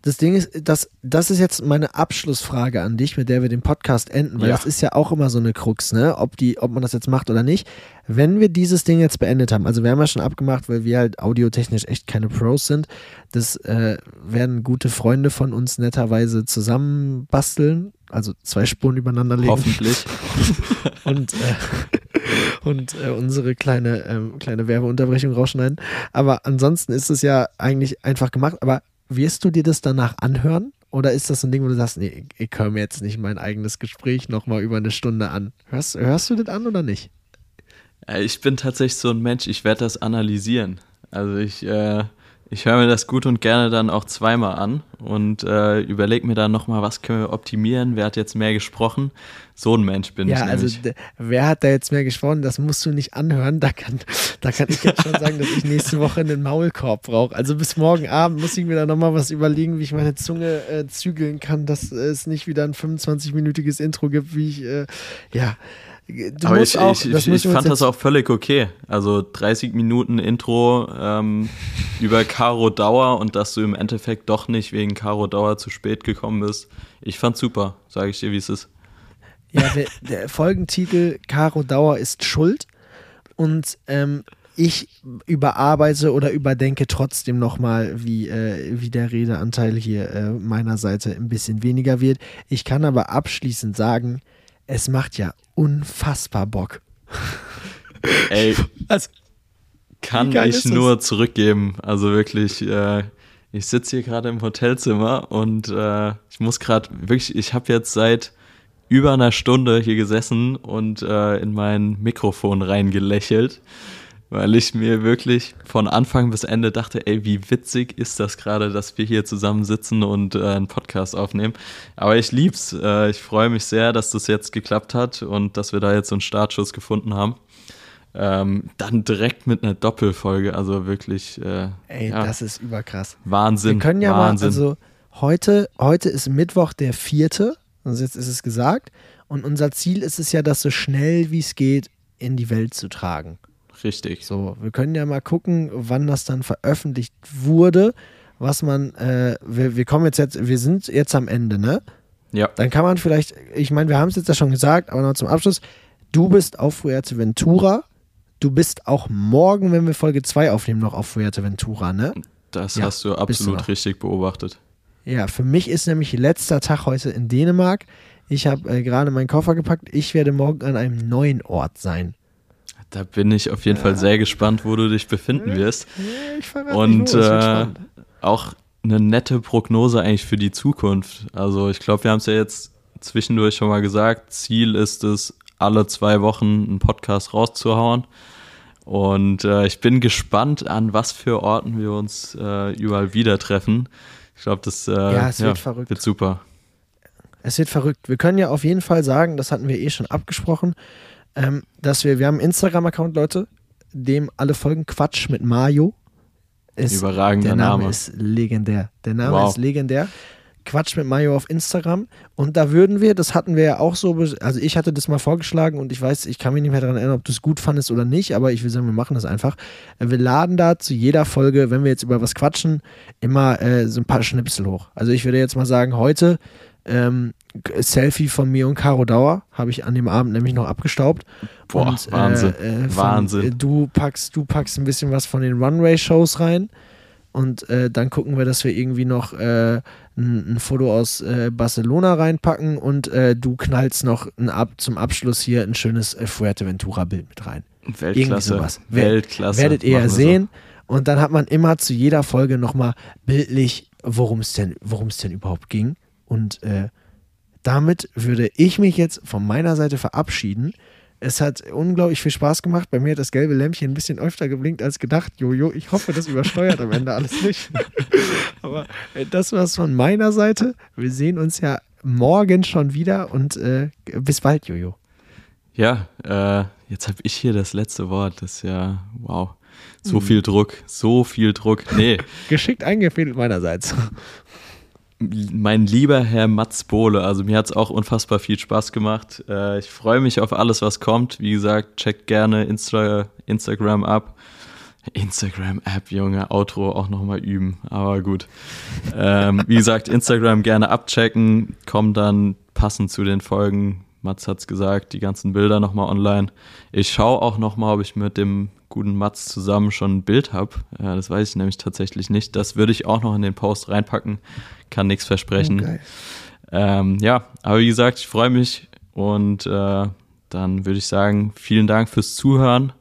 [0.05, 3.63] Das Ding ist, das, das ist jetzt meine Abschlussfrage an dich, mit der wir den
[3.63, 4.57] Podcast enden, weil ja.
[4.57, 6.19] das ist ja auch immer so eine Krux, ne?
[6.19, 7.69] Ob, die, ob man das jetzt macht oder nicht.
[8.09, 10.99] Wenn wir dieses Ding jetzt beendet haben, also wir haben ja schon abgemacht, weil wir
[10.99, 12.89] halt audiotechnisch echt keine Pros sind,
[13.31, 19.53] das äh, werden gute Freunde von uns netterweise zusammenbasteln, also zwei Spuren übereinander legen.
[19.53, 20.05] Hoffentlich.
[21.05, 22.12] und äh,
[22.65, 25.77] und äh, unsere kleine, ähm, kleine Werbeunterbrechung rausschneiden.
[26.13, 28.57] Aber ansonsten ist es ja eigentlich einfach gemacht.
[28.61, 30.73] Aber wirst du dir das danach anhören?
[30.91, 33.39] Oder ist das ein Ding, wo du sagst, nee, ich höre mir jetzt nicht mein
[33.39, 35.53] eigenes Gespräch nochmal über eine Stunde an?
[35.71, 37.11] Hörst, hörst du das an oder nicht?
[38.15, 40.81] Ich bin tatsächlich so ein Mensch, ich werde das analysieren.
[41.11, 42.05] Also ich, äh,
[42.53, 46.35] Ich höre mir das gut und gerne dann auch zweimal an und äh, überlege mir
[46.35, 49.11] dann nochmal, was können wir optimieren, wer hat jetzt mehr gesprochen.
[49.55, 50.95] So ein Mensch bin ja, ich also nämlich.
[51.17, 53.59] wer hat da jetzt mehr gesprochen, das musst du nicht anhören.
[53.59, 54.01] Da kann,
[54.43, 57.35] da kann ich jetzt schon sagen, dass ich nächste Woche einen Maulkorb brauche.
[57.35, 60.61] Also bis morgen Abend muss ich mir da nochmal was überlegen, wie ich meine Zunge
[60.69, 64.85] äh, zügeln kann, dass es nicht wieder ein 25-minütiges Intro gibt, wie ich, äh,
[65.33, 65.57] ja.
[66.13, 68.69] Du Aber ich, auch, ich, ich, fand das auch völlig okay.
[68.87, 71.49] Also 30 Minuten Intro ähm,
[72.01, 76.05] über Caro Dauer und dass du im Endeffekt doch nicht wegen Caro Dauer zu spät
[76.05, 76.69] gekommen bist.
[77.01, 78.69] Ich fand's super, sage ich dir, wie es ist.
[79.53, 82.67] Ja, der, der Folgentitel Caro Dauer ist schuld
[83.37, 84.25] und ähm,
[84.57, 84.89] ich
[85.27, 91.29] überarbeite oder überdenke trotzdem nochmal, wie, äh, wie der Redeanteil hier äh, meiner Seite ein
[91.29, 92.19] bisschen weniger wird.
[92.49, 94.21] Ich kann aber abschließend sagen,
[94.67, 96.81] es macht ja unfassbar Bock.
[98.31, 98.57] Ey,
[98.89, 99.09] Also,
[100.01, 100.65] kann ich das?
[100.65, 101.77] nur zurückgeben.
[101.83, 103.05] Also wirklich, äh,
[103.53, 107.93] ich sitze hier gerade im Hotelzimmer und äh, ich muss gerade wirklich, ich habe jetzt
[107.93, 108.33] seit
[108.89, 113.61] über einer Stunde hier gesessen und äh, in mein Mikrofon reingelächelt,
[114.33, 118.71] weil ich mir wirklich von Anfang bis Ende dachte, ey, wie witzig ist das gerade,
[118.71, 121.53] dass wir hier zusammen sitzen und äh, einen Podcast aufnehmen.
[121.97, 122.73] Aber ich lieb's.
[122.73, 126.09] Äh, ich freue mich sehr, dass das jetzt geklappt hat und dass wir da jetzt
[126.09, 127.37] so einen Startschuss gefunden haben.
[128.15, 133.17] Ähm, dann direkt mit einer Doppelfolge, also wirklich äh, ey, ja, das ist überkrass.
[133.25, 133.77] Wahnsinn.
[133.77, 134.49] Wir können ja Wahnsinn.
[134.49, 134.77] mal, also
[135.21, 138.93] heute, heute ist Mittwoch der vierte, also jetzt ist es gesagt,
[139.29, 142.75] und unser Ziel ist es ja, das so schnell wie es geht in die Welt
[142.75, 143.39] zu tragen.
[143.85, 144.25] Richtig.
[144.27, 147.95] So, wir können ja mal gucken, wann das dann veröffentlicht wurde,
[148.39, 151.81] was man, äh, wir, wir kommen jetzt, jetzt, wir sind jetzt am Ende, ne?
[152.33, 152.49] Ja.
[152.57, 155.15] Dann kann man vielleicht, ich meine, wir haben es jetzt ja schon gesagt, aber noch
[155.15, 155.61] zum Abschluss,
[156.13, 157.85] du bist auf Fuerteventura,
[158.41, 162.13] du bist auch morgen, wenn wir Folge 2 aufnehmen, noch auf Fuerteventura, ne?
[162.51, 163.69] Das Ja, hast du du absolut noch.
[163.69, 164.59] richtig beobachtet.
[165.05, 167.87] Ja, für mich ist nämlich letzter Tag heute in Dänemark.
[168.29, 169.89] Ich habe äh, gerade meinen Koffer gepackt.
[169.93, 172.15] Ich werde morgen an einem neuen Ort sein.
[172.93, 175.89] Da bin ich auf jeden Fall sehr gespannt, wo du dich befinden wirst.
[175.97, 177.67] Ja, ich verrate Und äh,
[178.21, 178.53] auch
[178.85, 181.27] eine nette Prognose eigentlich für die Zukunft.
[181.33, 184.33] Also ich glaube, wir haben es ja jetzt zwischendurch schon mal gesagt.
[184.33, 188.05] Ziel ist es, alle zwei Wochen einen Podcast rauszuhauen.
[188.85, 193.89] Und äh, ich bin gespannt, an was für Orten wir uns äh, überall wieder treffen.
[194.37, 195.89] Ich glaube, das äh, Ja, es wird verrückt.
[195.89, 196.41] wird super.
[197.43, 198.09] Es wird verrückt.
[198.09, 200.75] Wir können ja auf jeden Fall sagen, das hatten wir eh schon abgesprochen,
[201.37, 203.49] ähm, dass wir, wir haben einen Instagram-Account, Leute,
[203.93, 205.95] dem alle folgen Quatsch mit Mario.
[206.77, 207.91] Ist, Überragender der Name, Name.
[207.91, 208.91] ist legendär.
[209.05, 209.51] Der Name Wow.
[209.51, 210.09] ist legendär.
[210.65, 212.07] Quatsch mit Mario auf Instagram.
[212.37, 215.19] Und da würden wir, das hatten wir ja auch so, also ich hatte das mal
[215.19, 217.59] vorgeschlagen und ich weiß, ich kann mich nicht mehr daran erinnern, ob du es gut
[217.59, 219.57] fandest oder nicht, aber ich will sagen, wir machen das einfach.
[219.99, 222.81] Äh, Wir laden da zu jeder Folge, wenn wir jetzt über was quatschen,
[223.21, 224.89] immer äh, so ein paar Schnipsel hoch.
[224.95, 226.39] Also ich würde jetzt mal sagen, heute
[226.85, 227.35] ähm,
[227.77, 231.25] Selfie von mir und Caro Dauer habe ich an dem Abend nämlich noch abgestaubt.
[231.69, 232.55] Boah, und, Wahnsinn.
[232.61, 233.43] Äh, äh, von, Wahnsinn.
[233.43, 236.71] Äh, du packst, du packst ein bisschen was von den Runway-Shows rein.
[237.33, 239.81] Und äh, dann gucken wir, dass wir irgendwie noch äh,
[240.17, 244.99] ein, ein Foto aus äh, Barcelona reinpacken und äh, du knallst noch ein Ab zum
[244.99, 247.65] Abschluss hier ein schönes äh, Fuerteventura-Bild mit rein.
[247.83, 248.49] Irgendwie Weltklasse.
[248.51, 248.81] sowas.
[248.91, 249.63] Weltklasse.
[249.63, 250.17] Werdet ihr ja wir so.
[250.17, 250.49] sehen.
[250.87, 252.93] Und dann hat man immer zu jeder Folge nochmal
[253.25, 255.97] bildlich, worum es denn, worum es denn überhaupt ging.
[256.33, 256.89] Und äh,
[257.63, 260.73] damit würde ich mich jetzt von meiner Seite verabschieden.
[261.21, 262.91] Es hat unglaublich viel Spaß gemacht.
[262.91, 265.35] Bei mir hat das gelbe Lämpchen ein bisschen öfter geblinkt als gedacht.
[265.37, 267.71] Jojo, ich hoffe, das übersteuert am Ende alles nicht.
[268.63, 270.75] Aber äh, das war's von meiner Seite.
[270.97, 274.97] Wir sehen uns ja morgen schon wieder und äh, bis bald, Jojo.
[275.75, 278.41] Ja, äh, jetzt habe ich hier das letzte Wort.
[278.41, 279.51] Das ist ja, wow.
[280.03, 280.23] So Hm.
[280.23, 281.85] viel Druck, so viel Druck.
[281.95, 282.17] Nee,
[282.49, 283.95] Geschickt eingefädelt meinerseits.
[285.53, 289.45] Mein lieber Herr Mats Bohle, also mir hat es auch unfassbar viel Spaß gemacht.
[289.49, 291.41] Äh, ich freue mich auf alles, was kommt.
[291.41, 294.37] Wie gesagt, checkt gerne Insta Instagram ab.
[295.15, 298.47] Instagram-App, Junge, Outro auch nochmal üben, aber gut.
[299.17, 304.05] Ähm, wie gesagt, Instagram gerne abchecken, kommt dann passend zu den Folgen.
[304.23, 306.49] Mats hat's gesagt, die ganzen Bilder nochmal online.
[306.93, 310.77] Ich schaue auch nochmal, ob ich mit dem guten Mats zusammen schon ein Bild habe.
[310.99, 312.55] Das weiß ich nämlich tatsächlich nicht.
[312.55, 314.39] Das würde ich auch noch in den Post reinpacken.
[314.91, 315.79] Kann nichts versprechen.
[315.79, 316.01] Geil.
[316.71, 320.07] Ähm, ja, aber wie gesagt, ich freue mich und äh,
[320.51, 322.93] dann würde ich sagen, vielen Dank fürs Zuhören.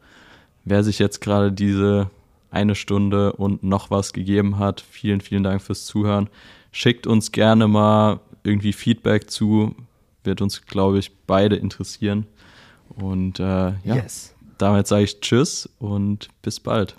[0.63, 2.09] Wer sich jetzt gerade diese
[2.51, 6.30] eine Stunde und noch was gegeben hat, vielen, vielen Dank fürs Zuhören.
[6.72, 9.76] Schickt uns gerne mal irgendwie Feedback zu,
[10.23, 12.27] wird uns, glaube ich, beide interessieren.
[12.89, 14.30] Und äh, ja, Yes.
[14.61, 16.95] Damit sage ich Tschüss und bis bald.